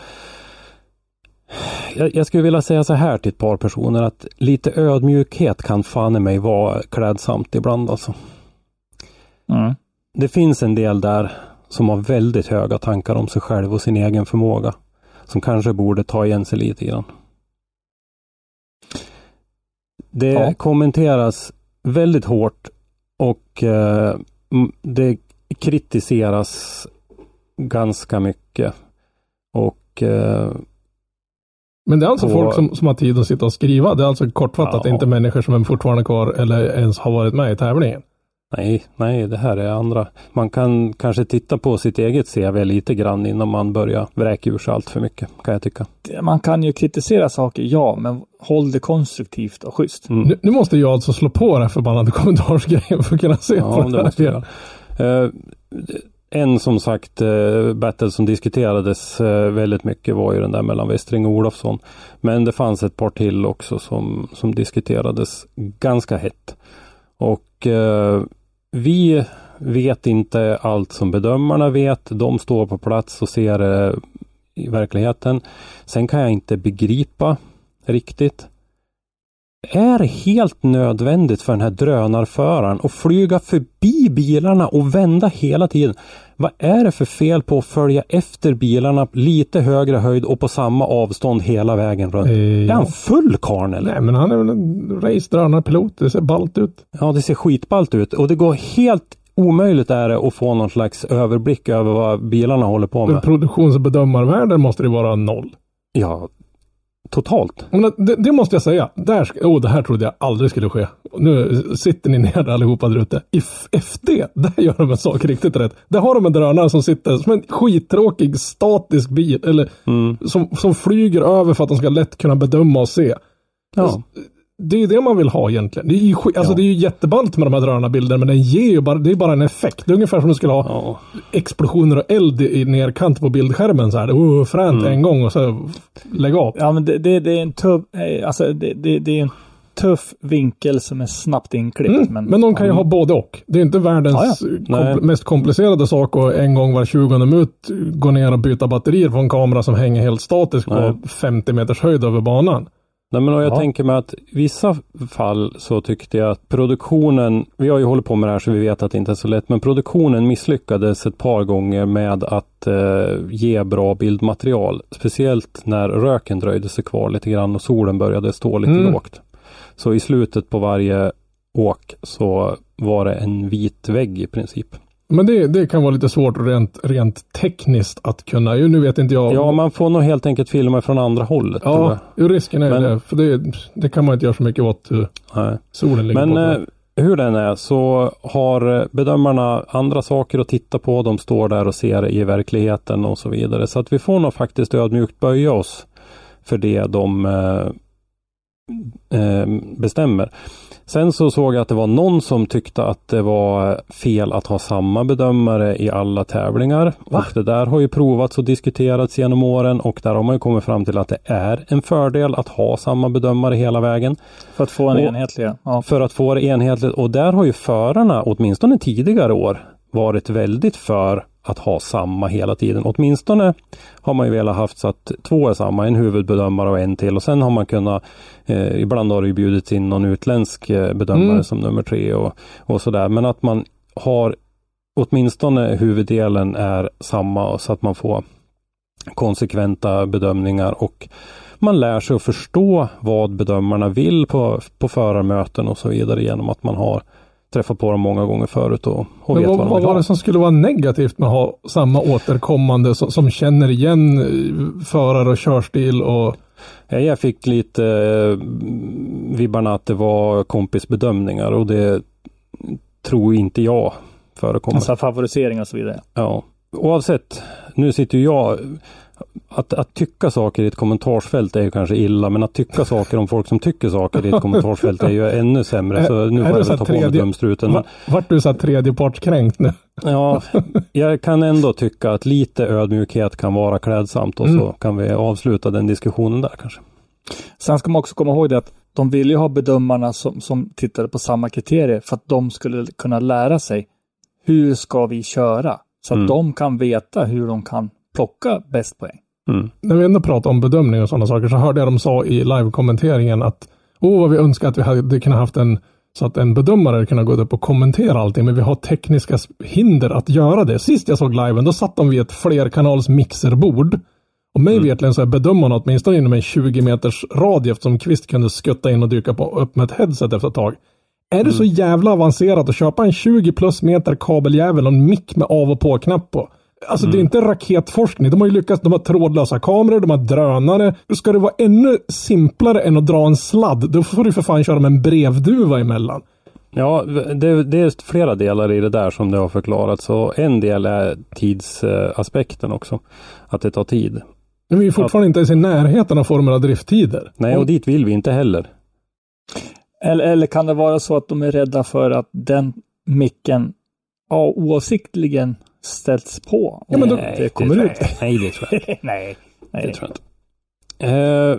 jag, 1.96 2.14
jag 2.14 2.26
skulle 2.26 2.42
vilja 2.42 2.62
säga 2.62 2.84
så 2.84 2.94
här 2.94 3.18
till 3.18 3.28
ett 3.28 3.38
par 3.38 3.56
personer 3.56 4.02
att 4.02 4.26
lite 4.36 4.72
ödmjukhet 4.80 5.62
kan 5.62 5.82
fan 5.82 6.16
i 6.16 6.20
mig 6.20 6.38
vara 6.38 6.82
klädsamt 6.82 7.54
ibland 7.54 7.90
alltså. 7.90 8.14
Mm. 9.48 9.74
Det 10.14 10.28
finns 10.28 10.62
en 10.62 10.74
del 10.74 11.00
där 11.00 11.32
som 11.68 11.88
har 11.88 11.96
väldigt 11.96 12.46
höga 12.46 12.78
tankar 12.78 13.14
om 13.14 13.28
sig 13.28 13.42
själv 13.42 13.72
och 13.74 13.82
sin 13.82 13.96
egen 13.96 14.26
förmåga. 14.26 14.74
Som 15.24 15.40
kanske 15.40 15.72
borde 15.72 16.04
ta 16.04 16.26
igen 16.26 16.44
sig 16.44 16.58
lite 16.58 16.84
grann. 16.84 17.04
Det 20.10 20.32
Ja. 20.32 20.54
kommenteras 20.54 21.52
väldigt 21.82 22.24
hårt 22.24 22.68
och 23.18 23.62
eh, 23.62 24.16
det 24.82 25.16
kritiseras 25.58 26.86
ganska 27.56 28.20
mycket. 28.20 28.74
Och 29.52 30.02
eh, 30.02 30.52
Men 31.86 32.00
det 32.00 32.06
är 32.06 32.10
alltså 32.10 32.26
På- 32.26 32.32
folk 32.32 32.54
som, 32.54 32.74
som 32.74 32.86
har 32.86 32.94
tid 32.94 33.18
att 33.18 33.26
sitta 33.26 33.44
och 33.46 33.52
skriva. 33.52 33.94
Det 33.94 34.02
är 34.02 34.06
alltså 34.06 34.30
kortfattat 34.30 34.80
Ja. 34.84 34.90
inte 34.90 35.06
människor 35.06 35.42
som 35.42 35.54
är 35.54 35.64
fortfarande 35.64 36.04
kvar 36.04 36.32
eller 36.38 36.64
ens 36.78 36.98
har 36.98 37.10
varit 37.12 37.34
med 37.34 37.52
i 37.52 37.56
tävlingen. 37.56 38.02
nej, 38.56 38.84
nej, 38.96 39.26
det 39.28 39.36
här 39.36 39.56
är 39.56 39.68
andra. 39.70 40.06
Man 40.32 40.50
kan 40.50 40.92
kanske 40.92 41.24
titta 41.24 41.58
på 41.58 41.78
sitt 41.78 41.98
eget 41.98 42.34
CV 42.34 42.64
lite 42.64 42.94
grann 42.94 43.26
innan 43.26 43.48
man 43.48 43.72
börjar 43.72 44.06
vräka 44.14 44.50
ur 44.50 44.58
sig 44.58 44.74
allt 44.74 44.90
för 44.90 45.00
mycket, 45.00 45.28
kan 45.44 45.52
jag 45.52 45.62
tycka. 45.62 45.86
Man 46.22 46.40
kan 46.40 46.62
ju 46.62 46.72
kritisera 46.72 47.28
saker, 47.28 47.62
ja, 47.62 47.96
men 48.00 48.20
håll 48.40 48.70
det 48.72 48.78
konstruktivt 48.78 49.64
och 49.64 49.74
schysst. 49.74 50.08
Mm. 50.08 50.28
Nu, 50.28 50.38
nu 50.42 50.50
måste 50.50 50.76
jag 50.78 50.90
alltså 50.92 51.12
slå 51.12 51.28
på 51.30 51.52
den 51.52 51.62
här 51.62 51.68
förbannade 51.68 52.10
kommentarsgrejen 52.10 53.02
för 53.02 53.14
att 53.14 53.20
kunna 53.20 53.36
se 53.36 53.54
Ja, 53.54 53.76
på 53.82 53.88
det 53.88 53.96
det 53.96 54.04
måste 54.04 54.42
här 54.98 55.32
en 56.34 56.58
som 56.58 56.80
sagt 56.80 57.20
eh, 57.20 57.72
battle 57.72 58.10
som 58.10 58.26
diskuterades 58.26 59.20
eh, 59.20 59.50
väldigt 59.50 59.84
mycket 59.84 60.16
var 60.16 60.32
ju 60.32 60.40
den 60.40 60.52
där 60.52 60.62
mellan 60.62 60.88
Westring 60.88 61.26
och 61.26 61.32
Olofsson. 61.32 61.78
Men 62.20 62.44
det 62.44 62.52
fanns 62.52 62.82
ett 62.82 62.96
par 62.96 63.10
till 63.10 63.46
också 63.46 63.78
som, 63.78 64.28
som 64.32 64.54
diskuterades 64.54 65.46
ganska 65.56 66.16
hett. 66.16 66.56
Och 67.16 67.66
eh, 67.66 68.22
vi 68.70 69.24
vet 69.58 70.06
inte 70.06 70.58
allt 70.62 70.92
som 70.92 71.10
bedömarna 71.10 71.70
vet. 71.70 72.08
De 72.10 72.38
står 72.38 72.66
på 72.66 72.78
plats 72.78 73.22
och 73.22 73.28
ser 73.28 73.58
det 73.58 73.94
i 74.54 74.68
verkligheten. 74.68 75.40
Sen 75.84 76.06
kan 76.06 76.20
jag 76.20 76.30
inte 76.30 76.56
begripa 76.56 77.36
riktigt. 77.86 78.48
Är 79.70 79.98
helt 79.98 80.62
nödvändigt 80.62 81.42
för 81.42 81.52
den 81.52 81.60
här 81.60 81.70
drönarföraren 81.70 82.80
att 82.82 82.92
flyga 82.92 83.38
förbi 83.38 84.08
bilarna 84.10 84.68
och 84.68 84.94
vända 84.94 85.26
hela 85.26 85.68
tiden? 85.68 85.94
Vad 86.36 86.50
är 86.58 86.84
det 86.84 86.92
för 86.92 87.04
fel 87.04 87.42
på 87.42 87.58
att 87.58 87.64
följa 87.64 88.02
efter 88.08 88.54
bilarna 88.54 89.08
lite 89.12 89.60
högre 89.60 89.96
höjd 89.96 90.24
och 90.24 90.40
på 90.40 90.48
samma 90.48 90.86
avstånd 90.86 91.42
hela 91.42 91.76
vägen 91.76 92.10
runt? 92.12 92.26
Eh, 92.26 92.32
Är 92.34 92.72
han 92.72 92.86
full 92.86 93.36
karln 93.42 93.74
eller? 93.74 93.92
Nej, 93.92 94.00
men 94.00 94.14
han 94.14 94.32
är 94.32 94.36
väl 94.36 94.48
en 94.48 95.00
race-drönarpilot. 95.02 95.98
Det 95.98 96.10
ser 96.10 96.20
ballt 96.20 96.58
ut. 96.58 96.84
Ja, 97.00 97.12
det 97.12 97.22
ser 97.22 97.34
skitballt 97.34 97.94
ut 97.94 98.12
och 98.12 98.28
det 98.28 98.34
går 98.34 98.52
helt 98.52 99.16
omöjligt 99.36 99.90
är 99.90 100.08
det 100.08 100.18
att 100.18 100.34
få 100.34 100.54
någon 100.54 100.70
slags 100.70 101.04
överblick 101.04 101.68
över 101.68 101.92
vad 101.92 102.28
bilarna 102.28 102.66
håller 102.66 102.86
på 102.86 103.06
med. 103.06 103.22
produktions 103.22 103.74
och 103.74 103.80
bedömarvärden 103.80 104.60
måste 104.60 104.82
det 104.82 104.88
vara 104.88 105.16
noll. 105.16 105.50
Ja, 105.92 106.28
totalt. 107.10 107.66
Men 107.70 107.92
det, 107.96 108.16
det 108.16 108.32
måste 108.32 108.54
jag 108.54 108.62
säga. 108.62 108.90
Där, 108.94 109.30
oh, 109.42 109.60
det 109.60 109.68
här 109.68 109.82
trodde 109.82 110.04
jag 110.04 110.14
aldrig 110.18 110.50
skulle 110.50 110.68
ske. 110.70 110.86
Nu 111.18 111.62
sitter 111.76 112.10
ni 112.10 112.18
ner 112.18 112.48
allihopa 112.48 112.88
där 112.88 112.98
ute. 112.98 113.22
I 113.30 113.40
FD, 113.72 114.26
där 114.34 114.52
gör 114.62 114.74
de 114.78 114.90
en 114.90 114.96
sak 114.96 115.24
riktigt 115.24 115.56
rätt. 115.56 115.76
Där 115.88 116.00
har 116.00 116.14
de 116.14 116.26
en 116.26 116.32
drönare 116.32 116.70
som 116.70 116.82
sitter 116.82 117.16
som 117.16 117.32
en 117.32 117.42
skittråkig 117.48 118.40
statisk 118.40 119.10
bil. 119.10 119.40
Eller 119.46 119.70
Mm. 119.86 120.16
som, 120.26 120.48
som 120.56 120.74
flyger 120.74 121.22
över 121.22 121.54
för 121.54 121.64
att 121.64 121.68
de 121.68 121.78
ska 121.78 121.88
lätt 121.88 122.18
kunna 122.18 122.36
bedöma 122.36 122.80
och 122.80 122.88
se. 122.88 123.14
Ja. 123.76 124.02
Det 124.62 124.76
är 124.76 124.80
ju 124.80 124.86
det 124.86 125.00
man 125.00 125.16
vill 125.16 125.28
ha 125.28 125.50
egentligen. 125.50 125.88
Det 125.88 125.94
är 125.94 125.98
ju, 125.98 126.14
alltså 126.14 126.42
Ja. 126.42 126.54
det 126.54 126.62
är 126.62 126.64
ju 126.64 126.72
jätteballt 126.72 127.36
med 127.36 127.46
de 127.46 127.54
här 127.54 127.60
drönarbilderna 127.60 128.18
men 128.18 128.28
den 128.28 128.42
ger 128.42 128.70
ju 128.70 128.80
bara, 128.80 128.98
det 128.98 129.10
är 129.10 129.14
bara 129.14 129.32
en 129.32 129.42
effekt. 129.42 129.82
Det 129.86 129.92
är 129.92 129.94
ungefär 129.94 130.18
som 130.18 130.24
om 130.24 130.28
du 130.28 130.34
skulle 130.34 130.52
ha 130.52 130.66
Ja. 130.68 131.00
explosioner 131.32 131.96
och 131.96 132.04
eld 132.08 132.40
i 132.40 132.64
nerkant 132.64 133.20
på 133.20 133.28
bildskärmen 133.28 133.92
så 133.92 133.98
här. 133.98 134.10
Oh, 134.12 134.44
fränt 134.44 134.80
Mm. 134.80 134.92
en 134.92 135.02
gång 135.02 135.24
och 135.24 135.32
så 135.32 135.68
lägg 136.12 136.34
av. 136.36 136.52
Ja, 136.58 136.72
men 136.72 136.84
det, 136.84 136.98
det, 136.98 137.20
det 137.20 137.38
är 137.38 137.42
en 137.42 137.52
tuff, 137.52 137.82
alltså 138.26 138.52
det, 138.52 138.72
det, 138.74 138.98
det 138.98 139.18
är 139.18 139.22
en 139.22 139.30
tuff 139.80 140.14
vinkel 140.20 140.80
som 140.80 141.00
är 141.00 141.06
snabbt 141.06 141.54
inklippt. 141.54 141.94
Mm. 141.94 142.12
Men, 142.12 142.24
Men, 142.24 142.40
de 142.40 142.54
kan 142.54 142.66
ju 142.66 142.72
ha 142.72 142.84
både 142.84 143.12
och. 143.12 143.42
Det 143.46 143.58
är 143.58 143.62
inte 143.62 143.78
världens 143.78 144.14
kompl- 144.42 145.00
mest 145.00 145.24
komplicerade 145.24 145.86
sak 145.86 146.16
att 146.16 146.34
en 146.34 146.54
gång 146.54 146.72
var 146.74 146.84
20 146.84 147.18
minut 147.18 147.50
gå 147.94 148.10
ner 148.10 148.32
och 148.32 148.38
byta 148.38 148.66
batterier 148.66 149.08
på 149.08 149.18
en 149.18 149.28
kamera 149.28 149.62
som 149.62 149.74
hänger 149.74 150.02
helt 150.02 150.20
statisk 150.20 150.68
Nej. 150.68 150.92
på 151.02 151.08
50 151.08 151.52
meters 151.52 151.80
höjd 151.80 152.04
över 152.04 152.20
banan. 152.20 152.66
Nej, 153.14 153.22
men 153.22 153.34
jag 153.34 153.52
Ja. 153.52 153.56
tänker 153.56 153.84
mig 153.84 153.96
att 153.96 154.14
vissa 154.32 154.76
fall 155.10 155.54
så 155.58 155.80
tyckte 155.80 156.18
jag 156.18 156.30
att 156.30 156.48
produktionen, 156.48 157.46
vi 157.56 157.68
har 157.68 157.78
ju 157.78 157.84
hållit 157.84 158.04
på 158.04 158.16
med 158.16 158.28
det 158.28 158.32
här 158.32 158.38
så 158.38 158.50
vi 158.50 158.58
vet 158.60 158.82
att 158.82 158.92
det 158.92 158.98
inte 158.98 159.10
är 159.10 159.14
så 159.14 159.28
lätt, 159.28 159.48
men 159.48 159.60
produktionen 159.60 160.26
misslyckades 160.26 161.06
ett 161.06 161.18
par 161.18 161.44
gånger 161.44 161.86
med 161.86 162.24
att 162.24 162.66
eh, 162.66 163.16
ge 163.30 163.64
bra 163.64 163.94
bildmaterial. 163.94 164.82
Speciellt 164.90 165.60
när 165.64 165.88
röken 165.88 166.38
dröjde 166.40 166.68
sig 166.68 166.84
kvar 166.84 167.10
lite 167.10 167.30
grann 167.30 167.54
och 167.54 167.62
solen 167.62 167.98
började 167.98 168.32
stå 168.32 168.58
lite 168.58 168.72
Mm. 168.72 168.92
lågt. 168.92 169.20
Så 169.76 169.94
i 169.94 170.00
slutet 170.00 170.50
på 170.50 170.58
varje 170.58 171.12
åk 171.58 171.94
så 172.02 172.56
var 172.76 173.04
det 173.04 173.14
en 173.14 173.48
vit 173.48 173.88
vägg 173.88 174.18
i 174.18 174.26
princip. 174.26 174.76
Men 175.14 175.26
det, 175.26 175.46
det 175.46 175.66
kan 175.66 175.82
vara 175.82 175.90
lite 175.94 176.08
svårt 176.08 176.36
rent, 176.40 176.78
rent 176.82 177.32
tekniskt 177.32 178.00
att 178.02 178.24
kunna. 178.24 178.54
Nu 178.54 178.80
vet 178.80 178.98
inte 178.98 179.14
jag. 179.14 179.34
Ja, 179.34 179.52
man 179.52 179.70
får 179.70 179.90
nog 179.90 180.02
helt 180.02 180.26
enkelt 180.26 180.48
filma 180.50 180.82
från 180.82 180.98
andra 180.98 181.24
hållet. 181.24 181.62
ja 181.64 181.98
risken 182.16 182.62
är 182.62 182.70
Men- 182.70 182.82
det. 182.82 183.00
För 183.00 183.16
det, 183.16 183.42
det 183.74 183.88
kan 183.88 184.04
man 184.04 184.12
inte 184.14 184.26
göra 184.26 184.34
så 184.34 184.42
mycket 184.42 184.64
åt 184.64 184.86
hur 184.90 185.08
Nej. 185.34 185.58
solen 185.72 186.08
ligger 186.08 186.26
Men 186.26 186.34
på. 186.34 186.60
eh, 187.00 187.04
hur 187.04 187.16
den 187.16 187.34
är 187.34 187.54
så 187.54 188.12
har 188.22 188.80
eh, 188.80 188.84
bedömarna 188.90 189.64
andra 189.68 190.02
saker 190.02 190.38
att 190.38 190.48
titta 190.48 190.78
på. 190.78 191.02
De 191.02 191.18
står 191.18 191.48
där 191.48 191.66
och 191.68 191.74
ser 191.74 192.10
i 192.12 192.24
verkligheten 192.24 193.04
och 193.04 193.18
så 193.18 193.28
vidare. 193.28 193.66
Så 193.66 193.78
att 193.78 193.92
vi 193.92 193.98
får 193.98 194.20
nog 194.20 194.34
faktiskt 194.34 194.74
ödmjukt 194.74 195.20
böja 195.20 195.52
oss 195.52 195.86
för 196.44 196.58
det 196.58 196.82
de 196.82 197.26
eh, 197.26 197.66
eh, 199.20 199.46
bestämmer. 199.76 200.30
Sen 200.86 201.12
så 201.12 201.30
såg 201.30 201.54
jag 201.54 201.60
att 201.62 201.68
det 201.68 201.74
var 201.74 201.86
någon 201.86 202.20
som 202.20 202.46
tyckte 202.46 202.84
att 202.84 203.08
det 203.08 203.22
var 203.22 203.80
fel 203.88 204.32
att 204.32 204.46
ha 204.46 204.58
samma 204.58 205.04
bedömare 205.04 205.76
i 205.82 205.90
alla 205.90 206.24
tävlingar. 206.24 206.92
Och 207.04 207.24
det 207.34 207.42
där 207.42 207.66
har 207.66 207.80
ju 207.80 207.88
provats 207.88 208.38
och 208.38 208.44
diskuterats 208.44 209.18
genom 209.18 209.42
åren 209.42 209.80
och 209.80 210.00
där 210.02 210.14
har 210.14 210.22
man 210.22 210.34
ju 210.34 210.38
kommit 210.38 210.64
fram 210.64 210.84
till 210.84 210.98
att 210.98 211.08
det 211.08 211.18
är 211.24 211.64
en 211.68 211.82
fördel 211.82 212.34
att 212.34 212.48
ha 212.48 212.76
samma 212.76 213.08
bedömare 213.08 213.54
hela 213.56 213.80
vägen. 213.80 214.16
för 214.56 214.64
att 214.64 214.70
få 214.70 214.88
en 214.88 214.96
Och- 214.96 215.02
enhetlig. 215.02 215.50
Ja. 215.64 215.82
För 215.82 216.00
att 216.00 216.12
få 216.12 216.34
det 216.34 216.44
enhetligt 216.44 216.94
och 216.94 217.10
där 217.10 217.32
har 217.32 217.44
ju 217.44 217.52
förarna 217.52 218.22
åtminstone 218.22 218.78
tidigare 218.78 219.32
år 219.32 219.64
varit 219.90 220.30
väldigt 220.30 220.76
för 220.76 221.24
att 221.44 221.58
ha 221.58 221.80
samma 221.80 222.26
hela 222.26 222.54
tiden. 222.54 222.82
Åtminstone 222.84 223.54
har 224.00 224.14
man 224.14 224.26
ju 224.26 224.32
velat 224.32 224.56
haft 224.56 224.78
så 224.78 224.88
att 224.88 225.12
två 225.22 225.48
är 225.48 225.54
samma, 225.54 225.86
en 225.86 225.94
huvudbedömare 225.94 226.70
och 226.70 226.80
en 226.80 226.96
till 226.96 227.16
och 227.16 227.22
sen 227.22 227.42
har 227.42 227.50
man 227.50 227.66
kunnat 227.66 228.04
eh, 228.46 228.80
ibland 228.80 229.12
har 229.12 229.22
det 229.22 229.28
ju 229.28 229.34
bjudits 229.34 229.72
in 229.72 229.88
någon 229.88 230.04
utländsk 230.04 230.70
eh, 230.70 230.94
bedömare 230.94 231.30
Mm. 231.30 231.44
som 231.44 231.58
nummer 231.58 231.82
tre 231.82 232.14
och, 232.14 232.38
och 232.60 232.82
sådär. 232.82 233.08
Men 233.08 233.24
att 233.24 233.42
man 233.42 233.64
har 233.96 234.36
åtminstone 234.96 235.76
huvuddelen 235.76 236.56
är 236.56 236.90
samma 237.00 237.58
så 237.58 237.72
att 237.72 237.82
man 237.82 237.94
får 237.94 238.24
konsekventa 239.14 240.06
bedömningar 240.06 240.82
och 240.82 241.08
man 241.58 241.80
lär 241.80 242.00
sig 242.00 242.16
att 242.16 242.22
förstå 242.22 242.88
vad 243.00 243.36
bedömarna 243.36 243.88
vill 243.88 244.26
på, 244.26 244.60
på 244.78 244.88
förarmöten 244.88 245.68
och 245.68 245.78
så 245.78 245.88
vidare 245.88 246.22
genom 246.22 246.48
att 246.48 246.62
man 246.62 246.76
har 246.76 247.02
träffat 247.54 247.78
på 247.78 247.90
dem 247.90 248.00
många 248.00 248.24
gånger 248.24 248.46
förut 248.46 248.86
och, 248.86 249.06
och 249.20 249.38
vet 249.38 249.46
vad, 249.46 249.58
vad 249.58 249.66
de 249.66 249.70
vad 249.70 249.82
var 249.82 249.94
det 249.94 250.02
som 250.02 250.16
skulle 250.16 250.38
vara 250.38 250.50
negativt 250.50 251.18
med 251.18 251.26
att 251.26 251.32
ha 251.32 251.58
samma 251.68 252.00
återkommande 252.00 252.94
som, 252.94 253.10
som 253.10 253.30
känner 253.30 253.70
igen 253.70 254.18
eh, 254.18 254.84
förare 254.84 255.28
och 255.28 255.38
körstil 255.38 256.02
och 256.02 256.36
Ja, 256.88 256.98
Jag 256.98 257.18
fick 257.18 257.46
lite 257.46 257.84
eh, 257.84 258.46
vibbarna 259.36 259.74
att 259.74 259.86
det 259.86 259.94
var 259.94 260.44
kompisbedömningar 260.44 261.52
och 261.52 261.66
det 261.66 262.02
tror 263.02 263.34
inte 263.34 263.62
jag 263.62 263.92
förekommer. 264.36 264.76
Alltså 264.76 264.96
favorisering 264.96 265.60
och 265.60 265.68
så 265.68 265.76
vidare. 265.76 266.00
Ja, 266.14 266.42
oavsett. 266.72 267.42
Nu 267.74 267.92
sitter 267.92 268.18
ju 268.18 268.24
jag 268.24 268.58
att, 269.48 269.72
att 269.72 269.94
tycka 269.94 270.30
saker 270.30 270.62
i 270.62 270.66
ett 270.66 270.74
kommentarsfält 270.74 271.56
är 271.56 271.62
ju 271.62 271.70
kanske 271.70 271.96
illa, 271.96 272.30
men 272.30 272.42
att 272.42 272.52
tycka 272.52 272.84
saker 272.84 273.16
om 273.18 273.28
folk 273.28 273.46
som 273.48 273.58
tycker 273.58 273.88
saker 273.88 274.26
i 274.26 274.28
ett 274.28 274.40
kommentarsfält 274.42 275.02
är 275.02 275.08
ju 275.10 275.30
ännu 275.30 275.64
sämre. 275.64 276.06
Så 276.06 276.24
nu 276.30 276.44
får 276.44 276.56
jag 276.56 276.66
så 276.66 276.76
ta 276.76 276.84
på 276.84 276.92
mig 276.92 277.10
dumstruten. 277.10 277.72
va, 277.72 277.84
vart 278.08 278.28
du 278.28 278.40
så 278.40 278.48
här 278.52 278.58
tredjepartskränkt 278.58 279.58
nu? 279.58 279.72
Ja, 280.02 280.42
jag 280.92 281.22
kan 281.22 281.42
ändå 281.42 281.72
tycka 281.72 282.10
att 282.12 282.26
lite 282.26 282.66
ödmjukhet 282.66 283.36
kan 283.36 283.54
vara 283.54 283.78
klädsamt 283.78 284.40
och 284.40 284.46
så 284.48 284.52
Mm. 284.62 284.72
kan 284.78 284.96
vi 284.96 285.10
avsluta 285.10 285.70
den 285.70 285.86
diskussionen 285.86 286.40
där 286.40 286.52
kanske. 286.58 286.80
Sen 287.58 287.78
ska 287.78 287.90
man 287.90 288.00
också 288.00 288.14
komma 288.14 288.30
ihåg 288.30 288.48
det 288.48 288.58
att 288.58 288.72
de 288.92 289.10
vill 289.10 289.30
ju 289.30 289.36
ha 289.36 289.48
bedömarna 289.48 290.12
som, 290.12 290.40
som 290.40 290.70
tittade 290.76 291.08
på 291.08 291.18
samma 291.18 291.48
kriterier 291.48 292.00
för 292.04 292.16
att 292.16 292.28
de 292.28 292.50
skulle 292.50 292.86
kunna 292.98 293.18
lära 293.20 293.58
sig 293.58 293.86
hur 294.44 294.74
ska 294.74 295.06
vi 295.06 295.22
köra? 295.22 295.80
Så 296.06 296.14
att 296.14 296.18
Mm. 296.18 296.26
de 296.26 296.52
kan 296.52 296.78
veta 296.78 297.24
hur 297.24 297.46
de 297.46 297.62
kan 297.62 297.90
plocka 298.14 298.62
bäst 298.72 298.98
poäng. 298.98 299.18
Mm. 299.50 299.70
När 299.80 299.96
vi 299.96 300.04
ändå 300.04 300.20
pratar 300.20 300.50
om 300.50 300.60
bedömning 300.60 301.02
och 301.02 301.08
sådana 301.08 301.26
saker 301.26 301.48
så 301.48 301.56
hörde 301.56 301.80
jag 301.80 301.86
de 301.86 301.98
sa 301.98 302.24
i 302.24 302.44
live-kommenteringen 302.44 303.42
att 303.42 303.68
åh 304.00 304.20
vad 304.20 304.30
vi 304.30 304.36
önskar 304.36 304.68
att 304.68 304.78
vi 304.78 304.82
hade 304.82 305.20
kunnat 305.20 305.38
haft 305.38 305.56
en 305.56 305.78
så 306.18 306.26
att 306.26 306.36
en 306.36 306.54
bedömare 306.54 307.06
kunde 307.06 307.24
gå 307.24 307.32
upp 307.32 307.52
och 307.52 307.60
kommentera 307.60 308.20
allting, 308.20 308.44
men 308.44 308.54
vi 308.54 308.60
har 308.60 308.74
tekniska 308.74 309.38
hinder 309.64 310.10
att 310.10 310.28
göra 310.28 310.64
det. 310.64 310.78
Sist 310.78 311.08
jag 311.08 311.18
såg 311.18 311.34
liven, 311.34 311.64
då 311.64 311.72
satt 311.72 311.96
de 311.96 312.08
vid 312.08 312.20
ett 312.20 312.32
flerkanals 312.32 313.08
mixerbord. 313.08 314.00
Och 314.54 314.60
mig 314.60 314.76
Mm. 314.76 314.88
vetligen 314.88 315.14
så 315.14 315.22
är 315.22 315.26
bedömarna 315.26 315.76
åtminstone 315.76 316.16
inom 316.16 316.32
en 316.32 316.42
20 316.42 316.82
meters 316.82 317.24
radie 317.34 317.72
eftersom 317.72 317.98
Kvist 317.98 318.26
kunde 318.26 318.50
skutta 318.50 318.90
in 318.90 319.02
och 319.02 319.08
dyka 319.08 319.34
på, 319.34 319.58
upp 319.60 319.76
med 319.76 319.84
ett 319.84 319.98
headset 319.98 320.32
efter 320.32 320.48
ett 320.48 320.54
tag. 320.54 320.74
Är 321.30 321.44
det 321.44 321.52
så 321.52 321.62
Mm. 321.62 321.74
jävla 321.74 322.12
avancerat 322.12 322.68
att 322.68 322.76
köpa 322.76 323.04
en 323.04 323.12
20 323.12 323.52
plus 323.52 323.82
meter 323.82 324.14
kabeljävel 324.20 324.86
och 324.86 324.92
en 324.92 325.06
mick 325.06 325.36
med 325.36 325.46
av 325.50 325.70
och 325.70 325.80
på-knapp 325.80 326.30
på? 326.30 326.48
Alltså 326.88 327.06
Mm. 327.06 327.12
det 327.12 327.18
är 327.18 327.20
inte 327.20 327.40
raketforskning. 327.40 328.30
De 328.30 328.40
har 328.40 328.48
ju 328.48 328.54
lyckats. 328.54 328.82
De 328.82 328.92
har 328.92 328.98
trådlösa 328.98 329.58
kameror, 329.60 330.00
de 330.00 330.10
har 330.10 330.18
drönare. 330.18 330.94
Ska 331.14 331.32
det 331.32 331.38
vara 331.38 331.52
ännu 331.58 331.98
simplare 332.08 332.80
än 332.80 332.96
att 332.96 333.06
dra 333.06 333.26
en 333.26 333.36
sladd, 333.36 333.90
då 333.90 334.02
får 334.02 334.24
du 334.24 334.32
för 334.32 334.42
fan 334.42 334.64
köra 334.64 334.80
med 334.80 334.88
en 334.92 335.02
brevduva 335.02 335.80
emellan. 335.80 336.22
Ja, 336.76 337.02
det, 337.34 337.62
det 337.64 337.78
är 337.78 338.02
flera 338.04 338.34
delar 338.34 338.72
i 338.72 338.80
det 338.80 338.88
där 338.88 339.10
som 339.10 339.30
det 339.30 339.38
har 339.38 339.48
förklarats. 339.48 340.04
Så 340.04 340.32
en 340.36 340.60
del 340.60 340.86
är 340.86 341.16
tidsaspekten 341.34 342.72
också. 342.72 342.98
Att 343.48 343.60
det 343.60 343.70
tar 343.70 343.84
tid. 343.84 344.20
Men 344.70 344.78
vi 344.78 344.86
är 344.86 344.90
fortfarande 344.90 345.26
inte 345.26 345.38
ens 345.38 345.50
i 345.50 345.54
närheten 345.54 346.18
av 346.18 346.24
formella 346.24 346.58
drifttider. 346.58 347.32
Nej, 347.36 347.56
och 347.56 347.66
dit 347.66 347.88
vill 347.88 348.04
vi 348.04 348.12
inte 348.12 348.32
heller. 348.32 348.66
Eller, 350.04 350.24
eller 350.24 350.46
kan 350.46 350.66
det 350.66 350.74
vara 350.74 350.98
så 351.00 351.16
att 351.16 351.28
de 351.28 351.42
är 351.42 351.50
rädda 351.50 351.84
för 351.84 352.10
att 352.10 352.28
den 352.32 352.72
micken 353.06 353.72
ja, 354.30 354.52
oavsiktligen 354.56 355.56
ställs 355.84 356.40
på? 356.40 356.84
Ja, 356.88 356.98
men 356.98 357.08
då- 357.08 357.14
och 357.14 357.20
det 357.36 357.48
kommer 357.54 357.74
tror 357.74 357.86
ut. 357.86 357.92
Nej, 358.20 358.38
det 358.38 358.50
tror 358.50 358.68
jag 358.70 358.80
inte. 358.80 358.96
nej, 359.02 359.36
nej. 359.72 359.86
Det 359.86 359.92
tror 359.94 360.10
jag 360.10 360.10
inte. 360.10 361.16
Eh, 361.16 361.56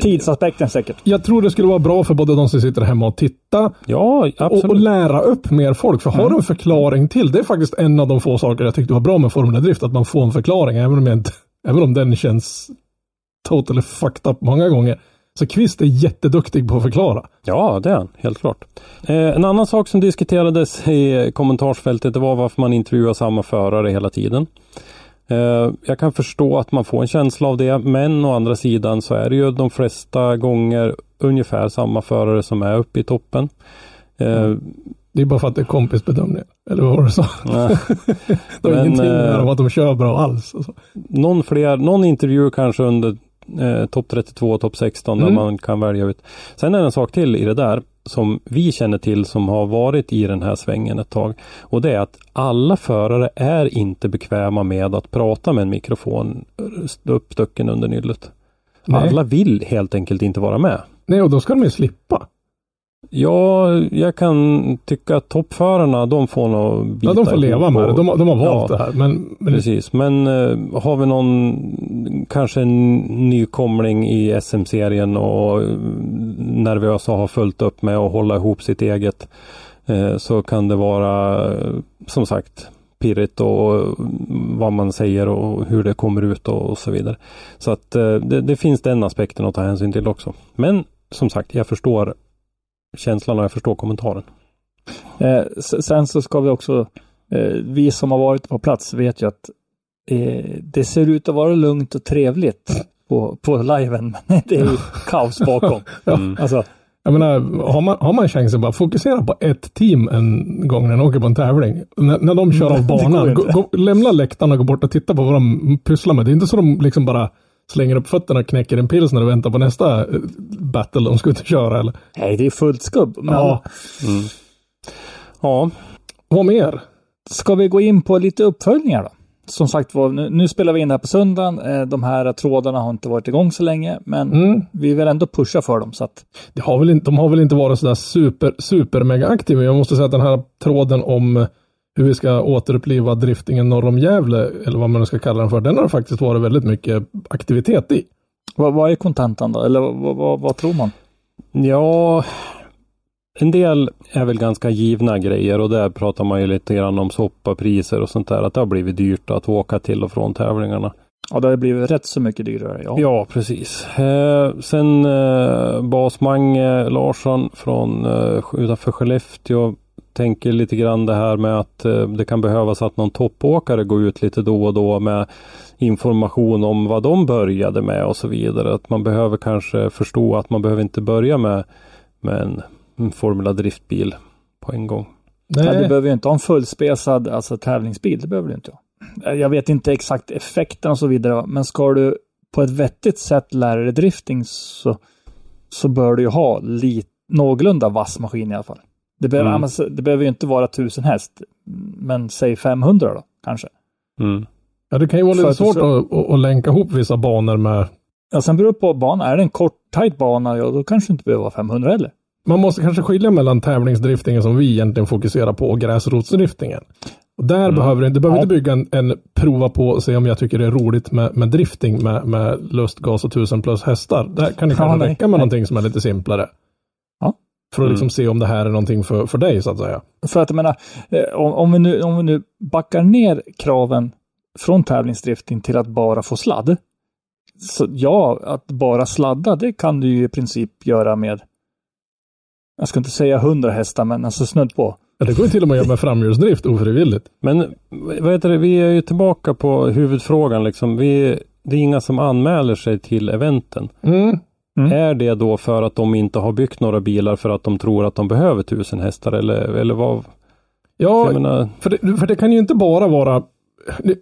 Tidsaspekten 0.00 0.68
säkert. 0.70 0.96
Jag 1.04 1.24
tror 1.24 1.42
det 1.42 1.50
skulle 1.50 1.68
vara 1.68 1.78
bra 1.78 2.04
för 2.04 2.14
både 2.14 2.34
de 2.36 2.48
som 2.48 2.60
sitter 2.60 2.82
hemma 2.82 3.06
och 3.06 3.16
tittar 3.16 3.72
ja, 3.86 4.30
och, 4.38 4.64
och 4.64 4.76
lära 4.76 5.20
upp 5.20 5.50
mer 5.50 5.74
folk. 5.74 6.02
För 6.02 6.10
har 6.10 6.30
du 6.30 6.36
en 6.36 6.42
förklaring 6.42 7.08
till, 7.08 7.32
det 7.32 7.38
är 7.38 7.42
faktiskt 7.42 7.74
en 7.74 8.00
av 8.00 8.08
de 8.08 8.20
få 8.20 8.38
saker 8.38 8.64
jag 8.64 8.74
tyckte 8.74 8.92
var 8.92 9.00
bra 9.00 9.18
med 9.18 9.32
Formula 9.32 9.60
Drift, 9.60 9.82
att 9.82 9.92
man 9.92 10.04
får 10.04 10.22
en 10.22 10.30
förklaring, 10.32 10.76
även 10.76 10.98
om, 10.98 11.06
jag 11.06 11.16
inte, 11.18 11.30
även 11.68 11.82
om 11.82 11.94
den 11.94 12.16
känns 12.16 12.70
totally 13.48 13.82
fucked 13.82 14.30
up 14.32 14.40
många 14.40 14.68
gånger. 14.68 15.00
Så 15.40 15.46
Kvist 15.46 15.80
är 15.80 15.86
jätteduktig 15.86 16.68
på 16.68 16.76
att 16.76 16.82
förklara. 16.82 17.26
Ja, 17.44 17.80
det 17.82 17.90
är 17.90 17.94
han, 17.94 18.08
helt 18.16 18.38
klart. 18.38 18.64
Eh, 19.08 19.16
en 19.16 19.44
annan 19.44 19.66
sak 19.66 19.88
som 19.88 20.00
diskuterades 20.00 20.88
i 20.88 21.32
kommentarsfältet 21.34 22.14
det 22.14 22.20
var 22.20 22.36
varför 22.36 22.60
man 22.60 22.72
intervjuar 22.72 23.14
samma 23.14 23.42
förare 23.42 23.90
hela 23.90 24.10
tiden. 24.10 24.46
Eh, 25.28 25.70
jag 25.84 25.98
kan 25.98 26.12
förstå 26.12 26.58
att 26.58 26.72
man 26.72 26.84
får 26.84 27.00
en 27.00 27.08
känsla 27.08 27.48
av 27.48 27.56
det, 27.56 27.78
men 27.78 28.24
å 28.24 28.32
andra 28.32 28.56
sidan 28.56 29.02
så 29.02 29.14
är 29.14 29.30
det 29.30 29.36
ju 29.36 29.50
de 29.50 29.70
flesta 29.70 30.36
gånger 30.36 30.96
ungefär 31.18 31.68
samma 31.68 32.02
förare 32.02 32.42
som 32.42 32.62
är 32.62 32.76
uppe 32.78 33.00
i 33.00 33.04
toppen. 33.04 33.48
Eh, 34.18 34.54
Det 35.12 35.22
är 35.22 35.26
bara 35.26 35.40
för 35.40 35.48
att 35.48 35.54
det 35.54 35.60
är 35.60 35.64
kompisbedömning. 35.64 36.42
Eller 36.70 36.82
vad 36.82 36.90
var 36.96 37.02
det 37.02 37.08
du 37.08 37.12
sa? 37.12 37.26
nej. 37.44 37.76
Det 38.62 38.68
har 38.68 38.70
Men, 38.70 38.86
ingenting 38.86 39.06
med 39.06 39.34
eh, 39.34 39.46
att 39.46 39.58
de 39.58 39.70
kör 39.70 39.94
bra 39.94 40.18
alls. 40.18 40.52
Någon, 40.94 41.42
fler, 41.42 41.76
någon 41.76 42.04
intervju 42.04 42.50
kanske 42.50 42.82
under 42.82 43.16
eh, 43.58 43.86
topp 43.86 44.06
32 44.08 44.50
och 44.50 44.60
topp 44.60 44.76
16 44.76 45.18
Mm. 45.20 45.34
där 45.34 45.42
man 45.42 45.58
kan 45.58 45.80
välja 45.80 46.04
ut. 46.04 46.22
Sen 46.56 46.74
är 46.74 46.78
det 46.78 46.84
en 46.84 46.92
sak 46.92 47.12
till 47.12 47.36
i 47.36 47.44
det 47.44 47.54
där 47.54 47.82
som 48.04 48.40
vi 48.44 48.72
känner 48.72 48.98
till 48.98 49.24
som 49.24 49.48
har 49.48 49.66
varit 49.66 50.12
i 50.12 50.26
den 50.26 50.42
här 50.42 50.54
svängen 50.54 50.98
ett 50.98 51.10
tag. 51.10 51.34
Och 51.60 51.82
det 51.82 51.92
är 51.92 51.98
att 52.00 52.18
alla 52.32 52.76
förare 52.76 53.30
är 53.36 53.78
inte 53.78 54.08
bekväma 54.08 54.62
med 54.62 54.94
att 54.94 55.10
prata 55.10 55.52
med 55.52 55.62
en 55.62 55.70
mikrofon 55.70 56.44
uppstucken 57.04 57.68
under 57.68 57.88
nyllet. 57.88 58.30
Alla 58.92 59.22
vill 59.22 59.64
helt 59.66 59.94
enkelt 59.94 60.22
inte 60.22 60.40
vara 60.40 60.58
med. 60.58 60.80
Nej, 61.06 61.22
och 61.22 61.30
då 61.30 61.40
ska 61.40 61.54
de 61.54 61.62
ju 61.62 61.70
slippa. 61.70 62.26
Ja, 63.10 63.72
jag 63.90 64.16
kan 64.16 64.78
tycka 64.84 65.16
att 65.16 65.28
toppförarna, 65.28 66.06
de 66.06 66.28
får 66.28 66.48
nog 66.48 66.86
bita 66.86 67.06
Ja, 67.06 67.14
de 67.14 67.26
får 67.26 67.36
leva 67.36 67.70
med 67.70 67.82
det. 67.82 67.86
och- 67.90 67.96
De, 67.96 68.06
de 68.18 68.28
har 68.28 68.36
valt 68.36 68.70
Ja. 68.70 68.76
det 68.76 68.82
här. 68.84 68.92
Men, 68.92 69.36
men 69.38 69.54
Precis, 69.54 69.92
men 69.92 70.26
eh, 70.26 70.80
har 70.82 70.96
vi 70.96 71.06
någon 71.06 72.26
kanske 72.28 72.60
en 72.60 72.96
nykomling 73.30 74.08
i 74.08 74.40
SM-serien 74.42 75.16
och 75.16 75.62
eh, 75.62 75.68
nervösa 76.38 77.12
har 77.12 77.26
fullt 77.26 77.62
upp 77.62 77.82
med 77.82 77.96
att 77.96 78.12
hålla 78.12 78.36
ihop 78.36 78.62
sitt 78.62 78.82
eget 78.82 79.28
eh, 79.86 80.16
så 80.16 80.42
kan 80.42 80.68
det 80.68 80.76
vara 80.76 81.44
eh, 81.52 81.70
som 82.06 82.26
sagt 82.26 82.66
pirrigt 82.98 83.40
och 83.40 83.84
vad 84.58 84.72
man 84.72 84.92
säger 84.92 85.28
och 85.28 85.64
hur 85.66 85.82
det 85.82 85.94
kommer 85.94 86.22
ut 86.22 86.48
och, 86.48 86.62
och 86.70 86.78
så 86.78 86.90
vidare. 86.90 87.16
Så 87.58 87.70
att 87.70 87.90
det, 87.90 88.40
det 88.40 88.56
finns 88.56 88.82
den 88.82 89.02
aspekten 89.04 89.46
att 89.46 89.54
ta 89.54 89.62
hänsyn 89.62 89.92
till 89.92 90.08
också. 90.08 90.32
Men 90.56 90.84
som 91.10 91.30
sagt, 91.30 91.54
jag 91.54 91.66
förstår 91.66 92.14
känslan 92.96 93.38
och 93.38 93.44
jag 93.44 93.52
förstår 93.52 93.74
kommentaren. 93.74 94.22
Eh, 95.18 95.42
sen 95.80 96.06
så 96.06 96.22
ska 96.22 96.40
vi 96.40 96.50
också, 96.50 96.86
eh, 97.30 97.52
vi 97.64 97.90
som 97.90 98.10
har 98.10 98.18
varit 98.18 98.48
på 98.48 98.58
plats 98.58 98.94
vet 98.94 99.22
ju 99.22 99.28
att 99.28 99.50
eh, 100.10 100.44
det 100.62 100.84
ser 100.84 101.06
ut 101.06 101.28
att 101.28 101.34
vara 101.34 101.54
lugnt 101.54 101.94
och 101.94 102.04
trevligt 102.04 102.86
på, 103.08 103.36
på 103.42 103.56
liven, 103.62 104.16
men 104.26 104.42
det 104.46 104.56
är 104.56 104.64
ju 104.64 104.76
kaos 105.06 105.38
bakom. 105.38 105.80
Mm. 106.06 106.36
Alltså, 106.40 106.64
jag 107.02 107.12
menar, 107.12 107.40
har 107.72 107.80
man, 107.80 107.96
har 108.00 108.12
man 108.12 108.28
chansen 108.28 108.58
att 108.58 108.62
bara 108.62 108.72
fokusera 108.72 109.22
på 109.22 109.34
ett 109.40 109.74
team 109.74 110.08
en 110.08 110.68
gång 110.68 110.88
när 110.88 110.96
de 110.96 111.06
åker 111.06 111.20
på 111.20 111.26
en 111.26 111.34
tävling. 111.34 111.82
När, 111.96 112.18
när 112.18 112.34
de 112.34 112.52
kör 112.52 112.72
av 112.72 112.86
banan, 112.86 113.34
gå, 113.34 113.42
gå, 113.42 113.76
lämna 113.76 114.12
läktaren 114.12 114.52
och 114.52 114.58
gå 114.58 114.64
bort 114.64 114.84
och 114.84 114.90
titta 114.90 115.14
på 115.14 115.22
vad 115.22 115.34
de 115.34 115.78
pysslar 115.84 116.14
med. 116.14 116.24
Det 116.24 116.30
är 116.30 116.32
inte 116.32 116.46
så 116.46 116.56
de 116.56 116.80
liksom 116.80 117.04
bara 117.04 117.30
slänger 117.70 117.96
upp 117.96 118.08
fötterna 118.08 118.40
och 118.40 118.46
knäcker 118.46 118.76
en 118.76 118.88
pilsner 118.88 119.22
och 119.22 119.28
väntar 119.28 119.50
på 119.50 119.58
nästa 119.58 120.00
eh, 120.00 120.20
battle 120.58 121.00
de 121.04 121.18
ska 121.18 121.30
ut 121.30 121.40
och 121.40 121.46
köra. 121.46 121.80
Eller? 121.80 121.92
nej, 122.16 122.36
det 122.36 122.46
är 122.46 122.50
fullt 122.50 122.82
skubb. 122.82 123.18
Men 123.22 123.34
Ja, 123.34 123.62
Mm. 124.08 124.22
Ja, 125.40 125.70
vad 126.28 126.46
mer? 126.46 126.80
Ska 127.30 127.54
vi 127.54 127.68
gå 127.68 127.80
in 127.80 128.02
på 128.02 128.18
lite 128.18 128.44
uppföljningar 128.44 129.02
då? 129.02 129.08
Som 129.46 129.68
sagt 129.68 129.94
var, 129.94 130.08
nu, 130.08 130.30
nu 130.30 130.48
spelar 130.48 130.72
vi 130.72 130.80
in 130.80 130.88
det 130.88 130.94
här 130.94 130.98
på 130.98 131.06
söndagen. 131.06 131.58
Eh, 131.58 131.82
de 131.82 132.02
här 132.02 132.32
trådarna 132.32 132.78
har 132.80 132.90
inte 132.90 133.08
varit 133.08 133.28
igång 133.28 133.52
så 133.52 133.62
länge, 133.62 133.98
men 134.06 134.32
Mm. 134.32 134.62
vi 134.72 134.94
vill 134.94 135.08
ändå 135.08 135.26
pusha 135.26 135.62
för 135.62 135.80
dem. 135.80 135.92
Så 135.92 136.04
att, 136.04 136.24
Det 136.52 136.62
har 136.62 136.78
väl 136.78 136.90
inte, 136.90 137.04
de 137.04 137.18
har 137.18 137.28
väl 137.28 137.40
inte 137.40 137.54
varit 137.54 137.78
sådär 137.78 137.94
super, 137.94 138.54
super 138.58 139.02
mega 139.04 139.28
aktiva. 139.28 139.62
Jag 139.62 139.74
måste 139.76 139.94
säga 139.96 140.04
att 140.06 140.10
den 140.12 140.20
här 140.20 140.42
tråden 140.64 141.02
om 141.02 141.46
hur 141.96 142.04
vi 142.04 142.14
ska 142.14 142.40
återuppliva 142.40 143.14
driftingen 143.14 143.68
norr 143.68 143.84
om 143.84 143.98
Gävle, 143.98 144.50
eller 144.66 144.78
vad 144.78 144.90
man 144.90 145.00
nu 145.00 145.06
ska 145.06 145.18
kalla 145.18 145.40
den 145.40 145.50
för, 145.50 145.60
den 145.60 145.78
har 145.78 145.88
faktiskt 145.88 146.20
varit 146.20 146.42
väldigt 146.42 146.64
mycket 146.64 147.02
aktivitet 147.30 147.92
i. 147.92 148.04
vad, 148.56 148.74
vad 148.74 148.90
är 148.90 148.96
kontentan 148.96 149.52
då? 149.52 149.62
Eller 149.62 149.80
vad, 149.80 150.16
vad, 150.16 150.40
vad 150.40 150.56
tror 150.56 150.72
man? 150.72 150.90
Ja, 151.52 152.24
en 153.38 153.50
del 153.50 153.90
är 154.12 154.24
väl 154.24 154.38
ganska 154.38 154.70
givna 154.70 155.18
grejer 155.18 155.58
och 155.58 155.70
där 155.70 155.90
pratar 155.90 156.24
man 156.24 156.40
ju 156.40 156.46
lite 156.46 156.74
grann 156.74 156.98
om 156.98 157.10
soppapriser 157.10 158.00
och 158.00 158.10
sånt 158.10 158.28
där. 158.28 158.42
Att 158.42 158.54
det 158.54 158.60
har 158.60 158.66
blivit 158.66 158.96
dyrt 158.96 159.30
att 159.30 159.48
åka 159.48 159.78
till 159.78 160.04
och 160.04 160.12
från 160.12 160.34
tävlingarna. 160.34 160.92
Ja, 161.30 161.40
det 161.40 161.48
har 161.48 161.56
blivit 161.56 161.90
rätt 161.90 162.06
så 162.06 162.20
mycket 162.20 162.46
dyrare. 162.46 162.82
Ja. 162.84 162.96
Ja, 162.98 163.26
precis. 163.32 163.98
Eh, 163.98 164.52
sen 164.60 165.04
eh, 165.04 165.82
Bas-Mange 165.82 166.88
Larsson 166.90 167.50
från 167.52 168.04
eh, 168.04 168.44
utanför 168.52 168.92
Skellefteå 168.92 169.74
tänker 170.12 170.52
lite 170.52 170.76
grann 170.76 171.06
det 171.06 171.14
här 171.14 171.36
med 171.36 171.60
att 171.60 171.84
eh, 171.84 172.08
det 172.08 172.24
kan 172.24 172.40
behövas 172.40 172.82
att 172.82 172.96
någon 172.96 173.10
toppåkare 173.10 173.84
går 173.84 174.02
ut 174.02 174.22
lite 174.22 174.42
då 174.42 174.64
och 174.64 174.74
då 174.74 175.00
med 175.00 175.26
information 175.78 176.64
om 176.64 176.86
vad 176.86 177.02
de 177.02 177.26
började 177.26 177.82
med 177.82 178.04
och 178.04 178.16
så 178.16 178.28
vidare. 178.28 178.74
Att 178.74 178.90
man 178.90 179.04
behöver 179.04 179.36
kanske 179.36 179.90
förstå 179.90 180.36
att 180.36 180.50
man 180.50 180.62
behöver 180.62 180.82
inte 180.82 181.00
börja 181.00 181.38
med, 181.38 181.64
med 182.20 182.42
en, 182.42 182.62
en 182.96 183.12
Formula 183.12 183.52
driftbil 183.52 184.14
på 184.60 184.72
en 184.72 184.86
gång. 184.86 185.08
Ja, 185.46 185.62
du 185.62 185.88
behöver 185.88 186.06
ju 186.08 186.12
inte 186.12 186.28
ha 186.28 186.32
en 186.32 186.38
fullspesad 186.38 187.28
alltså, 187.28 187.56
tävlingsbil. 187.56 188.20
Det 188.20 188.28
behöver 188.28 188.48
du 188.48 188.54
inte 188.54 188.70
ha. 188.70 188.80
Jag 189.32 189.48
vet 189.48 189.68
inte 189.68 189.92
exakt 189.92 190.30
effekten 190.30 190.90
och 190.90 190.98
så 190.98 191.06
vidare, 191.06 191.46
men 191.46 191.64
ska 191.64 191.92
du 191.92 192.18
på 192.54 192.62
ett 192.62 192.70
vettigt 192.70 193.18
sätt 193.18 193.54
lära 193.54 193.80
dig 193.80 193.92
drifting 193.92 194.44
så, 194.44 194.98
så 195.68 195.88
bör 195.88 196.14
du 196.14 196.22
ju 196.22 196.28
ha 196.28 196.58
lite, 196.58 197.08
någorlunda 197.28 197.88
vass 197.88 198.18
maskin 198.18 198.50
i 198.50 198.54
alla 198.54 198.62
fall. 198.62 198.80
Det 199.20 199.28
behöver, 199.28 199.50
Mm. 199.56 199.96
det 199.96 200.02
behöver 200.02 200.22
ju 200.24 200.28
inte 200.28 200.46
vara 200.46 200.64
1000 200.66 201.04
häst, 201.04 201.42
men 201.96 202.28
säg 202.28 202.56
500 202.56 203.14
då, 203.14 203.22
kanske. 203.44 203.68
Mm. 204.20 204.46
Ja, 204.90 204.98
det 204.98 205.08
kan 205.08 205.18
ju 205.18 205.24
vara 205.24 205.34
För 205.36 205.42
lite 205.42 205.54
svårt 205.54 205.74
så- 205.74 205.98
att, 205.98 206.12
att, 206.12 206.30
att 206.30 206.38
länka 206.40 206.70
ihop 206.70 206.92
vissa 206.92 207.16
banor 207.16 207.56
med 207.56 207.86
Ja, 208.32 208.40
sen 208.40 208.56
beror 208.56 208.72
det 208.72 208.78
på 208.78 208.94
banan. 208.94 209.28
Är 209.28 209.36
det 209.36 209.42
en 209.42 209.48
kort, 209.48 209.72
tajt 209.90 210.18
bana, 210.18 210.56
ja 210.58 210.70
då 210.70 210.84
kanske 210.84 211.12
du 211.12 211.14
inte 211.14 211.24
behöver 211.24 211.42
vara 211.42 211.50
500 211.50 211.90
heller. 211.90 212.10
Man 212.46 212.60
måste 212.60 212.80
kanske 212.82 213.02
skilja 213.02 213.30
mellan 213.30 213.60
tävlingsdriftingen 213.60 214.42
som 214.42 214.56
vi 214.56 214.72
egentligen 214.72 215.06
fokuserar 215.06 215.52
på 215.52 215.70
och 215.70 215.80
gräsrotsdriftingen. 215.80 216.80
Och 217.38 217.44
där 217.44 217.72
behöver 217.72 218.02
du 218.02 218.08
du 218.08 218.20
behöver 218.20 218.38
Ja. 218.38 218.42
inte 218.42 218.54
bygga 218.54 218.72
en, 218.72 218.86
en 218.92 219.18
prova 219.34 219.68
på 219.68 219.88
och 219.88 220.02
se 220.02 220.16
om 220.16 220.26
jag 220.26 220.38
tycker 220.38 220.58
det 220.58 220.66
är 220.66 220.70
roligt 220.70 221.12
med, 221.12 221.36
med 221.36 221.48
drifting 221.48 222.02
med, 222.02 222.24
med 222.26 222.58
lustgas 222.72 223.24
och 223.24 223.30
1000 223.30 223.62
plus 223.62 223.82
hästar. 223.82 224.24
Där 224.36 224.52
kan 224.52 224.68
det 224.68 224.74
Ja, 224.74 224.78
kanske 224.78 224.96
nej. 224.98 225.08
räcka 225.08 225.24
med 225.26 225.30
Nej. 225.30 225.38
någonting 225.38 225.66
som 225.66 225.76
är 225.76 225.82
lite 225.82 226.00
simplare. 226.00 226.46
För 227.74 227.82
att 227.82 227.86
Mm. 227.86 227.90
liksom 227.90 228.10
se 228.10 228.28
om 228.28 228.38
det 228.38 228.46
här 228.46 228.66
är 228.66 228.70
någonting 228.70 229.04
för, 229.04 229.26
för 229.26 229.38
dig 229.38 229.62
så 229.62 229.70
att 229.70 229.78
säga. 229.78 230.00
För 230.28 230.40
att 230.42 230.50
jag 230.50 230.56
menar, 230.56 230.76
eh, 231.08 231.34
om, 231.34 231.52
om, 231.52 231.72
vi 231.72 231.78
nu, 231.78 232.02
om 232.02 232.16
vi 232.16 232.22
nu 232.22 232.42
backar 232.60 233.02
ner 233.02 233.42
kraven 233.58 234.12
från 234.58 234.84
tävlingsdrifting 234.84 235.60
till 235.60 235.76
att 235.76 235.86
bara 235.86 236.22
få 236.22 236.36
sladd. 236.36 236.76
Så 237.58 237.86
ja, 237.90 238.40
att 238.44 238.66
bara 238.66 239.06
sladda, 239.06 239.56
det 239.56 239.72
kan 239.72 240.00
du 240.00 240.08
ju 240.08 240.24
i 240.24 240.28
princip 240.28 240.86
göra 240.86 241.16
med, 241.16 241.40
jag 242.78 242.88
ska 242.88 243.00
inte 243.00 243.10
säga 243.10 243.36
100 243.36 243.70
hästar, 243.70 244.04
men 244.04 244.24
alltså 244.24 244.46
snudd 244.46 244.74
på. 244.74 244.96
Ja, 245.18 245.26
det 245.26 245.36
går 245.36 245.44
ju 245.46 245.50
till 245.50 245.62
och 245.62 245.68
med 245.68 245.74
att 245.74 245.78
göra 245.78 245.88
med 245.88 246.00
framhjulsdrift 246.00 246.66
ofrivilligt. 246.66 247.26
Men 247.42 247.74
vad 248.20 248.32
heter 248.32 248.48
det, 248.48 248.58
vi 248.58 248.76
är 248.80 248.90
ju 248.90 249.02
tillbaka 249.02 249.54
på 249.54 249.86
huvudfrågan 249.86 250.64
liksom. 250.64 250.96
Vi, 250.96 251.42
det 251.62 251.76
är 251.76 251.80
inga 251.80 252.00
som 252.00 252.18
anmäler 252.18 252.74
sig 252.74 252.98
till 252.98 253.28
eventen. 253.28 253.88
Mm. 254.02 254.38
Mm. 254.78 254.92
Är 254.92 255.14
det 255.14 255.34
då 255.34 255.56
för 255.56 255.82
att 255.82 255.96
de 255.96 256.14
inte 256.14 256.38
har 256.38 256.52
byggt 256.52 256.80
några 256.80 257.00
bilar 257.00 257.36
för 257.36 257.50
att 257.50 257.64
de 257.64 257.78
tror 257.78 258.06
att 258.06 258.14
de 258.14 258.28
behöver 258.28 258.62
tusen 258.62 259.00
hästar 259.00 259.32
eller, 259.32 259.60
eller 259.60 259.94
vad? 259.94 260.24
Ja, 260.96 261.30
menar, 261.32 261.68
För 261.80 261.90
det, 261.90 262.16
för 262.16 262.26
det 262.26 262.36
kan 262.36 262.52
ju 262.52 262.58
inte 262.58 262.74
bara 262.74 263.08
vara... 263.08 263.42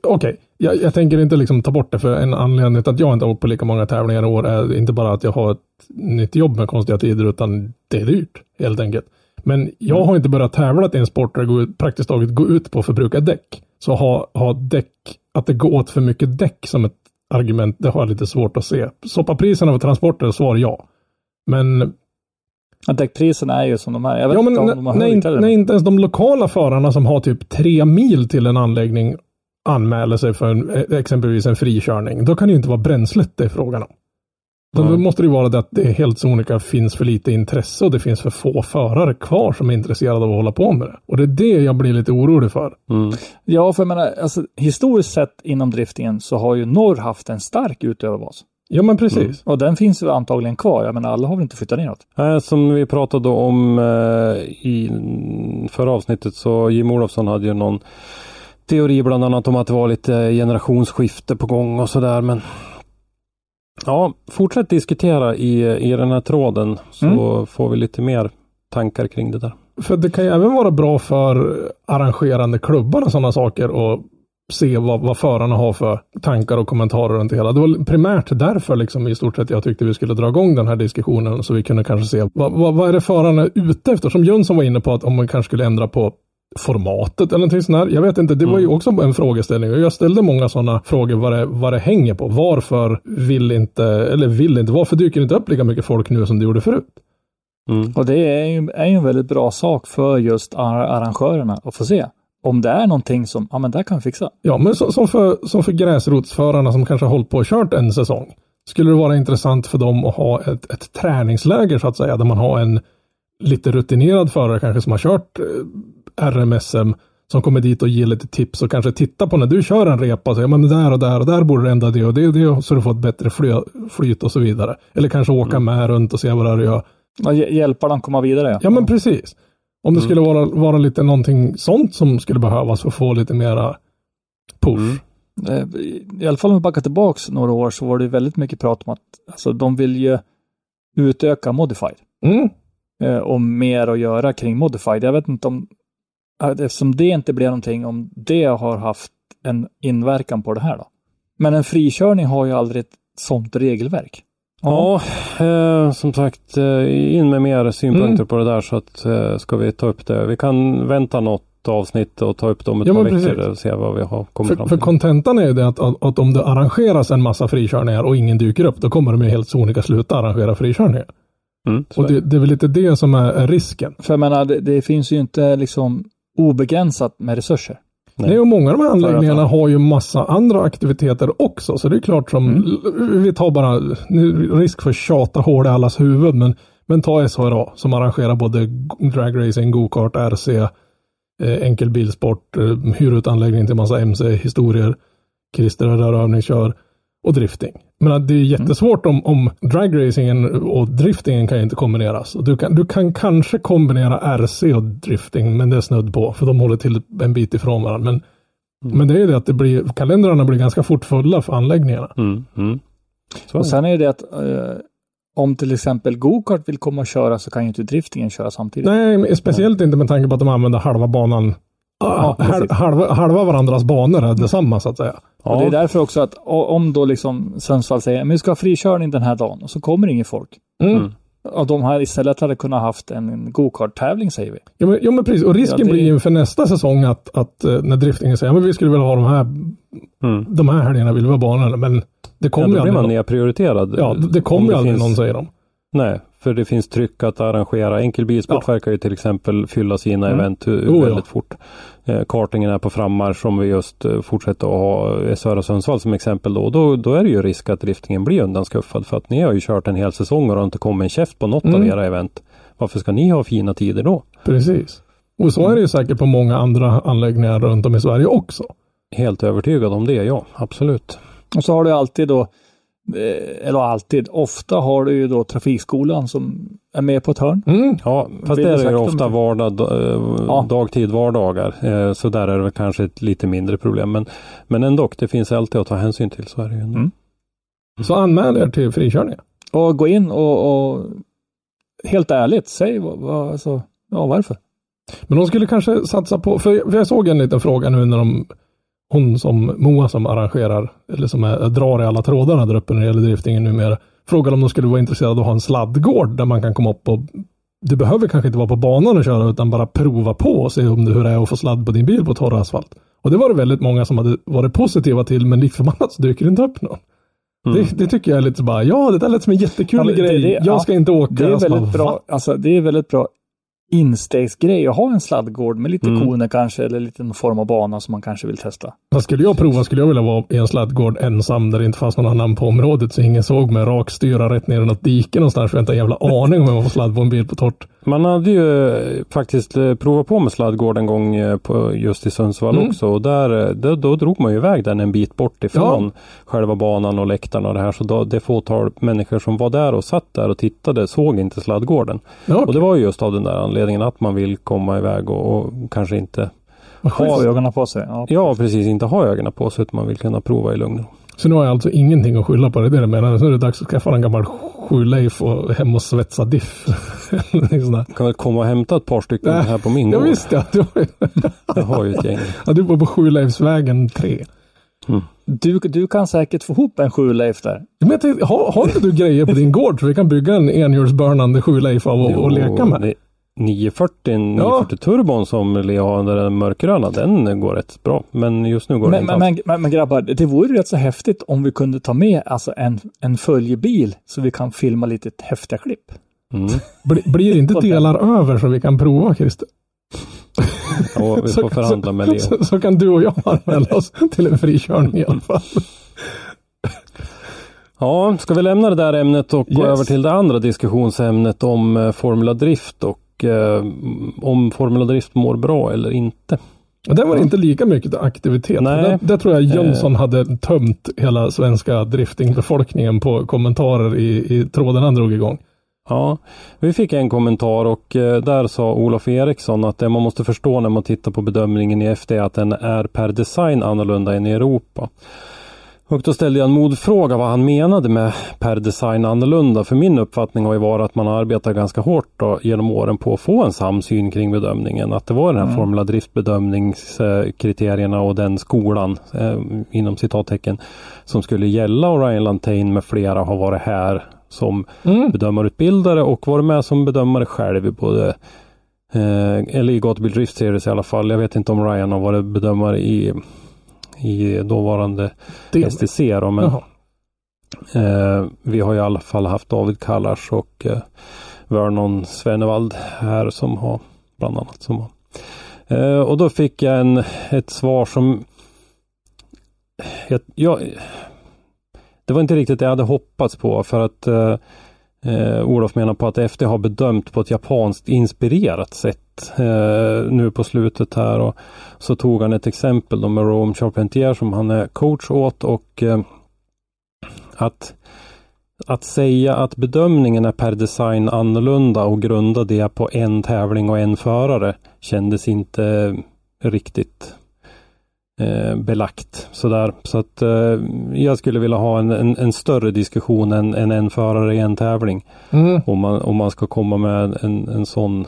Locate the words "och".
37.84-37.90, 41.06-41.16, 49.44-49.58, 61.80-61.90, 73.02-73.10, 73.70-74.02, 76.56-76.68, 89.72-89.80, 97.94-98.06, 107.38-107.46, 117.82-117.88, 118.62-118.70, 120.30-120.36, 120.92-120.98, 121.20-121.26, 122.04-122.14, 122.26-122.32, 124.22-124.32, 126.12-126.20, 127.26-127.34, 143.18-143.40, 162.22-162.36, 163.48-163.58, 168.02-168.16, 171.96-172.08, 178.38-178.46, 197.24-197.32, 200.62-200.88, 204.74-204.82, 213.52-213.66, 217.00-217.06, 225.48-225.60, 229.62-229.70, 231.44-231.66, 235.44-235.54, 260.50-260.56, 265.42-265.52, 271.56-271.64, 289.72-289.96, 290.30-290.90, 290.92-291.04, 307.08-307.18, 309.18-309.24, 310.50-310.72, 313.22-313.30, 343.06-343.22, 347.18-347.26, 347.66-347.74, 349.94-350.04, 350.48-350.58, 352.66-352.72, 355.30-355.56, 355.58-355.72, 365.42-365.74, 365.94-366.02, 368.60-368.66, 382.20-382.30, 382.44-382.52, 403.08-403.22, 409.54-409.66, 413.04-413.18, 417.08-417.14, 427.84-428.16, 436.10-436.22, 448.20-448.34, 452.08-452.20, 456.22-456.48, 470.52-470.86, 476.20-476.36, 491.40-491.56, 495.64-496.02, 502.04-502.22, 503.90-503.98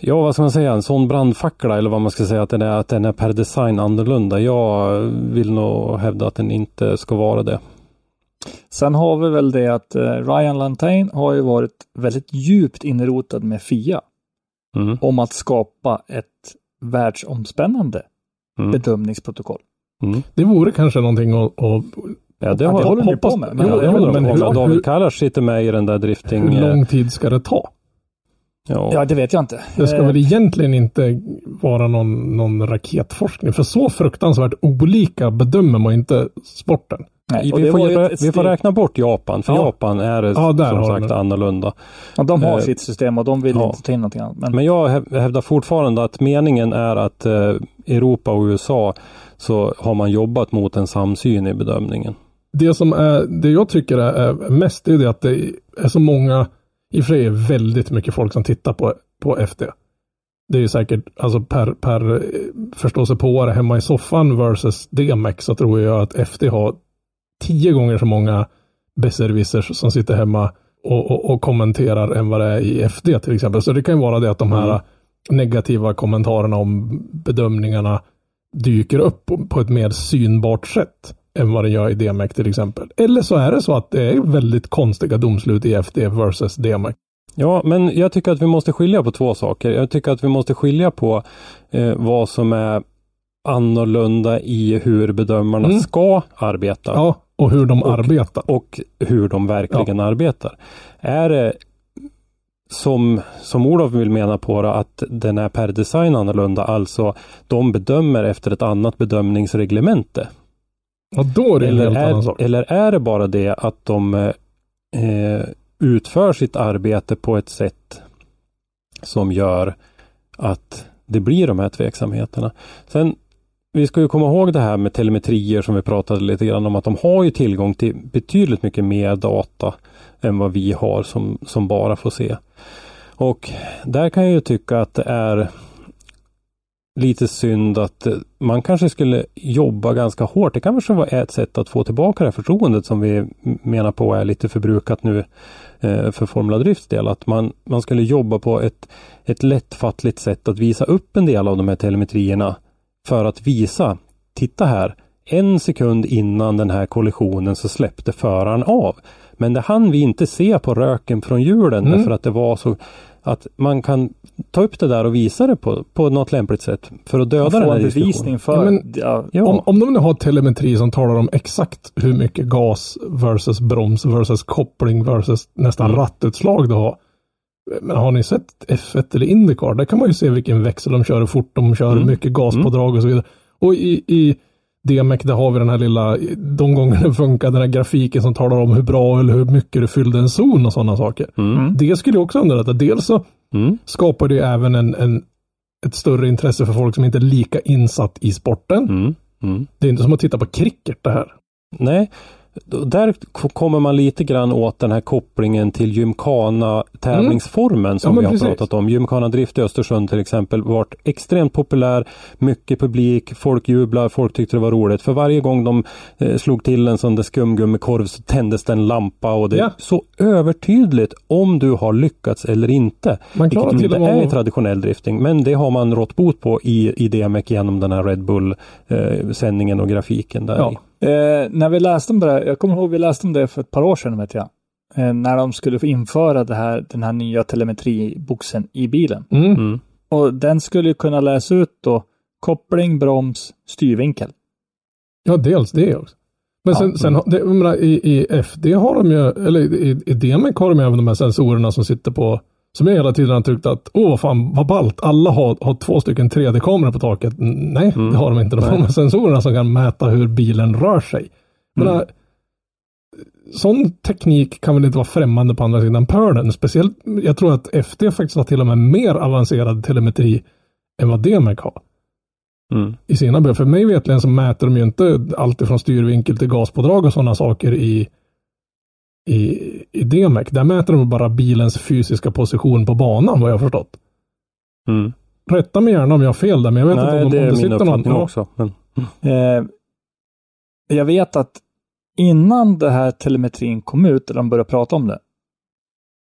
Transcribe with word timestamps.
Ja, 0.00 0.20
vad 0.20 0.34
ska 0.34 0.42
man 0.42 0.50
säga? 0.50 0.72
En 0.72 0.82
sån 0.82 1.08
brandfackla 1.08 1.78
eller 1.78 1.90
vad 1.90 2.00
man 2.00 2.10
ska 2.10 2.24
säga 2.24 2.42
att 2.42 2.50
den 2.50 2.62
är, 2.62 2.70
att 2.70 2.88
den 2.88 3.04
är 3.04 3.12
per 3.12 3.32
design 3.32 3.78
annorlunda. 3.78 4.40
Jag 4.40 5.00
vill 5.10 5.52
nog 5.52 5.98
hävda 5.98 6.26
att 6.26 6.34
den 6.34 6.50
inte 6.50 6.96
ska 6.96 7.14
vara 7.14 7.42
det. 7.42 7.60
Sen 8.70 8.94
har 8.94 9.16
vi 9.16 9.28
väl 9.28 9.50
det 9.50 9.68
att 9.68 9.94
eh, 9.94 10.02
Ryan 10.02 10.58
Lantain 10.58 11.10
har 11.12 11.32
ju 11.32 11.40
varit 11.40 11.70
väldigt 11.98 12.32
djupt 12.32 12.84
inrotad 12.84 13.44
med 13.44 13.62
FIA 13.62 14.00
Mm. 14.76 14.98
om 15.00 15.18
att 15.18 15.32
skapa 15.32 16.02
ett 16.08 16.24
världsomspännande 16.90 18.02
Mm. 18.58 18.70
bedömningsprotokoll. 18.70 19.60
Mm. 20.02 20.22
Det 20.34 20.44
vore 20.44 20.72
kanske 20.72 21.00
någonting 21.00 21.32
att, 21.32 21.62
att 21.62 21.84
Ja, 22.38 22.54
det 22.54 22.64
har 22.66 22.78
det 22.82 22.88
håller 22.88 23.02
ni 23.04 23.12
hoppas- 23.12 23.32
på 23.34 23.40
med. 23.40 23.56
Men, 23.56 23.66
Jo, 23.68 23.74
Ja, 23.74 23.80
det 23.80 23.88
håller 23.88 24.12
men 24.12 24.24
hur- 24.24 24.38
med. 24.38 24.54
David 24.54 24.84
Kallars 24.84 25.18
sitter 25.18 25.42
med 25.42 25.64
i 25.64 25.70
den 25.70 25.86
där 25.86 25.98
drifting... 25.98 26.48
hur 26.48 26.68
lång 26.68 26.86
tid 26.86 27.12
ska 27.12 27.30
det 27.30 27.40
ta? 27.40 27.68
Ja, 28.68 28.90
ja, 28.92 29.04
det 29.04 29.14
vet 29.14 29.32
jag 29.32 29.42
inte. 29.42 29.60
Det 29.76 29.86
ska 29.86 29.96
Eh, 29.96 30.06
väl 30.06 30.16
egentligen 30.16 30.74
inte 30.74 31.20
vara 31.62 31.88
någon, 31.88 32.36
någon 32.36 32.66
raketforskning. 32.66 33.52
För 33.52 33.62
så 33.62 33.90
fruktansvärt 33.90 34.54
olika 34.62 35.30
bedömer 35.30 35.78
man 35.78 35.92
inte 35.92 36.28
sporten. 36.44 37.04
Nej, 37.32 37.52
vi, 37.56 37.70
får, 37.70 37.78
rä- 37.78 38.16
vi 38.20 38.32
får 38.32 38.44
räkna 38.44 38.72
bort 38.72 38.98
Japan, 38.98 39.42
för 39.42 39.52
Ja. 39.52 39.64
Japan 39.64 40.00
är 40.00 40.22
Ja, 40.22 40.34
som 40.34 40.58
har 40.58 40.84
sagt 40.84 41.00
de 41.00 41.08
det. 41.08 41.16
annorlunda. 41.16 41.72
Ja, 42.16 42.22
de 42.22 42.42
har 42.42 42.52
Eh, 42.58 42.58
sitt 42.64 42.80
system 42.80 43.18
och 43.18 43.24
de 43.24 43.40
vill 43.40 43.56
ja. 43.56 43.66
inte 43.66 43.82
ta 43.82 43.92
in 43.92 44.00
någonting 44.00 44.20
annat. 44.22 44.36
Men, 44.36 44.52
Men 44.54 44.64
jag 44.64 44.88
häv- 44.88 45.18
hävdar 45.20 45.40
fortfarande 45.40 46.04
att 46.04 46.20
meningen 46.20 46.72
är 46.72 46.96
att 46.96 47.26
eh, 47.26 47.32
Europa 47.86 48.30
och 48.32 48.42
USA 48.44 48.94
så 49.36 49.74
har 49.78 49.94
man 49.94 50.10
jobbat 50.10 50.52
mot 50.52 50.76
en 50.76 50.86
samsyn 50.86 51.46
i 51.46 51.54
bedömningen. 51.54 52.14
Det 52.52 52.74
som 52.74 52.92
är, 52.92 53.26
det 53.42 53.50
jag 53.50 53.68
tycker 53.68 53.98
är, 53.98 54.32
mest, 54.50 54.88
är 54.88 54.98
det 54.98 55.10
att 55.10 55.20
det 55.20 55.50
är 55.82 55.88
så 55.88 56.00
många, 56.00 56.46
i 56.94 57.00
och 57.00 57.04
för 57.04 57.14
sig 57.14 57.26
är 57.26 57.48
väldigt 57.48 57.90
mycket 57.90 58.14
folk 58.14 58.32
som 58.32 58.44
tittar 58.44 58.72
på, 58.72 58.94
på 59.22 59.38
FD. 59.38 59.66
Det 60.48 60.58
är 60.58 60.62
ju 60.62 60.68
säkert, 60.68 61.04
alltså 61.20 61.40
per, 61.40 61.72
per 61.72 62.14
eh, 62.14 62.20
förståsigpåare 62.76 63.50
hemma 63.50 63.76
i 63.76 63.80
soffan 63.80 64.36
versus 64.36 64.88
DMX 64.90 65.44
så 65.44 65.54
tror 65.54 65.80
jag 65.80 66.00
att 66.02 66.14
FD 66.14 66.48
har 66.48 66.74
tio 67.44 67.72
gånger 67.72 67.98
så 67.98 68.06
många 68.06 68.46
besserwissers 68.96 69.76
som 69.76 69.90
sitter 69.90 70.14
hemma 70.16 70.52
och, 70.84 71.10
och, 71.10 71.30
och 71.30 71.40
kommenterar 71.40 72.10
än 72.14 72.28
vad 72.28 72.40
det 72.40 72.46
är 72.46 72.60
i 72.60 72.82
FD 72.82 73.18
till 73.20 73.34
exempel. 73.34 73.62
Så 73.62 73.72
det 73.72 73.82
kan 73.82 73.94
ju 73.94 74.00
vara 74.00 74.20
det 74.20 74.30
att 74.30 74.38
de 74.38 74.52
här 74.52 74.80
Mm. 75.30 75.38
negativa 75.38 75.94
kommentarerna 75.94 76.56
om 76.56 77.02
bedömningarna 77.12 78.02
dyker 78.56 78.98
upp 78.98 79.26
på, 79.26 79.46
på 79.46 79.60
ett 79.60 79.68
mer 79.68 79.90
synbart 79.90 80.66
sätt 80.66 81.14
än 81.38 81.52
vad 81.52 81.64
det 81.64 81.68
gör 81.70 81.90
i 81.90 81.94
DMX 81.94 82.34
till 82.34 82.48
exempel. 82.48 82.88
Eller 82.96 83.22
så 83.22 83.36
är 83.36 83.52
det 83.52 83.62
så 83.62 83.76
att 83.76 83.90
det 83.90 84.02
är 84.02 84.20
väldigt 84.20 84.68
konstiga 84.70 85.16
domslut 85.18 85.64
i 85.64 85.74
FD 85.74 86.08
versus 86.08 86.56
DMX. 86.56 86.94
Ja, 87.34 87.62
men 87.64 87.98
jag 87.98 88.12
tycker 88.12 88.32
att 88.32 88.42
vi 88.42 88.46
måste 88.46 88.72
skilja 88.72 89.02
på 89.02 89.12
två 89.12 89.34
saker. 89.34 89.70
Jag 89.70 89.90
tycker 89.90 90.12
att 90.12 90.24
vi 90.24 90.28
måste 90.28 90.54
skilja 90.54 90.90
på 90.90 91.22
eh, 91.70 91.94
vad 91.96 92.28
som 92.28 92.52
är 92.52 92.82
annorlunda 93.48 94.40
i 94.40 94.80
hur 94.84 95.12
bedömarna 95.12 95.68
Mm. 95.68 95.80
ska 95.80 96.22
arbeta. 96.34 96.92
Ja, 96.94 97.14
och 97.36 97.50
hur 97.50 97.66
de 97.66 97.82
Och- 97.82 97.92
arbetar. 97.92 98.50
och 98.50 98.80
hur 98.98 99.28
de 99.28 99.46
verkligen 99.46 100.00
arbetar. 100.00 100.58
Är 101.00 101.28
det 101.28 101.52
som, 102.70 103.20
som 103.42 103.66
Olof 103.66 103.92
vill 103.92 104.10
mena 104.10 104.38
på 104.38 104.62
det, 104.62 104.72
att 104.74 105.02
den 105.10 105.38
är 105.38 105.48
per 105.48 105.68
design 105.68 106.16
annorlunda, 106.16 106.64
alltså 106.64 107.14
de 107.46 107.72
bedömer 107.72 108.24
efter 108.24 108.50
ett 108.50 108.62
annat 108.62 108.98
bedömningsreglemente? 108.98 110.28
Och 111.16 111.26
då 111.26 111.56
är 111.56 111.60
det 111.60 111.66
en 111.68 111.72
Eller 111.72 111.84
helt 111.84 111.96
annan 111.96 112.18
är, 112.18 112.22
sak. 112.22 112.40
eller 112.40 112.72
är 112.72 112.92
det 112.92 113.00
bara 113.00 113.26
det 113.26 113.48
att 113.58 113.84
de 113.84 114.14
eh, 114.96 115.40
utför 115.78 116.32
sitt 116.32 116.56
arbete 116.56 117.16
på 117.16 117.36
ett 117.36 117.48
sätt 117.48 118.00
som 119.02 119.32
gör 119.32 119.74
att 120.38 120.86
det 121.06 121.20
blir 121.20 121.46
de 121.46 121.58
här 121.58 121.68
tveksamheterna. 121.68 122.52
Sen, 122.86 123.16
vi 123.76 123.86
ska 123.86 124.00
ju 124.00 124.08
komma 124.08 124.26
ihåg 124.26 124.52
det 124.52 124.60
här 124.60 124.76
med 124.76 124.92
telemetrier 124.92 125.62
som 125.62 125.74
vi 125.74 125.82
pratade 125.82 126.20
lite 126.20 126.46
grann 126.46 126.66
om 126.66 126.76
att 126.76 126.84
de 126.84 126.96
har 127.02 127.24
ju 127.24 127.30
tillgång 127.30 127.74
till 127.74 127.96
betydligt 128.12 128.62
mycket 128.62 128.84
mer 128.84 129.16
data 129.16 129.74
än 130.20 130.38
vad 130.38 130.52
vi 130.52 130.72
har 130.72 131.02
som, 131.02 131.38
som 131.46 131.68
bara 131.68 131.96
får 131.96 132.10
se. 132.10 132.36
Och 133.16 133.50
där 133.84 134.10
kan 134.10 134.22
jag 134.22 134.32
ju 134.32 134.40
tycka 134.40 134.80
att 134.80 134.94
det 134.94 135.02
är 135.02 135.48
lite 137.00 137.28
synd 137.28 137.78
att 137.78 138.06
eh, 138.06 138.14
man 138.38 138.62
kanske 138.62 138.88
skulle 138.88 139.26
jobba 139.34 139.94
ganska 139.94 140.24
hårt. 140.24 140.54
Det 140.54 140.60
kanske 140.60 140.92
var 140.92 141.14
ett 141.14 141.30
sätt 141.30 141.58
att 141.58 141.68
få 141.68 141.84
tillbaka 141.84 142.24
det 142.24 142.26
här 142.26 142.32
förtroendet 142.32 142.86
som 142.86 143.00
vi 143.00 143.26
menar 143.62 143.92
på 143.92 144.14
är 144.14 144.24
lite 144.24 144.48
förbrukat 144.48 145.02
nu 145.02 145.24
eh, 145.80 146.10
för 146.10 146.26
Formula 146.26 146.58
Drifts 146.58 146.86
del. 146.86 147.08
Att 147.08 147.26
man, 147.26 147.52
man 147.64 147.82
skulle 147.82 148.02
jobba 148.02 148.38
på 148.38 148.60
ett, 148.60 148.88
ett 149.24 149.42
lättfattligt 149.42 150.18
sätt 150.18 150.48
att 150.48 150.58
visa 150.58 150.84
upp 150.84 151.16
en 151.16 151.26
del 151.26 151.48
av 151.48 151.56
de 151.56 151.68
här 151.68 151.76
telemetrierna 151.76 152.56
för 153.08 153.24
att 153.24 153.46
visa, 153.46 153.98
titta 154.34 154.64
här, 154.64 154.94
en 155.24 155.60
sekund 155.60 156.06
innan 156.06 156.56
den 156.56 156.70
här 156.70 156.86
kollisionen 156.86 157.56
så 157.56 157.68
släppte 157.68 158.12
föraren 158.12 158.62
av. 158.62 158.96
Men 159.32 159.52
det 159.52 159.60
hann 159.60 159.90
vi 159.90 159.98
inte 160.00 160.26
se 160.26 160.58
på 160.58 160.74
röken 160.74 161.22
från 161.22 161.42
hjulen 161.42 161.86
Mm. 161.86 161.98
därför 161.98 162.10
att 162.10 162.22
det 162.22 162.30
var 162.30 162.56
så 162.56 162.76
att 163.22 163.46
man 163.56 163.82
kan 163.82 164.08
ta 164.50 164.60
upp 164.62 164.78
det 164.78 164.88
där 164.88 165.04
och 165.04 165.14
visa 165.14 165.46
det 165.46 165.56
på, 165.56 165.84
på 165.94 166.08
något 166.10 166.32
lämpligt 166.32 166.62
sätt 166.62 166.90
för 167.06 167.20
att 167.20 167.30
döda 167.30 167.48
den 167.50 167.62
här 167.62 167.76
en 167.76 167.82
diskussionen. 167.82 168.04
bevisning 168.06 168.38
för... 168.38 168.54
Ja, 168.54 168.64
men- 168.70 168.92
ja, 168.96 169.24
Ja. 169.32 169.44
Om, 169.44 169.60
om 169.66 169.78
de 169.80 169.92
nu 169.92 169.98
har 169.98 170.14
telemetri 170.14 170.76
som 170.76 170.90
talar 170.90 171.14
om 171.14 171.28
exakt 171.32 171.92
hur 171.96 172.12
mycket 172.12 172.46
gas 172.46 172.98
versus 173.10 173.60
broms 173.60 174.04
versus 174.04 174.42
koppling 174.42 175.04
versus 175.04 175.48
nästan 175.54 175.86
Mm. 175.86 176.00
rattutslag 176.00 176.68
du 176.68 176.74
har. 176.74 176.96
Men 177.82 177.96
har 177.96 178.12
ni 178.12 178.22
sett 178.22 178.44
F1 178.68 179.14
eller 179.16 179.26
Indycar? 179.26 179.74
Där 179.74 179.84
kan 179.84 179.98
man 179.98 180.08
ju 180.08 180.14
se 180.14 180.30
vilken 180.30 180.62
växel 180.62 180.92
de 180.92 181.04
kör, 181.04 181.18
hur 181.20 181.26
fort 181.26 181.50
de 181.52 181.74
kör, 181.74 181.92
Mm. 181.92 182.06
mycket 182.06 182.32
gaspådrag 182.32 182.94
och 182.94 183.02
så 183.02 183.08
vidare. 183.08 183.24
Och 183.58 183.74
i, 183.74 184.04
i 184.06 184.36
DMEC 184.88 185.20
där 185.22 185.34
har 185.34 185.50
vi 185.50 185.58
den 185.58 185.68
här 185.68 185.78
lilla, 185.78 186.16
de 186.36 186.74
gånger 186.74 187.04
det 187.04 187.12
funkar, 187.14 187.50
den 187.50 187.60
här 187.60 187.68
grafiken 187.68 188.22
som 188.22 188.34
talar 188.34 188.56
om 188.60 188.70
hur 188.72 188.82
bra 188.82 189.20
eller 189.20 189.32
hur 189.34 189.44
mycket 189.44 189.82
du 189.82 189.86
fyllde 189.88 190.18
en 190.18 190.28
zon 190.28 190.66
och 190.66 190.72
sådana 190.72 190.96
saker. 190.96 191.26
Mm. 191.38 191.76
Det 191.76 191.96
skulle 191.96 192.18
ju 192.18 192.22
också 192.22 192.38
underlätta. 192.40 192.72
Dels 192.72 193.04
så 193.06 193.24
Mm. 193.54 193.78
skapar 193.84 194.28
det 194.28 194.34
ju 194.34 194.40
även 194.40 194.74
en, 194.74 194.94
en, 194.94 195.22
ett 195.86 195.94
större 195.94 196.28
intresse 196.28 196.66
för 196.66 196.72
folk 196.72 196.94
som 196.94 197.04
inte 197.04 197.18
är 197.18 197.20
lika 197.20 197.60
insatt 197.60 198.18
i 198.20 198.32
sporten. 198.32 198.88
Mm. 198.88 199.14
Mm. 199.42 199.66
Det 199.78 199.86
är 199.86 199.90
inte 199.90 200.02
som 200.02 200.12
att 200.12 200.20
titta 200.20 200.38
på 200.38 200.46
cricket 200.46 200.98
det 201.02 201.10
här. 201.10 201.32
Nej, 201.78 202.10
där 202.64 203.14
kommer 203.48 203.80
man 203.80 203.96
lite 203.96 204.24
grann 204.24 204.52
åt 204.52 204.78
den 204.78 204.92
här 204.92 205.00
kopplingen 205.00 205.70
till 205.72 205.92
Gymkhana 205.96 206.84
tävlingsformen 207.00 207.98
som 208.00 208.12
Mm. 208.12 208.24
Ja, 208.24 208.30
men 208.30 208.30
vi 208.30 208.38
har 208.38 208.46
precis. 208.46 208.58
pratat 208.58 208.72
om. 208.78 208.88
Gymkhana 208.88 209.28
Drift 209.28 209.58
i 209.58 209.62
Östersund 209.62 210.10
till 210.10 210.18
exempel 210.18 210.62
varit 210.62 210.94
extremt 211.04 211.52
populär. 211.52 212.08
Mycket 212.38 212.80
publik, 212.80 213.34
folk 213.34 213.68
jublar, 213.68 214.08
folk 214.08 214.32
tyckte 214.32 214.56
det 214.56 214.60
var 214.60 214.70
roligt. 214.70 215.02
För 215.02 215.12
varje 215.12 215.40
gång 215.40 215.64
de 215.64 215.84
eh, 216.18 216.36
slog 216.36 216.64
till 216.64 216.88
en 216.88 216.98
sån 216.98 217.16
där 217.16 217.22
skumgummikorv 217.22 218.04
så 218.06 218.22
tändes 218.22 218.64
det 218.64 218.72
en 218.72 218.86
lampa 218.86 219.32
och 219.32 219.48
det 219.48 219.56
är 219.56 219.60
Ja. 219.60 219.70
så 219.78 220.02
övertydligt 220.18 221.14
om 221.26 221.58
du 221.58 221.70
har 221.72 221.92
lyckats 221.92 222.44
eller 222.44 222.70
inte. 222.70 223.18
Man 223.32 223.50
klarar 223.50 223.70
Vilket 223.72 223.90
till 223.90 224.00
inte 224.02 224.10
är 224.12 224.22
i 224.22 224.30
traditionell 224.30 224.80
drifting. 224.80 225.22
Men 225.22 225.44
det 225.44 225.54
har 225.54 225.70
man 225.70 225.94
rått 225.94 226.16
bot 226.16 226.40
på 226.40 226.60
i, 226.62 227.04
i 227.04 227.08
DMEC 227.08 227.44
genom 227.50 227.80
den 227.80 227.92
här 227.92 228.02
Red 228.04 228.24
Bull 228.24 228.54
eh, 228.88 229.30
sändningen 229.32 229.80
och 229.80 229.88
grafiken 229.88 230.46
där 230.46 230.56
Ja. 230.58 230.72
i. 230.72 230.76
Eh, 231.04 231.48
när 231.50 231.68
vi 231.68 231.80
läste 231.80 232.12
om 232.12 232.20
det 232.20 232.26
där, 232.26 232.44
jag 232.44 232.58
kommer 232.58 232.74
ihåg 232.74 232.90
vi 232.90 232.98
läste 232.98 233.26
om 233.26 233.32
det 233.32 233.46
för 233.46 233.60
ett 233.60 233.70
par 233.70 233.82
år 233.82 233.96
sedan 233.96 234.18
vet 234.18 234.34
jag. 234.34 234.48
Eh, 234.94 235.12
när 235.14 235.36
de 235.36 235.52
skulle 235.52 235.78
få 235.78 235.86
införa 235.86 236.44
det 236.44 236.54
här, 236.54 236.86
den 236.90 237.02
här 237.02 237.12
nya 237.12 237.44
telemetriboxen 237.44 238.68
i 238.72 238.88
bilen. 238.88 239.24
Mm. 239.30 239.52
Mm. 239.52 239.80
Och 240.08 240.34
den 240.34 240.60
skulle 240.60 240.88
ju 240.88 240.94
kunna 240.94 241.20
läsa 241.20 241.54
ut 241.54 241.68
då 241.84 242.02
koppling, 242.40 242.98
broms, 242.98 243.54
styrvinkel. 243.68 244.30
Ja, 245.24 245.36
dels 245.36 245.72
det 245.72 245.96
också. 245.96 246.16
Men 246.64 246.72
Ja. 246.74 246.78
sen, 246.78 246.98
sen 246.98 247.14
har- 247.14 247.24
det, 247.30 247.44
menar, 247.44 247.74
i, 247.76 248.00
i 248.12 248.26
FD 248.42 248.72
har 248.72 248.94
de 248.94 249.10
ju, 249.10 249.28
eller 249.46 249.60
i, 249.60 250.02
i 250.06 250.14
DMEC 250.14 250.52
har 250.56 250.68
de 250.68 250.78
ju 250.78 250.84
även 250.86 250.96
de 250.96 251.06
här 251.06 251.14
sensorerna 251.14 251.72
som 251.72 251.84
sitter 251.84 252.10
på, 252.10 252.40
som 252.78 252.86
jag 252.86 252.94
hela 252.94 253.12
tiden 253.12 253.30
har 253.30 253.40
tyckt 253.40 253.66
att, 253.66 253.90
åh 253.94 254.10
vad 254.10 254.20
fan 254.20 254.54
vad 254.54 254.66
ballt, 254.66 255.00
alla 255.02 255.30
har, 255.30 255.56
har 255.60 255.74
två 255.74 256.00
stycken 256.00 256.30
3D-kameror 256.30 256.92
på 256.92 256.98
taket. 256.98 257.34
Nej, 257.38 257.92
det 257.96 258.16
har 258.16 258.30
de 258.30 258.40
inte. 258.40 258.56
De 258.56 258.64
har 258.64 258.88
sensorerna 258.88 259.40
som 259.40 259.54
kan 259.54 259.72
mäta 259.72 260.06
hur 260.06 260.28
bilen 260.28 260.74
rör 260.74 261.00
sig. 261.00 261.28
Jag 261.74 261.84
menar, 261.84 262.04
sån 263.52 263.90
teknik 263.90 264.60
kan 264.60 264.74
väl 264.74 264.84
inte 264.84 264.98
vara 264.98 265.06
främmande 265.06 265.54
på 265.54 265.64
andra 265.64 265.80
sidan 265.80 266.06
pölen. 266.06 266.52
Speciellt, 266.52 266.98
jag 267.04 267.36
tror 267.36 267.54
att 267.54 267.74
FD 267.74 268.10
faktiskt 268.10 268.36
har 268.36 268.44
till 268.44 268.60
och 268.60 268.66
med 268.66 268.78
mer 268.78 269.14
avancerad 269.14 269.84
telemetri 269.84 270.42
än 271.02 271.08
vad 271.08 271.20
DMEC 271.22 271.58
har 271.60 271.82
Mm. 272.72 272.96
i 273.06 273.16
sina 273.16 273.40
bilar. 273.40 273.54
För 273.54 273.64
mig 273.64 273.84
vetligen 273.84 274.20
så 274.20 274.28
mäter 274.28 274.66
de 274.66 274.76
ju 274.76 274.82
inte 274.82 275.20
allt 275.38 275.60
ifrån 275.62 275.78
styrvinkel 275.78 276.38
till 276.38 276.48
gaspådrag 276.48 277.04
och 277.04 277.12
sådana 277.12 277.34
saker 277.34 277.74
i, 277.74 278.08
i, 279.26 279.38
i 279.92 280.04
DMEC. 280.04 280.48
Där 280.50 280.64
mäter 280.64 280.92
de 280.92 281.08
bara 281.08 281.28
bilens 281.28 281.78
fysiska 281.78 282.30
position 282.30 282.86
på 282.86 282.94
banan 282.94 283.40
vad 283.40 283.50
jag 283.50 283.54
har 283.54 283.58
förstått. 283.58 283.96
Mm. 284.88 285.12
Rätta 285.50 285.80
mig 285.80 285.92
gärna 285.92 286.14
om 286.14 286.20
jag 286.20 286.28
har 286.28 286.34
fel 286.34 286.62
där, 286.62 286.70
men 286.70 286.80
jag 286.80 286.86
vet 286.86 286.96
Nej, 286.96 287.06
inte 287.06 287.24
om, 287.24 287.30
det 287.30 287.42
om 287.42 287.48
det 287.48 287.56
sitter 287.56 287.68
någon... 287.68 287.80
uppfattning 287.82 288.14
Ja, 288.14 288.22
också. 288.22 288.48
Men, 288.54 288.72
Eh, 289.20 289.64
jag 290.88 291.04
vet 291.04 291.36
att 291.36 291.50
innan 292.18 292.78
det 292.78 292.90
här 292.90 293.10
telemetrin 293.10 293.82
kom 293.82 294.06
ut, 294.06 294.30
eller 294.30 294.38
de 294.38 294.48
började 294.50 294.70
prata 294.70 294.96
om 294.96 295.06
det, 295.06 295.18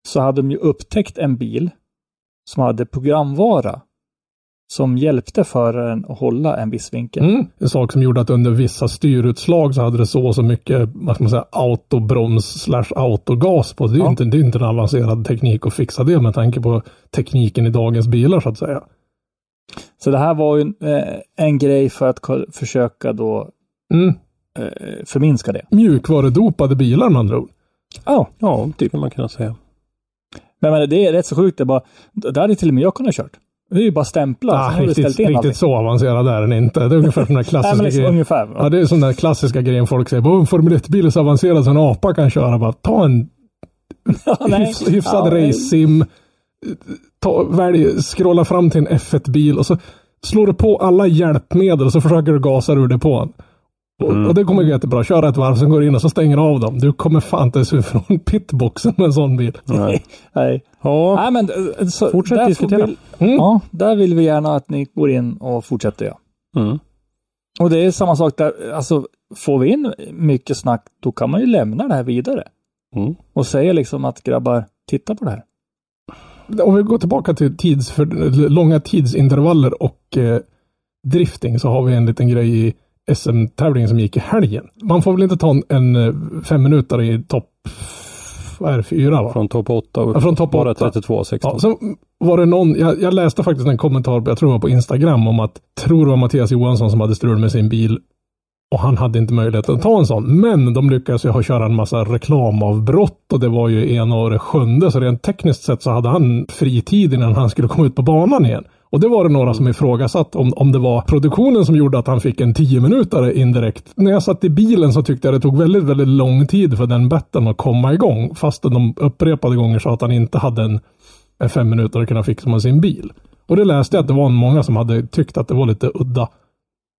så 0.09 0.20
hade 0.20 0.42
de 0.42 0.51
ju 0.51 0.57
upptäckt 0.57 1.18
en 1.18 1.36
bil 1.36 1.70
som 2.51 2.62
hade 2.62 2.86
programvara 2.86 3.80
som 4.66 4.98
hjälpte 4.98 5.44
föraren 5.44 6.04
att 6.08 6.18
hålla 6.18 6.56
en 6.56 6.70
viss 6.70 6.94
vinkel. 6.94 7.24
Mm, 7.24 7.46
en 7.58 7.68
sak 7.68 7.92
som 7.92 8.02
gjorde 8.02 8.20
att 8.20 8.30
under 8.30 8.50
vissa 8.50 8.88
styrutslag 8.88 9.74
så 9.74 9.82
hade 9.82 9.98
det 9.98 10.06
så 10.06 10.26
och 10.26 10.34
så 10.34 10.42
mycket, 10.42 10.90
vad 10.94 11.14
ska 11.14 11.24
man 11.24 11.30
säga, 11.30 11.44
autobroms 11.52 12.44
slash 12.62 12.86
autogas 12.96 13.72
på. 13.72 13.86
Det 13.86 13.92
är 13.94 13.96
ju 13.96 14.02
Ja. 14.02 14.10
inte, 14.10 14.24
det 14.24 14.36
är 14.36 14.44
inte 14.44 14.58
en 14.58 14.64
avancerad 14.64 15.24
teknik 15.24 15.66
att 15.66 15.74
fixa 15.74 16.04
det 16.04 16.20
med 16.20 16.34
tanke 16.34 16.60
på 16.60 16.82
tekniken 17.16 17.66
i 17.66 17.70
dagens 17.70 18.08
bilar 18.08 18.40
så 18.40 18.48
att 18.48 18.58
säga. 18.58 18.82
Så 19.98 20.10
det 20.10 20.18
här 20.18 20.34
var 20.34 20.56
ju 20.56 20.62
en, 20.62 20.74
eh, 20.80 21.04
en 21.36 21.58
grej 21.58 21.90
för 21.90 22.08
att 22.08 22.20
försöka 22.52 23.12
då 23.12 23.50
Mm. 23.94 24.08
eh, 24.58 25.04
förminska 25.06 25.52
det. 25.52 25.62
Mjukvarudopade 25.70 26.76
bilar 26.76 27.10
med 27.10 27.20
andra 27.20 27.38
ord. 27.38 27.50
Ja, 28.04 28.28
ja, 28.38 28.68
det 28.78 28.88
kan 28.88 29.00
man 29.00 29.10
kunna 29.10 29.28
säga. 29.28 29.54
men, 30.60 30.72
men 30.72 30.88
det 30.88 31.06
är 31.06 31.12
rätt 31.12 31.26
så 31.26 31.36
sjukt. 31.36 31.58
Det 31.58 31.64
bara, 31.64 31.80
där 32.12 32.40
hade 32.40 32.54
till 32.54 32.68
och 32.68 32.74
med 32.74 32.82
jag 32.84 32.94
kunnat 32.94 33.14
kört. 33.14 33.32
Det 33.74 33.80
är 33.80 33.84
ju 33.84 33.90
bara 33.92 34.04
stämpla. 34.04 34.52
Ah, 34.52 34.80
riktigt 34.80 35.18
in 35.18 35.28
riktigt 35.28 35.56
så 35.56 35.74
avancerad 35.76 36.28
är 36.28 36.40
den 36.40 36.52
inte. 36.52 36.80
Det 36.88 36.94
är 36.94 36.98
ungefär 36.98 37.24
som 37.24 37.34
den 37.34 37.44
där 37.44 37.52
Nej, 37.52 37.62
klassiska 37.62 37.76
men 37.76 37.84
liksom, 37.84 37.98
grejen. 38.00 38.12
ungefär. 38.14 38.48
Ja, 38.58 38.68
det 38.68 38.78
är 38.80 38.84
sån 38.84 39.00
där 39.00 39.12
klassiska 39.12 39.62
grejen 39.62 39.86
folk 39.86 40.08
säger. 40.08 40.26
"Åh, 40.26 40.40
En 40.40 40.46
Formel 40.46 40.72
1-bil 40.72 41.06
är 41.06 41.10
så 41.10 41.20
avancerad 41.20 41.64
så 41.64 41.70
en 41.70 41.76
apa 41.76 42.14
kan 42.14 42.30
köra. 42.30 42.58
Bara, 42.58 42.72
ta 42.72 43.04
en 43.04 43.28
nej. 44.48 44.66
hyfs, 44.66 44.88
hyfsad 44.88 45.26
Ja, 45.26 45.30
nej. 45.34 45.48
race-sim. 45.48 46.04
Välj, 47.50 48.02
scrolla 48.02 48.44
fram 48.44 48.70
till 48.70 48.80
en 48.80 48.88
F1-bil 48.88 49.58
och 49.58 49.66
så 49.66 49.76
slår 50.26 50.46
du 50.46 50.54
på 50.54 50.76
alla 50.76 51.06
hjälpmedel 51.06 51.86
och 51.86 51.92
så 51.92 52.00
försöker 52.00 52.32
du 52.32 52.40
gasa 52.40 52.72
ur 52.72 52.88
det 52.88 52.98
på 52.98 53.28
Mm. 54.03 54.26
och 54.26 54.34
det 54.34 54.45
kommer 54.45 54.62
gå 54.62 54.68
jättebra. 54.68 55.05
Köra 55.05 55.28
ett 55.28 55.36
varv, 55.36 55.55
sen 55.57 55.70
går 55.70 55.80
du 55.80 55.86
in 55.86 55.95
och 55.95 56.01
så 56.01 56.11
stänger 56.11 56.36
du 56.36 56.42
av 56.42 56.61
dem. 56.61 56.78
Du 56.78 56.92
kommer 56.92 57.20
fan 57.20 57.47
inte 57.47 57.59
ens 57.59 57.72
ut 57.72 57.86
från 57.86 58.18
pitboxen 58.24 58.95
med 58.97 59.07
en 59.07 59.12
sån 59.12 59.36
bil. 59.36 59.59
Nej. 59.64 60.05
Nej. 60.32 60.64
Ja, 60.82 61.14
Nej, 61.16 61.30
men 61.32 61.51
eh, 61.80 61.86
så, 61.86 62.11
Fortsätt 62.11 62.47
diskutera. 62.49 62.86
Vi, 62.86 62.97
Mm. 63.18 63.34
Ja, 63.34 63.61
där 63.70 63.97
vill 63.97 64.14
vi 64.14 64.22
gärna 64.24 64.55
att 64.55 64.70
ni 64.70 64.86
går 64.95 65.11
in 65.11 65.36
och 65.36 65.64
fortsätter. 65.64 66.07
Ja. 66.07 66.18
mm. 66.61 66.78
Och 67.61 67.70
det 67.70 67.78
är 67.84 67.90
samma 67.90 68.16
sak 68.16 68.36
där, 68.36 68.72
alltså 68.72 69.07
får 69.36 69.59
vi 69.59 69.68
in 69.68 69.92
mycket 70.12 70.57
snack, 70.57 70.86
då 71.01 71.12
kan 71.12 71.30
man 71.30 71.40
ju 71.40 71.47
lämna 71.47 71.88
det 71.88 71.95
här 71.95 72.03
vidare. 72.03 72.45
Mm. 72.97 73.14
Och 73.32 73.47
säga 73.47 73.72
liksom 73.72 74.05
att 74.05 74.22
grabbar, 74.22 74.64
titta 74.90 75.14
på 75.14 75.24
det 75.24 75.30
här. 75.30 75.42
Om 76.62 76.74
vi 76.74 76.82
går 76.82 76.99
tillbaka 76.99 77.34
till 77.34 77.57
tids 77.57 77.90
för, 77.90 78.07
långa 78.49 78.80
tidsintervaller 78.80 79.82
och 79.82 80.16
eh, 80.16 80.40
drifting 81.07 81.59
så 81.59 81.68
har 81.68 81.82
vi 81.82 81.95
en 81.95 82.07
liten 82.07 82.28
grej 82.28 82.66
i 82.66 82.74
SM-tävlingen 83.12 83.88
som 83.88 84.00
gick 84.00 84.16
i 84.16 84.20
helgen. 84.20 84.64
Man 84.82 85.02
får 85.02 85.12
väl 85.12 85.22
inte 85.22 85.36
ta 85.36 85.50
en, 85.50 85.62
en 85.68 85.96
eh, 85.96 86.14
fem 86.44 86.62
minuter 86.62 87.02
i 87.02 87.22
topp, 87.22 87.50
vad 88.59 88.72
är 88.72 88.76
det, 88.76 88.82
fyra 88.82 89.22
va? 89.22 89.32
Från 89.32 89.48
topp 89.48 89.70
8 89.70 90.00
upp 90.00 90.14
Ja, 90.14 90.20
från 90.20 90.36
topp 90.36 90.50
bara 90.50 90.70
åtta. 90.70 90.90
32 90.90 91.24
16. 91.24 91.50
Ja, 91.55 91.59
så 91.59 91.78
var 92.18 92.38
det 92.38 92.46
någon, 92.46 92.74
jag, 92.78 93.02
jag 93.02 93.14
läste 93.14 93.42
faktiskt 93.42 93.68
en 93.68 93.78
kommentar, 93.78 94.22
jag 94.26 94.38
tror 94.38 94.48
det 94.48 94.52
var 94.52 94.59
på 94.59 94.68
Instagram, 94.68 95.28
om 95.28 95.40
att, 95.40 95.61
tror 95.80 96.05
det 96.05 96.11
var 96.11 96.16
Mattias 96.16 96.50
Johansson 96.50 96.90
som 96.90 97.00
hade 97.00 97.14
strul 97.14 97.38
med 97.38 97.52
sin 97.52 97.68
bil 97.68 97.98
och 98.74 98.80
han 98.80 98.96
hade 98.98 99.18
inte 99.18 99.34
möjlighet 99.34 99.68
att 99.68 99.82
ta 99.82 99.98
en 99.98 100.07
sån. 100.07 100.40
Men 100.40 100.74
de 100.74 100.90
lyckades 100.90 101.24
ju 101.24 101.28
ha 101.28 101.42
köra 101.42 101.66
en 101.66 101.74
massa 101.74 102.05
reklamavbrott 102.05 103.32
och 103.32 103.40
det 103.40 103.48
var 103.48 103.68
ju 103.68 103.96
en 103.96 104.12
och 104.12 104.30
det 104.30 104.38
sjunde, 104.38 104.90
så 104.90 105.00
rent 105.00 105.22
tekniskt 105.22 105.62
sett 105.62 105.82
så 105.82 105.90
hade 105.90 106.09
han 106.09 106.46
fritid 106.48 107.14
innan 107.14 107.34
han 107.34 107.50
skulle 107.50 107.68
komma 107.68 107.86
ut 107.86 107.96
på 107.96 108.02
banan 108.02 108.46
igen. 108.46 108.64
Och 108.95 109.01
det 109.01 109.09
var 109.09 109.24
det 109.24 109.30
några 109.30 109.55
som 109.55 109.68
ifrågasatt 109.68 110.36
om, 110.36 110.53
om 110.57 110.72
det 110.72 110.78
var 110.78 111.03
produktionen 111.03 111.66
som 111.66 111.76
gjorde 111.76 111.99
att 111.99 112.07
han 112.07 112.20
fick 112.20 112.40
en 112.40 112.55
10 112.55 112.80
minuter 112.80 113.30
indirekt. 113.30 113.92
När 113.97 114.11
jag 114.11 114.22
satt 114.22 114.45
i 114.45 114.51
bilen 114.51 114.92
så 114.92 115.03
tyckte 115.03 115.28
jag 115.28 115.34
det 115.34 115.40
tog 115.40 115.59
väldigt, 115.59 115.82
väldigt 115.82 116.09
lång 116.09 116.47
tid 116.47 116.76
för 116.76 116.86
den 116.86 117.09
betten 117.09 117.49
att 117.49 117.57
komma 117.57 117.95
igång. 117.95 118.34
Fastän 118.34 118.72
de 118.72 118.95
upprepade 118.97 119.57
gånger 119.57 119.78
sa 119.78 119.95
att 119.95 120.01
han 120.01 120.12
inte 120.12 120.38
hade 120.38 120.62
en, 120.62 120.80
en 121.38 121.49
fem 121.49 121.70
minuter 121.70 122.01
att 122.01 122.09
kunna 122.09 122.22
fixa 122.22 122.49
med 122.49 122.62
sin 122.62 122.80
bil. 122.80 123.12
Och 123.47 123.57
det 123.57 123.64
läste 123.64 123.97
jag 123.97 124.03
att 124.03 124.09
det 124.09 124.14
var 124.14 124.28
många 124.28 124.62
som 124.62 124.76
hade 124.76 125.07
tyckt 125.07 125.36
att 125.36 125.49
det 125.49 125.55
var 125.55 125.66
lite 125.66 125.90
udda. 125.95 126.28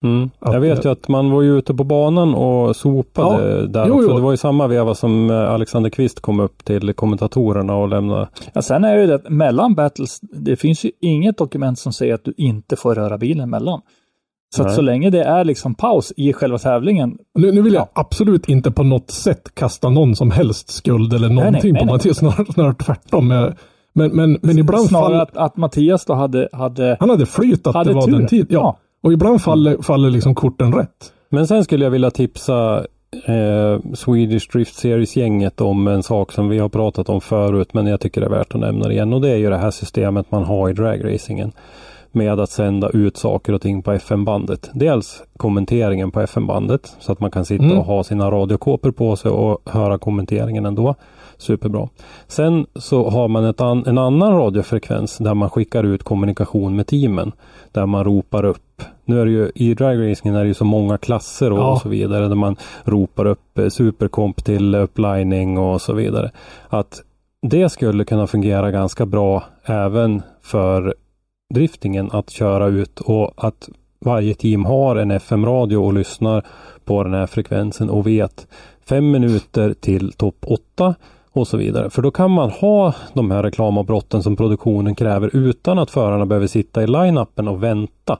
Mm. 0.03 0.29
Att, 0.39 0.53
Jag 0.53 0.59
vet 0.61 0.85
ju 0.85 0.89
att 0.89 1.07
man 1.07 1.31
var 1.31 1.41
ju 1.41 1.57
ute 1.57 1.73
på 1.73 1.83
banan 1.83 2.33
och 2.35 2.75
sopade 2.75 3.59
Ja. 3.59 3.67
där 3.67 3.85
Jo, 3.87 3.93
också. 3.95 4.07
jo. 4.09 4.15
Det 4.15 4.21
var 4.21 4.31
ju 4.31 4.37
samma 4.37 4.67
veva 4.67 4.95
som 4.95 5.29
eh, 5.29 5.51
Alexander 5.51 5.89
Kvist 5.89 6.19
kom 6.19 6.39
upp 6.39 6.65
till 6.65 6.93
kommentatorerna 6.93 7.75
och 7.75 7.87
lämnade. 7.89 8.27
Ja, 8.53 8.61
sen 8.61 8.83
är 8.83 8.95
det 8.95 9.01
ju 9.01 9.07
det 9.07 9.15
att 9.15 9.29
mellan 9.29 9.75
battles, 9.75 10.19
det 10.21 10.55
finns 10.55 10.83
ju 10.85 10.91
inget 11.01 11.37
dokument 11.37 11.79
som 11.79 11.93
säger 11.93 12.13
att 12.13 12.23
du 12.25 12.33
inte 12.37 12.75
får 12.75 12.95
röra 12.95 13.17
bilen 13.17 13.49
mellan. 13.49 13.81
Så 14.55 14.63
att 14.63 14.73
så 14.75 14.81
länge 14.81 15.09
det 15.09 15.23
är 15.23 15.43
liksom 15.43 15.75
paus 15.75 16.13
i 16.17 16.33
själva 16.33 16.57
tävlingen, 16.57 17.17
Nu, 17.39 17.51
nu 17.51 17.61
vill 17.61 17.73
jag 17.73 17.87
absolut 17.93 18.49
inte 18.49 18.71
på 18.71 18.83
något 18.83 19.11
sätt 19.11 19.55
kasta 19.55 19.89
någon 19.89 20.15
som 20.15 20.31
helst 20.31 20.69
skuld 20.69 21.13
eller 21.13 21.27
nej, 21.27 21.35
någonting 21.35 21.73
nej, 21.73 21.79
på 21.79 21.85
nej. 21.85 21.93
Mattias. 21.95 22.17
Snarare, 22.17 22.45
snarare 22.53 22.73
tvärtom. 22.73 23.27
Men, 23.27 23.53
men, 23.93 24.11
men, 24.15 24.37
men 24.41 24.59
ibland 24.59 24.87
snarare 24.87 25.05
faller... 25.05 25.21
att, 25.21 25.37
att 25.37 25.57
Mattias 25.57 26.05
då 26.05 26.13
hade, 26.13 26.49
hade 26.51 26.97
Han 26.99 27.09
hade 27.09 27.25
flyt 27.25 27.67
att 27.67 27.75
Hade 27.75 27.89
det 27.89 27.93
var 27.95 28.01
tur. 28.01 28.11
den 28.11 28.27
tid. 28.27 28.45
Ja. 28.49 28.59
Ja. 28.59 28.77
Och 29.05 29.13
ibland 29.13 29.41
faller, 29.41 29.77
faller 29.81 30.09
liksom 30.09 30.35
korten 30.35 30.73
rätt. 30.73 31.13
Men 31.29 31.47
sen 31.47 31.63
skulle 31.63 31.83
jag 31.83 31.91
vilja 31.91 32.11
tipsa 32.11 32.85
eh, 33.25 33.79
Swedish 33.93 34.51
Drift 34.51 34.75
Series-gänget 34.75 35.61
om 35.61 35.87
en 35.87 36.03
sak 36.03 36.31
som 36.31 36.49
vi 36.49 36.59
har 36.59 36.69
pratat 36.69 37.09
om 37.09 37.21
förut 37.21 37.73
men 37.73 37.87
jag 37.87 37.99
tycker 38.01 38.21
det 38.21 38.27
är 38.27 38.31
värt 38.31 38.55
att 38.55 38.61
nämna 38.61 38.87
det 38.87 38.93
igen 38.93 39.13
och 39.13 39.21
det 39.21 39.29
är 39.29 39.35
ju 39.35 39.49
det 39.49 39.57
här 39.57 39.71
systemet 39.71 40.31
man 40.31 40.43
har 40.43 40.69
i 40.69 40.73
dragracingen 40.73 41.51
med 42.11 42.39
att 42.39 42.49
sända 42.49 42.89
ut 42.89 43.17
saker 43.17 43.53
och 43.53 43.61
ting 43.61 43.81
på 43.83 43.91
FM-bandet. 43.91 44.69
Dels 44.73 45.23
kommenteringen 45.37 46.11
på 46.11 46.21
FM-bandet 46.21 46.95
så 46.99 47.11
att 47.11 47.19
man 47.19 47.31
kan 47.31 47.45
sitta 47.45 47.63
Mm. 47.63 47.77
och 47.77 47.85
ha 47.85 48.03
sina 48.03 48.31
radiokåpor 48.31 48.91
på 48.91 49.15
sig 49.15 49.31
och 49.31 49.61
höra 49.65 49.97
kommenteringen 49.97 50.65
ändå. 50.65 50.95
Superbra. 51.37 51.89
Sen 52.27 52.65
så 52.75 53.09
har 53.09 53.27
man 53.27 53.53
an, 53.57 53.83
en 53.87 53.97
annan 53.97 54.31
radiofrekvens 54.37 55.17
där 55.17 55.33
man 55.33 55.49
skickar 55.49 55.83
ut 55.83 56.03
kommunikation 56.03 56.75
med 56.75 56.87
teamen. 56.87 57.31
Där 57.71 57.85
man 57.85 58.03
ropar 58.03 58.45
upp. 58.45 58.81
Nu 59.05 59.21
är 59.21 59.25
det 59.25 59.31
ju 59.31 59.51
i 59.55 59.73
dragracingen 59.73 60.35
är 60.35 60.41
det 60.41 60.47
ju 60.47 60.53
så 60.53 60.65
många 60.65 60.97
klasser 60.97 61.51
och, 61.51 61.59
Ja. 61.59 61.71
och 61.71 61.81
så 61.81 61.89
vidare. 61.89 62.27
Där 62.27 62.35
man 62.35 62.55
ropar 62.83 63.25
upp 63.25 63.57
eh, 63.57 63.67
superkomp 63.69 64.43
till 64.45 64.75
upplining 64.75 65.57
och 65.57 65.81
så 65.81 65.93
vidare. 65.93 66.31
Att 66.69 67.03
det 67.41 67.69
skulle 67.69 68.05
kunna 68.05 68.27
fungera 68.27 68.71
ganska 68.71 69.05
bra 69.05 69.43
även 69.65 70.21
för 70.41 70.95
driftingen 71.53 72.09
att 72.11 72.29
köra 72.29 72.67
ut 72.67 72.99
och 72.99 73.31
att 73.37 73.69
varje 74.05 74.33
team 74.33 74.65
har 74.65 74.95
en 74.95 75.11
FM-radio 75.11 75.77
och 75.77 75.93
lyssnar 75.93 76.45
på 76.85 77.03
den 77.03 77.13
här 77.13 77.27
frekvensen 77.27 77.89
och 77.89 78.07
vet 78.07 78.47
fem 78.89 79.11
minuter 79.11 79.73
till 79.73 80.11
topp 80.11 80.35
åtta 80.47 80.95
och 81.31 81.47
så 81.47 81.57
vidare. 81.57 81.89
För 81.89 82.01
då 82.01 82.11
kan 82.11 82.31
man 82.31 82.49
ha 82.49 82.93
de 83.13 83.31
här 83.31 83.43
reklamavbrotten 83.43 84.23
som 84.23 84.35
produktionen 84.35 84.95
kräver 84.95 85.35
utan 85.35 85.79
att 85.79 85.91
förarna 85.91 86.25
behöver 86.25 86.47
sitta 86.47 86.83
i 86.83 86.87
line-upen 86.87 87.47
och 87.47 87.63
vänta. 87.63 88.17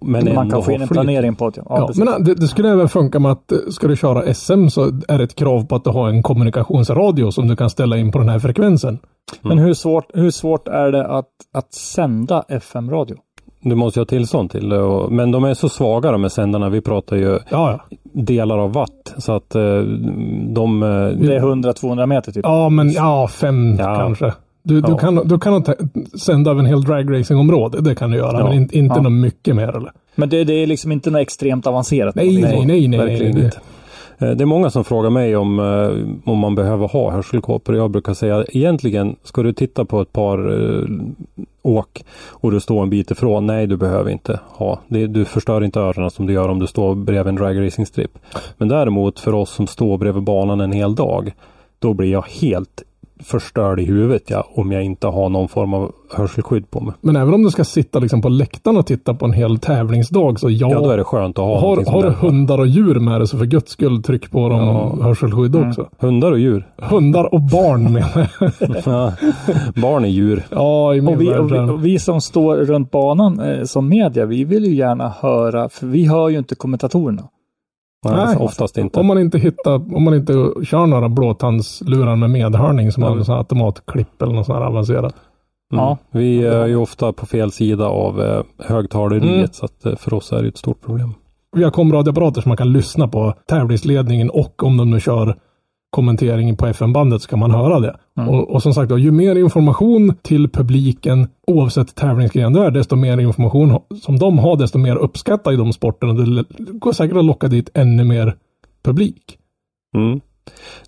Men 0.00 0.34
man 0.34 0.50
kan 0.50 0.62
få 0.62 0.72
in 0.72 0.80
en 0.82 0.88
flyt. 0.88 0.96
planering 0.96 1.34
på 1.34 1.50
det. 1.50 1.62
Ja, 1.68 1.76
Ja, 1.78 2.04
men 2.04 2.08
äh, 2.08 2.14
det, 2.18 2.34
det 2.34 2.48
skulle 2.48 2.70
även 2.70 2.88
funka 2.88 3.18
med 3.18 3.32
att 3.32 3.52
eh, 3.52 3.58
ska 3.70 3.88
du 3.88 3.96
köra 3.96 4.34
SM 4.34 4.68
så 4.68 4.84
är 5.08 5.18
det 5.18 5.24
ett 5.24 5.34
krav 5.34 5.66
på 5.66 5.74
att 5.76 5.84
du 5.84 5.90
har 5.90 6.08
en 6.08 6.22
kommunikationsradio 6.22 7.30
som 7.30 7.48
du 7.48 7.56
kan 7.56 7.70
ställa 7.70 7.96
in 7.98 8.12
på 8.12 8.18
den 8.18 8.28
här 8.28 8.38
frekvensen. 8.38 8.98
Men 9.42 9.58
hur 9.58 9.74
svårt, 9.74 10.04
hur 10.14 10.30
svårt 10.30 10.68
är 10.68 10.92
det 10.92 11.06
att, 11.06 11.28
att 11.54 11.74
sända 11.74 12.44
FM-radio? 12.48 13.16
Du 13.62 13.74
måste 13.74 13.98
ju 13.98 14.00
ha 14.00 14.06
tillstånd 14.06 14.50
till 14.50 14.68
det. 14.68 14.78
Och, 14.82 15.12
men 15.12 15.30
de 15.30 15.44
är 15.44 15.54
så 15.54 15.68
svaga 15.68 16.12
de 16.12 16.22
här 16.22 16.28
sändarna. 16.28 16.68
Vi 16.68 16.80
pratar 16.80 17.16
ju 17.16 17.24
Ja, 17.30 17.40
ja. 17.50 17.80
delar 18.12 18.58
av 18.58 18.72
watt. 18.72 19.14
Så 19.18 19.32
att 19.32 19.54
eh, 19.54 19.62
de... 20.48 20.80
Det 21.20 21.36
är 21.36 21.40
100-200 21.40 22.06
meter 22.06 22.32
typ. 22.32 22.44
Ja, 22.44 22.68
men 22.68 22.92
ja, 22.92 23.28
fem 23.28 23.76
Ja. 23.78 23.96
kanske. 23.96 24.32
Du, 24.62 24.80
du 24.80 24.90
Ja. 24.90 24.96
kan, 24.98 25.14
du 25.28 25.38
kan 25.38 25.52
nog 25.52 25.64
ta- 25.64 25.74
sända 26.18 26.50
över 26.50 26.60
en 26.60 26.66
hel 26.66 26.82
dragracingområde. 26.84 27.80
Det 27.80 27.94
kan 27.94 28.10
du 28.10 28.16
göra, 28.16 28.38
Ja. 28.38 28.44
men 28.44 28.52
in, 28.52 28.62
inte 28.72 28.94
Ja. 28.96 29.02
något 29.02 29.12
mycket 29.12 29.56
mer 29.56 29.76
eller? 29.76 29.92
Men 30.14 30.28
det, 30.28 30.44
det 30.44 30.52
är 30.52 30.66
liksom 30.66 30.92
inte 30.92 31.10
något 31.10 31.20
extremt 31.20 31.66
avancerat. 31.66 32.14
Nej, 32.14 32.26
nej, 32.42 32.42
nej, 32.42 32.66
nej, 32.66 32.88
nej, 32.88 32.98
verkligen 32.98 33.34
nej. 33.34 33.44
inte. 33.44 33.56
Eh, 34.18 34.30
Det 34.30 34.44
är 34.44 34.46
många 34.46 34.70
som 34.70 34.84
frågar 34.84 35.10
mig 35.10 35.36
om, 35.36 35.58
eh, 35.60 36.30
om 36.32 36.38
man 36.38 36.54
behöver 36.54 36.88
ha 36.88 37.10
hörselkåpor. 37.10 37.76
Jag 37.76 37.90
brukar 37.90 38.14
säga 38.14 38.44
egentligen 38.48 39.16
ska 39.22 39.42
du 39.42 39.52
titta 39.52 39.84
på 39.84 40.00
ett 40.00 40.12
par 40.12 40.38
eh, 40.78 40.84
åk 41.62 42.04
och 42.30 42.50
du 42.50 42.60
står 42.60 42.82
en 42.82 42.90
bit 42.90 43.10
ifrån. 43.10 43.46
Nej, 43.46 43.66
du 43.66 43.76
behöver 43.76 44.10
inte 44.10 44.40
ha. 44.48 44.78
Det, 44.88 45.06
du 45.06 45.24
förstör 45.24 45.64
inte 45.64 45.80
öronen 45.80 46.10
som 46.10 46.26
du 46.26 46.32
gör 46.32 46.48
om 46.48 46.58
du 46.58 46.66
står 46.66 46.94
bredvid 46.94 47.28
en 47.28 47.34
dragracingstrip. 47.36 48.18
Men 48.58 48.68
däremot 48.68 49.20
för 49.20 49.34
oss 49.34 49.50
som 49.50 49.66
står 49.66 49.98
bredvid 49.98 50.22
banan 50.22 50.60
en 50.60 50.72
hel 50.72 50.94
dag. 50.94 51.34
Då 51.78 51.94
blir 51.94 52.12
jag 52.12 52.24
helt 52.40 52.82
förstörd 53.22 53.80
i 53.80 53.84
huvudet 53.84 54.22
ja, 54.30 54.44
om 54.54 54.72
jag 54.72 54.84
inte 54.84 55.06
har 55.06 55.28
någon 55.28 55.48
form 55.48 55.74
av 55.74 55.92
hörselskydd 56.14 56.70
på 56.70 56.80
mig. 56.80 56.94
Men 57.00 57.16
även 57.16 57.34
om 57.34 57.42
du 57.42 57.50
ska 57.50 57.64
sitta 57.64 57.98
liksom 57.98 58.22
på 58.22 58.28
läktaren 58.28 58.76
och 58.76 58.86
titta 58.86 59.14
på 59.14 59.24
en 59.24 59.32
hel 59.32 59.58
tävlingsdag 59.58 60.40
så 60.40 60.50
ja. 60.50 60.70
Ja, 60.70 60.78
då 60.78 60.90
är 60.90 60.96
det 60.96 61.04
skönt 61.04 61.38
att 61.38 61.44
ha 61.44 61.60
har, 61.60 61.84
har 61.92 62.02
du 62.02 62.10
hundar 62.10 62.58
och 62.58 62.66
djur 62.66 62.94
med 62.94 63.20
dig 63.20 63.28
så 63.28 63.38
för 63.38 63.44
guds 63.44 63.72
skull 63.72 64.02
tryck 64.02 64.30
på 64.30 64.48
dem 64.48 64.58
Ja. 64.60 64.98
hörselskydd 65.02 65.54
Mm. 65.56 65.68
också. 65.68 65.88
Hundar 65.98 66.32
och 66.32 66.38
djur. 66.38 66.68
Hundar 66.78 67.34
och 67.34 67.40
barn 67.40 67.92
menar 67.92 68.28
jag. 68.40 68.50
Ja, 68.86 69.12
Barn 69.82 70.04
är 70.04 70.08
djur. 70.08 70.42
Ja, 70.50 70.94
i 70.94 71.00
min 71.00 71.14
Och 71.14 71.20
vi, 71.20 71.28
och, 71.34 71.52
vi, 71.52 71.58
och 71.58 71.84
vi 71.84 71.98
som 71.98 72.20
står 72.20 72.56
runt 72.56 72.90
banan 72.90 73.40
eh, 73.40 73.64
som 73.64 73.88
media, 73.88 74.26
vi 74.26 74.44
vill 74.44 74.64
ju 74.64 74.74
gärna 74.74 75.12
höra, 75.20 75.68
för 75.68 75.86
vi 75.86 76.06
hör 76.06 76.28
ju 76.28 76.38
inte 76.38 76.54
kommentatorerna. 76.54 77.22
Nej, 78.04 78.26
Nej. 78.26 78.36
oftast 78.36 78.78
inte. 78.78 79.00
Om 79.00 79.06
man 79.06 79.18
inte 79.18 79.38
hittar, 79.38 79.94
om 79.96 80.02
man 80.04 80.14
inte 80.14 80.32
kör 80.64 80.86
några 80.86 81.08
blåtandslurar 81.08 82.16
med 82.16 82.30
medhörning 82.30 82.92
som 82.92 83.02
Ja. 83.02 83.08
har 83.08 83.16
en 83.16 83.36
automatklipp 83.38 84.22
eller 84.22 84.32
något 84.32 84.46
sånt 84.46 84.58
här 84.58 84.66
avancerat. 84.66 85.14
Mm. 85.72 85.84
Ja. 85.84 85.98
Vi 86.10 86.44
är 86.44 86.66
ju 86.66 86.76
ofta 86.76 87.12
på 87.12 87.26
fel 87.26 87.52
sida 87.52 87.86
av 87.86 88.22
eh, 88.22 88.42
högtaleriet 88.58 89.34
Mm. 89.34 89.48
så 89.52 89.64
att 89.64 89.86
eh, 89.86 89.96
för 89.96 90.14
oss 90.14 90.32
är 90.32 90.42
det 90.42 90.48
ett 90.48 90.58
stort 90.58 90.80
problem. 90.80 91.14
Vi 91.56 91.64
har 91.64 91.70
komradioapparater 91.70 92.40
som 92.40 92.50
man 92.50 92.56
kan 92.56 92.72
lyssna 92.72 93.08
på 93.08 93.34
tävlingsledningen 93.48 94.30
och 94.30 94.62
om 94.64 94.76
de 94.76 94.90
nu 94.90 95.00
kör 95.00 95.36
kommentering 95.90 96.56
på 96.56 96.66
FM-bandet 96.66 97.22
så 97.22 97.28
kan 97.28 97.38
man 97.38 97.50
höra 97.50 97.80
det. 97.80 97.96
Mm. 98.18 98.28
Och, 98.28 98.50
och 98.50 98.62
som 98.62 98.74
sagt, 98.74 98.88
då, 98.88 98.98
ju 98.98 99.10
mer 99.10 99.36
information 99.36 100.14
till 100.22 100.48
publiken 100.48 101.28
oavsett 101.46 101.94
tävlingsgren 101.94 102.52
det 102.52 102.64
är, 102.64 102.70
desto 102.70 102.96
mer 102.96 103.18
information 103.20 103.78
som 104.02 104.18
de 104.18 104.38
har, 104.38 104.56
desto 104.56 104.78
mer 104.78 104.96
uppskattar 104.96 105.52
i 105.52 105.56
de 105.56 105.72
sporterna. 105.72 106.12
Det 106.12 106.44
går 106.58 106.92
säkert 106.92 107.16
att 107.16 107.24
locka 107.24 107.48
dit 107.48 107.70
ännu 107.74 108.04
mer 108.04 108.36
publik. 108.84 109.38
Mm. 109.96 110.20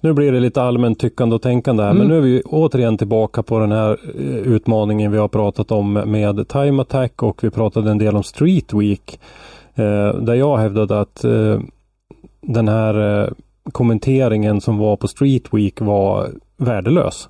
Nu 0.00 0.12
blir 0.12 0.32
det 0.32 0.40
lite 0.40 0.62
allmänt 0.62 0.98
tyckande 0.98 1.34
och 1.34 1.42
tänkande 1.42 1.82
här, 1.82 1.90
Mm. 1.90 1.98
men 1.98 2.08
nu 2.08 2.16
är 2.16 2.20
vi 2.20 2.42
återigen 2.42 2.98
tillbaka 2.98 3.42
på 3.42 3.58
den 3.58 3.72
här 3.72 3.98
eh, 4.18 4.36
utmaningen 4.36 5.12
vi 5.12 5.18
har 5.18 5.28
pratat 5.28 5.70
om 5.70 5.92
med 5.92 6.48
Time 6.48 6.82
Attack 6.82 7.22
och 7.22 7.44
vi 7.44 7.50
pratade 7.50 7.90
en 7.90 7.98
del 7.98 8.16
om 8.16 8.22
Street 8.22 8.72
Week. 8.72 9.20
Eh, 9.74 10.14
där 10.20 10.34
jag 10.34 10.56
hävdade 10.56 11.00
att 11.00 11.24
eh, 11.24 11.60
den 12.40 12.68
här 12.68 13.22
eh, 13.22 13.28
kommenteringen 13.72 14.60
som 14.60 14.78
var 14.78 14.96
på 14.96 15.08
Street 15.08 15.54
Week 15.54 15.80
var 15.80 16.28
värdelös. 16.56 17.28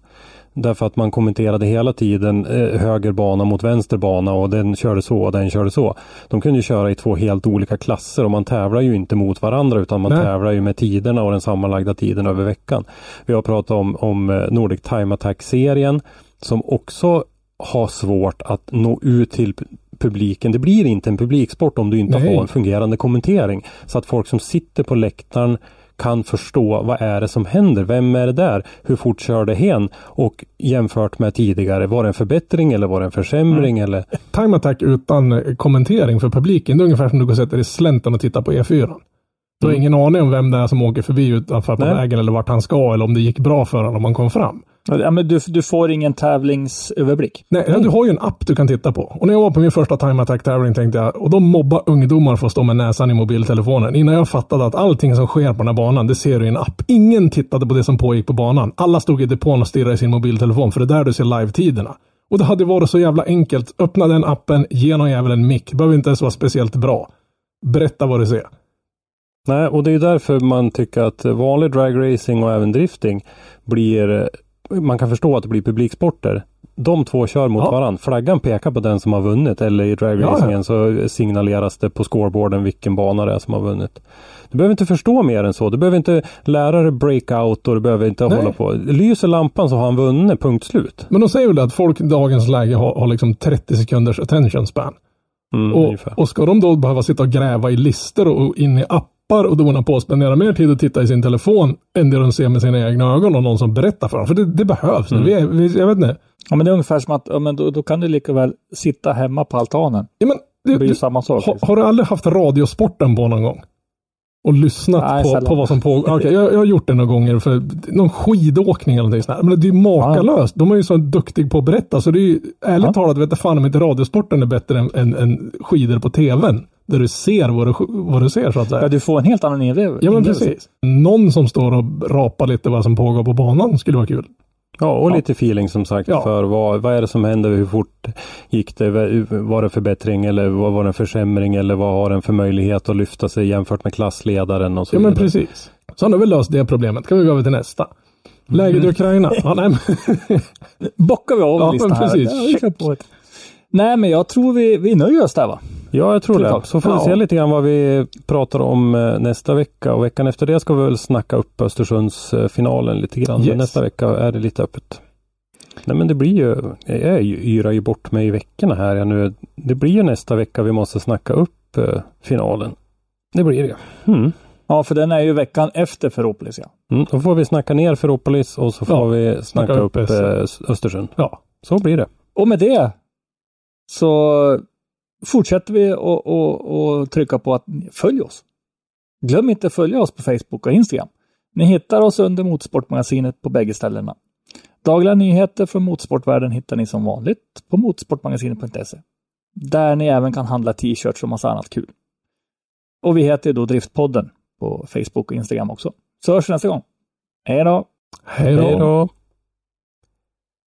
Därför 0.54 0.86
att 0.86 0.96
man 0.96 1.10
kommenterade 1.10 1.66
hela 1.66 1.92
tiden 1.92 2.46
eh, 2.46 2.80
höger 2.80 3.12
bana 3.12 3.44
mot 3.44 3.62
vänster 3.62 3.96
bana 3.96 4.32
och 4.32 4.50
den 4.50 4.76
körde 4.76 5.02
så 5.02 5.18
och 5.22 5.32
den 5.32 5.50
körde 5.50 5.70
så. 5.70 5.96
De 6.28 6.40
kunde 6.40 6.58
ju 6.58 6.62
köra 6.62 6.90
i 6.90 6.94
två 6.94 7.16
helt 7.16 7.46
olika 7.46 7.76
klasser 7.76 8.24
och 8.24 8.30
man 8.30 8.44
tävlar 8.44 8.80
ju 8.80 8.94
inte 8.94 9.16
mot 9.16 9.42
varandra 9.42 9.80
utan 9.80 10.00
man 10.00 10.12
Nej. 10.12 10.22
tävlar 10.22 10.50
ju 10.52 10.60
med 10.60 10.76
tiderna 10.76 11.22
och 11.22 11.30
den 11.30 11.40
sammanlagda 11.40 11.94
tiden 11.94 12.26
över 12.26 12.44
veckan. 12.44 12.84
Vi 13.26 13.34
har 13.34 13.42
pratat 13.42 13.70
om, 13.70 13.96
om 13.96 14.30
eh, 14.30 14.50
Nordic 14.50 14.80
Time 14.80 15.14
Attack-serien 15.14 16.00
som 16.42 16.62
också 16.64 17.24
har 17.58 17.86
svårt 17.86 18.42
att 18.42 18.72
nå 18.72 18.98
ut 19.02 19.30
till 19.30 19.54
pu- 19.54 19.76
publiken. 19.98 20.52
Det 20.52 20.58
blir 20.58 20.86
inte 20.86 21.10
en 21.10 21.16
publiksport 21.16 21.78
om 21.78 21.90
du 21.90 21.98
inte 21.98 22.18
Nej. 22.18 22.34
har 22.34 22.42
en 22.42 22.48
fungerande 22.48 22.96
kommentering. 22.96 23.66
Så 23.86 23.98
att 23.98 24.06
folk 24.06 24.26
som 24.26 24.38
sitter 24.40 24.82
på 24.82 24.94
läktaren 24.94 25.58
kan 25.96 26.24
förstå 26.24 26.82
vad 26.82 27.02
är 27.02 27.20
det 27.20 27.28
som 27.28 27.44
händer? 27.46 27.84
Vem 27.84 28.14
är 28.14 28.26
det 28.26 28.32
där? 28.32 28.62
Hur 28.82 28.96
fort 28.96 29.20
kör 29.20 29.44
det 29.44 29.54
hen? 29.54 29.88
Och 29.96 30.44
jämfört 30.58 31.18
med 31.18 31.34
tidigare, 31.34 31.86
var 31.86 32.02
det 32.02 32.08
en 32.08 32.14
förbättring 32.14 32.72
eller 32.72 32.86
var 32.86 33.00
det 33.00 33.06
en 33.06 33.12
försämring? 33.12 33.78
Eller? 33.78 34.04
Time 34.30 34.56
Attack 34.56 34.82
utan 34.82 35.32
eh, 35.32 35.54
kommentering 35.56 36.20
för 36.20 36.28
publiken, 36.30 36.78
det 36.78 36.82
är 36.82 36.84
ungefär 36.84 37.08
som 37.08 37.18
du 37.18 37.24
går 37.24 37.32
och 37.32 37.36
sätter 37.36 37.50
dig 37.56 37.60
i 37.60 37.64
slänten 37.64 38.14
och 38.14 38.20
tittar 38.20 38.42
på 38.42 38.52
E4. 38.52 38.94
Du 39.60 39.66
har 39.66 39.72
Mm. 39.72 39.80
ingen 39.82 39.94
aning 39.94 40.22
om 40.22 40.30
vem 40.30 40.50
det 40.50 40.58
är 40.58 40.66
som 40.66 40.82
åker 40.82 41.02
förbi 41.02 41.28
utanför 41.28 41.76
på 41.76 41.84
vägen 41.84 42.18
eller 42.18 42.32
vart 42.32 42.48
han 42.48 42.62
ska 42.62 42.94
eller 42.94 43.04
om 43.04 43.14
det 43.14 43.20
gick 43.20 43.38
bra 43.38 43.64
för 43.64 43.78
honom 43.78 43.96
om 43.96 44.04
han 44.04 44.14
kom 44.14 44.30
fram. 44.30 44.62
Ja, 44.88 45.10
men 45.10 45.28
du, 45.28 45.38
du 45.46 45.62
får 45.62 45.90
ingen 45.90 46.12
tävlingsöverblick. 46.12 47.44
Nej, 47.48 47.64
ja, 47.68 47.78
du 47.78 47.88
har 47.88 48.04
ju 48.04 48.10
en 48.10 48.18
app 48.18 48.46
du 48.46 48.54
kan 48.54 48.68
titta 48.68 48.92
på. 48.92 49.02
Och 49.02 49.26
när 49.26 49.34
jag 49.34 49.40
var 49.40 49.50
på 49.50 49.60
min 49.60 49.70
första 49.70 49.96
Time 49.96 50.22
Attack-tävling 50.22 50.74
tänkte 50.74 50.98
jag, 50.98 51.16
och 51.16 51.30
de 51.30 51.42
mobbar 51.42 51.82
ungdomar 51.86 52.36
för 52.36 52.46
att 52.46 52.52
stå 52.52 52.62
med 52.62 52.76
näsan 52.76 53.10
i 53.10 53.14
mobiltelefonen. 53.14 53.94
Innan 53.94 54.14
jag 54.14 54.28
fattade 54.28 54.66
att 54.66 54.74
allting 54.74 55.16
som 55.16 55.26
sker 55.26 55.52
på 55.52 55.58
den 55.58 55.66
här 55.66 55.74
banan, 55.74 56.06
det 56.06 56.14
ser 56.14 56.38
du 56.38 56.44
i 56.44 56.48
en 56.48 56.56
app. 56.56 56.82
Ingen 56.86 57.30
tittade 57.30 57.66
på 57.66 57.74
det 57.74 57.84
som 57.84 57.98
pågick 57.98 58.26
på 58.26 58.32
banan. 58.32 58.72
Alla 58.76 59.00
stod 59.00 59.22
i 59.22 59.26
depån 59.26 59.60
och 59.60 59.68
stirrade 59.68 59.94
i 59.94 59.98
sin 59.98 60.10
mobiltelefon, 60.10 60.72
för 60.72 60.80
det 60.80 60.94
är 60.94 60.98
där 60.98 61.04
du 61.04 61.12
ser 61.12 61.24
live-tiderna. 61.24 61.96
Och 62.30 62.38
det 62.38 62.44
hade 62.44 62.64
varit 62.64 62.90
så 62.90 62.98
jävla 62.98 63.24
enkelt. 63.24 63.74
Öppna 63.78 64.06
den 64.06 64.24
appen, 64.24 64.66
ge 64.70 64.96
någon 64.96 65.10
jävel 65.10 65.32
en 65.32 65.46
mick. 65.46 65.70
Det 65.70 65.76
behöver 65.76 65.94
inte 65.94 66.08
ens 66.08 66.20
vara 66.20 66.30
speciellt 66.30 66.76
bra. 66.76 67.10
Berätta 67.66 68.06
vad 68.06 68.20
du 68.20 68.26
ser. 68.26 68.46
Nej, 69.48 69.66
och 69.66 69.82
det 69.84 69.92
är 69.92 69.98
därför 69.98 70.40
man 70.40 70.70
tycker 70.70 71.02
att 71.02 71.24
vanlig 71.24 71.70
dragracing 71.70 72.42
och 72.42 72.52
även 72.52 72.72
drifting 72.72 73.24
blir 73.64 74.28
man 74.70 74.98
kan 74.98 75.08
förstå 75.10 75.36
att 75.36 75.42
det 75.42 75.48
blir 75.48 75.62
publiksporter. 75.62 76.44
De 76.76 77.04
två 77.04 77.26
kör 77.26 77.48
mot 77.48 77.64
Ja. 77.64 77.70
varandra. 77.70 77.98
Flaggan 77.98 78.40
pekar 78.40 78.70
på 78.70 78.80
den 78.80 79.00
som 79.00 79.12
har 79.12 79.20
vunnit 79.20 79.60
eller 79.60 79.84
i 79.84 79.94
dragracingen 79.94 80.50
Ja, 80.56 80.62
så 80.62 81.08
signaleras 81.08 81.78
det 81.78 81.90
på 81.90 82.04
scoreboarden 82.04 82.64
vilken 82.64 82.96
bana 82.96 83.24
det 83.24 83.34
är 83.34 83.38
som 83.38 83.54
har 83.54 83.60
vunnit. 83.60 84.00
Du 84.50 84.58
behöver 84.58 84.70
inte 84.72 84.86
förstå 84.86 85.22
mer 85.22 85.44
än 85.44 85.52
så. 85.52 85.70
Du 85.70 85.76
behöver 85.78 85.96
inte 85.96 86.22
lära 86.44 86.82
dig 86.82 86.90
breakout 86.92 87.68
och 87.68 87.74
du 87.74 87.80
behöver 87.80 88.06
inte 88.08 88.28
Nej. 88.28 88.38
hålla 88.38 88.52
på. 88.52 88.72
Lyser 88.72 89.28
lampan 89.28 89.68
så 89.68 89.76
har 89.76 89.84
han 89.84 89.96
vunnit, 89.96 90.40
punkt 90.40 90.64
slut. 90.64 91.06
Men 91.08 91.20
de 91.20 91.28
säger 91.28 91.48
väl 91.48 91.58
att 91.58 91.72
folk 91.74 92.00
i 92.00 92.04
dagens 92.04 92.48
läge 92.48 92.74
har, 92.74 92.94
har 92.94 93.06
liksom 93.06 93.34
30 93.34 93.76
sekunders 93.76 94.18
attention 94.20 94.66
span. 94.66 94.94
Mm, 95.54 95.74
Och, 95.74 95.96
och 96.16 96.28
ska 96.28 96.46
de 96.46 96.60
då 96.60 96.76
behöva 96.76 97.02
sitta 97.02 97.22
och 97.22 97.30
gräva 97.30 97.70
i 97.70 97.76
listor 97.76 98.28
och 98.28 98.56
in 98.56 98.78
i 98.78 98.84
appar 99.32 99.44
och 99.44 99.56
dona 99.56 99.82
på 99.82 99.92
och 99.92 100.02
spendera 100.02 100.36
mer 100.36 100.52
tid 100.52 100.70
att 100.70 100.78
titta 100.78 101.02
i 101.02 101.06
sin 101.06 101.22
telefon 101.22 101.76
än 101.98 102.10
det 102.10 102.18
de 102.18 102.32
ser 102.32 102.48
med 102.48 102.62
sina 102.62 102.88
egna 102.88 103.14
ögon 103.14 103.36
och 103.36 103.42
någon 103.42 103.58
som 103.58 103.74
berättar 103.74 104.08
för 104.08 104.18
dem. 104.18 104.26
För 104.26 104.34
det, 104.34 104.44
det 104.44 104.64
behövs. 104.64 105.12
Mm. 105.12 105.24
Vi 105.24 105.32
är, 105.32 105.46
vi, 105.46 105.78
jag 105.78 105.86
vet 105.86 105.96
inte. 105.96 106.16
Ja, 106.50 106.56
men 106.56 106.64
det 106.64 106.70
är 106.70 106.72
ungefär 106.72 106.98
som 106.98 107.14
att 107.14 107.22
ja, 107.26 107.38
men 107.38 107.56
då, 107.56 107.70
då 107.70 107.82
kan 107.82 108.00
du 108.00 108.08
lika 108.08 108.32
väl 108.32 108.52
sitta 108.74 109.12
hemma 109.12 109.44
på 109.44 109.56
altanen. 109.56 110.06
Ja, 110.18 110.26
men, 110.26 110.36
Det 110.64 110.72
du, 110.72 110.78
blir 110.78 110.88
ju 110.88 110.94
samma 110.94 111.22
sak. 111.22 111.44
har, 111.44 111.52
liksom. 111.52 111.68
har 111.68 111.76
du 111.76 111.82
aldrig 111.82 112.06
haft 112.06 112.26
radiosporten 112.26 113.16
på 113.16 113.28
någon 113.28 113.42
gång? 113.42 113.62
och 114.44 114.52
lyssnat 114.52 115.04
Nej, 115.10 115.22
på, 115.22 115.46
på 115.46 115.54
vad 115.54 115.68
som 115.68 115.80
pågår. 115.80 116.16
Okej, 116.16 116.32
jag, 116.32 116.52
jag 116.52 116.58
har 116.58 116.64
gjort 116.64 116.86
det 116.86 116.94
några 116.94 117.12
gånger 117.12 117.38
för 117.38 117.62
någon 117.88 118.10
skidåkning 118.10 118.96
eller 118.96 119.02
någonting 119.02 119.22
sånt 119.22 119.36
här. 119.36 119.44
Men 119.44 119.60
det 119.60 119.66
är 119.68 119.72
ju 119.72 119.78
makalöst. 119.78 120.54
De 120.56 120.70
är 120.70 120.76
ju 120.76 120.82
så 120.82 120.96
duktiga 120.96 121.48
på 121.48 121.58
att 121.58 121.64
berätta. 121.64 122.00
Så 122.00 122.10
det 122.10 122.18
är 122.18 122.22
ju, 122.22 122.40
ärligt 122.66 122.86
Ja. 122.86 122.92
talat 122.92 123.18
vet 123.18 123.30
jag 123.30 123.38
fan 123.38 123.58
om 123.58 123.66
inte 123.66 123.78
radiosporten 123.78 124.42
är 124.42 124.46
bättre 124.46 124.78
än, 124.78 124.90
än, 124.94 125.16
än 125.16 125.52
skidor 125.60 125.98
på 125.98 126.10
tvn. 126.10 126.66
Där 126.86 126.98
du 126.98 127.08
ser 127.08 127.48
vad 127.48 127.66
du, 127.66 127.74
vad 127.88 128.22
du 128.22 128.30
ser 128.30 128.52
så 128.52 128.60
att 128.60 128.68
säga. 128.68 128.82
Ja, 128.82 128.88
du 128.88 129.00
får 129.00 129.18
en 129.18 129.24
helt 129.24 129.44
annan 129.44 129.62
inlev- 129.62 129.98
Ja 130.02 130.10
men 130.10 130.18
inlevelse. 130.18 130.44
precis. 130.46 130.68
Någon 130.82 131.32
som 131.32 131.48
står 131.48 131.72
och 131.74 132.10
rapar 132.10 132.46
lite 132.46 132.70
vad 132.70 132.82
som 132.82 132.96
pågår 132.96 133.24
på 133.24 133.32
banan 133.32 133.78
skulle 133.78 133.96
vara 133.96 134.06
kul. 134.06 134.26
Ja, 134.80 134.92
och 134.92 135.10
lite 135.10 135.32
feeling 135.32 135.68
som 135.68 135.84
sagt 135.84 136.08
Ja. 136.08 136.22
för 136.22 136.44
vad, 136.44 136.80
vad 136.82 136.94
är 136.96 137.00
det 137.00 137.08
som 137.08 137.24
händer, 137.24 137.50
hur 137.50 137.66
fort 137.66 138.06
gick 138.50 138.76
det, 138.76 138.90
var 139.30 139.62
det 139.62 139.68
förbättring 139.68 140.24
eller 140.24 140.48
vad 140.48 140.72
var 140.72 140.84
det 140.84 140.88
en 140.88 140.94
försämring 140.94 141.54
eller 141.54 141.74
vad 141.74 141.92
har 141.94 142.10
den 142.10 142.22
för 142.22 142.32
möjlighet 142.32 142.88
att 142.88 142.96
lyfta 142.96 143.28
sig 143.28 143.46
jämfört 143.46 143.84
med 143.84 143.94
klassledaren 143.94 144.78
och 144.78 144.88
så 144.88 144.96
Ja 144.96 145.00
men 145.00 145.10
vidare. 145.10 145.24
precis. 145.24 145.70
Så 145.96 146.08
har 146.08 146.18
vi 146.18 146.26
löst 146.26 146.52
det 146.52 146.64
problemet. 146.64 147.06
Kan 147.06 147.18
vi 147.18 147.24
gå 147.24 147.30
över 147.32 147.42
till 147.42 147.52
nästa. 147.52 147.86
Läget 148.48 148.84
i 148.84 148.88
Ukraina. 148.88 149.32
Ja, 149.44 149.54
nej, 149.54 149.76
Bockar 150.96 151.36
vi 151.36 151.42
av 151.42 151.60
Ja, 151.60 151.72
listan 151.72 151.92
här. 151.92 152.08
precis. 152.08 152.30
Ja, 152.32 152.68
vi 152.86 152.92
ett. 152.92 153.04
Nej, 153.70 153.96
men 153.96 154.10
jag 154.10 154.28
tror 154.28 154.52
vi, 154.52 154.76
vi 154.76 154.94
nöjer 154.94 155.24
oss 155.24 155.34
där 155.34 155.46
va? 155.46 155.58
Ja, 155.92 156.12
jag 156.12 156.22
tror 156.22 156.38
det. 156.38 156.60
Så 156.66 156.80
får 156.80 156.92
vi 156.94 157.00
se 157.00 157.14
lite 157.16 157.36
grann 157.36 157.50
vad 157.50 157.62
vi 157.62 158.06
pratar 158.26 158.60
om 158.60 158.94
eh, 158.94 159.18
nästa 159.18 159.54
vecka 159.54 159.94
och 159.94 160.04
veckan 160.04 160.26
efter 160.26 160.46
det 160.46 160.60
ska 160.60 160.74
vi 160.74 160.84
väl 160.84 160.98
snacka 160.98 161.36
upp 161.36 161.60
Östersundsfinalen 161.60 162.96
lite 162.96 163.20
grann. 163.20 163.40
Men 163.40 163.48
Yes. 163.48 163.56
nästa 163.58 163.80
vecka 163.82 164.08
är 164.08 164.32
det 164.32 164.38
lite 164.38 164.62
öppet. 164.62 165.00
Nej 165.84 165.96
men 165.96 166.08
det 166.08 166.14
blir 166.14 166.32
ju, 166.32 166.56
jag 166.86 167.22
yrar 167.22 167.70
ju 167.70 167.80
bort 167.80 168.12
mig 168.12 168.26
i 168.26 168.30
veckorna 168.30 168.74
här 168.74 168.96
jag 168.96 169.06
nu. 169.06 169.34
Det 169.56 169.74
blir 169.74 169.90
ju 169.90 170.02
nästa 170.02 170.36
vecka 170.36 170.62
vi 170.62 170.72
måste 170.72 171.00
snacka 171.00 171.32
upp 171.32 171.76
eh, 171.76 172.00
finalen. 172.22 172.74
Det 173.34 173.44
blir 173.44 173.62
det. 173.62 173.76
Mm. 174.12 174.32
Ja, 174.66 174.82
för 174.82 174.94
den 174.94 175.12
är 175.12 175.20
ju 175.20 175.32
veckan 175.32 175.70
efter 175.74 176.10
Ferropolis 176.10 176.58
ja. 176.58 176.66
Mm, 176.92 177.06
då 177.10 177.20
får 177.20 177.34
vi 177.34 177.44
snacka 177.44 177.74
ner 177.74 177.94
Ferropolis 177.94 178.58
och 178.58 178.74
så 178.74 178.84
får 178.84 178.96
Ja, 178.96 179.04
vi 179.04 179.32
snacka 179.32 179.44
snacka 179.44 179.72
upp 179.80 179.96
upp 179.96 180.10
eh, 180.10 180.70
Östersund. 180.70 181.08
ja. 181.16 181.42
Så 181.66 181.78
blir 181.78 181.96
det. 181.96 182.06
Och 182.34 182.48
med 182.48 182.58
det 182.58 182.90
så 183.90 184.58
fortsätter 185.26 185.72
vi 185.74 185.92
att 185.92 187.10
trycka 187.10 187.38
på 187.38 187.54
att 187.54 187.64
följ 187.92 188.20
oss. 188.20 188.44
Glöm 189.20 189.50
inte 189.50 189.66
att 189.66 189.74
följa 189.74 190.00
oss 190.00 190.10
på 190.10 190.22
Facebook 190.22 190.66
och 190.66 190.72
Instagram. 190.72 191.08
Ni 191.54 191.64
hittar 191.64 192.00
oss 192.00 192.18
under 192.18 192.44
Motorsportmagasinet 192.44 193.42
på 193.42 193.48
bägge 193.48 193.74
ställena. 193.74 194.14
Dagliga 194.84 195.14
nyheter 195.14 195.66
från 195.66 195.82
motorsportvärlden 195.82 196.50
hittar 196.50 196.76
ni 196.76 196.86
som 196.86 197.04
vanligt 197.04 197.62
på 197.68 197.76
motorsportmagasinet.se. 197.76 198.98
Där 199.54 199.96
ni 199.96 200.06
även 200.06 200.32
kan 200.32 200.46
handla 200.46 200.72
t-shirts 200.72 201.22
och 201.22 201.28
massa 201.28 201.50
annat 201.50 201.70
kul. 201.70 201.90
Och 203.02 203.16
vi 203.16 203.22
heter 203.22 203.52
då 203.52 203.66
Driftpodden 203.66 204.30
på 204.60 204.86
Facebook 204.88 205.30
och 205.30 205.36
Instagram 205.36 205.70
också. 205.70 205.92
Så 206.24 206.34
hörs 206.34 206.48
vi 206.48 206.52
nästa 206.52 206.68
gång. 206.68 206.82
Hej 207.44 207.64
då! 207.64 207.88
Hej 208.24 208.56
då. 208.56 208.62
Hej 208.62 208.78
då! 208.78 209.08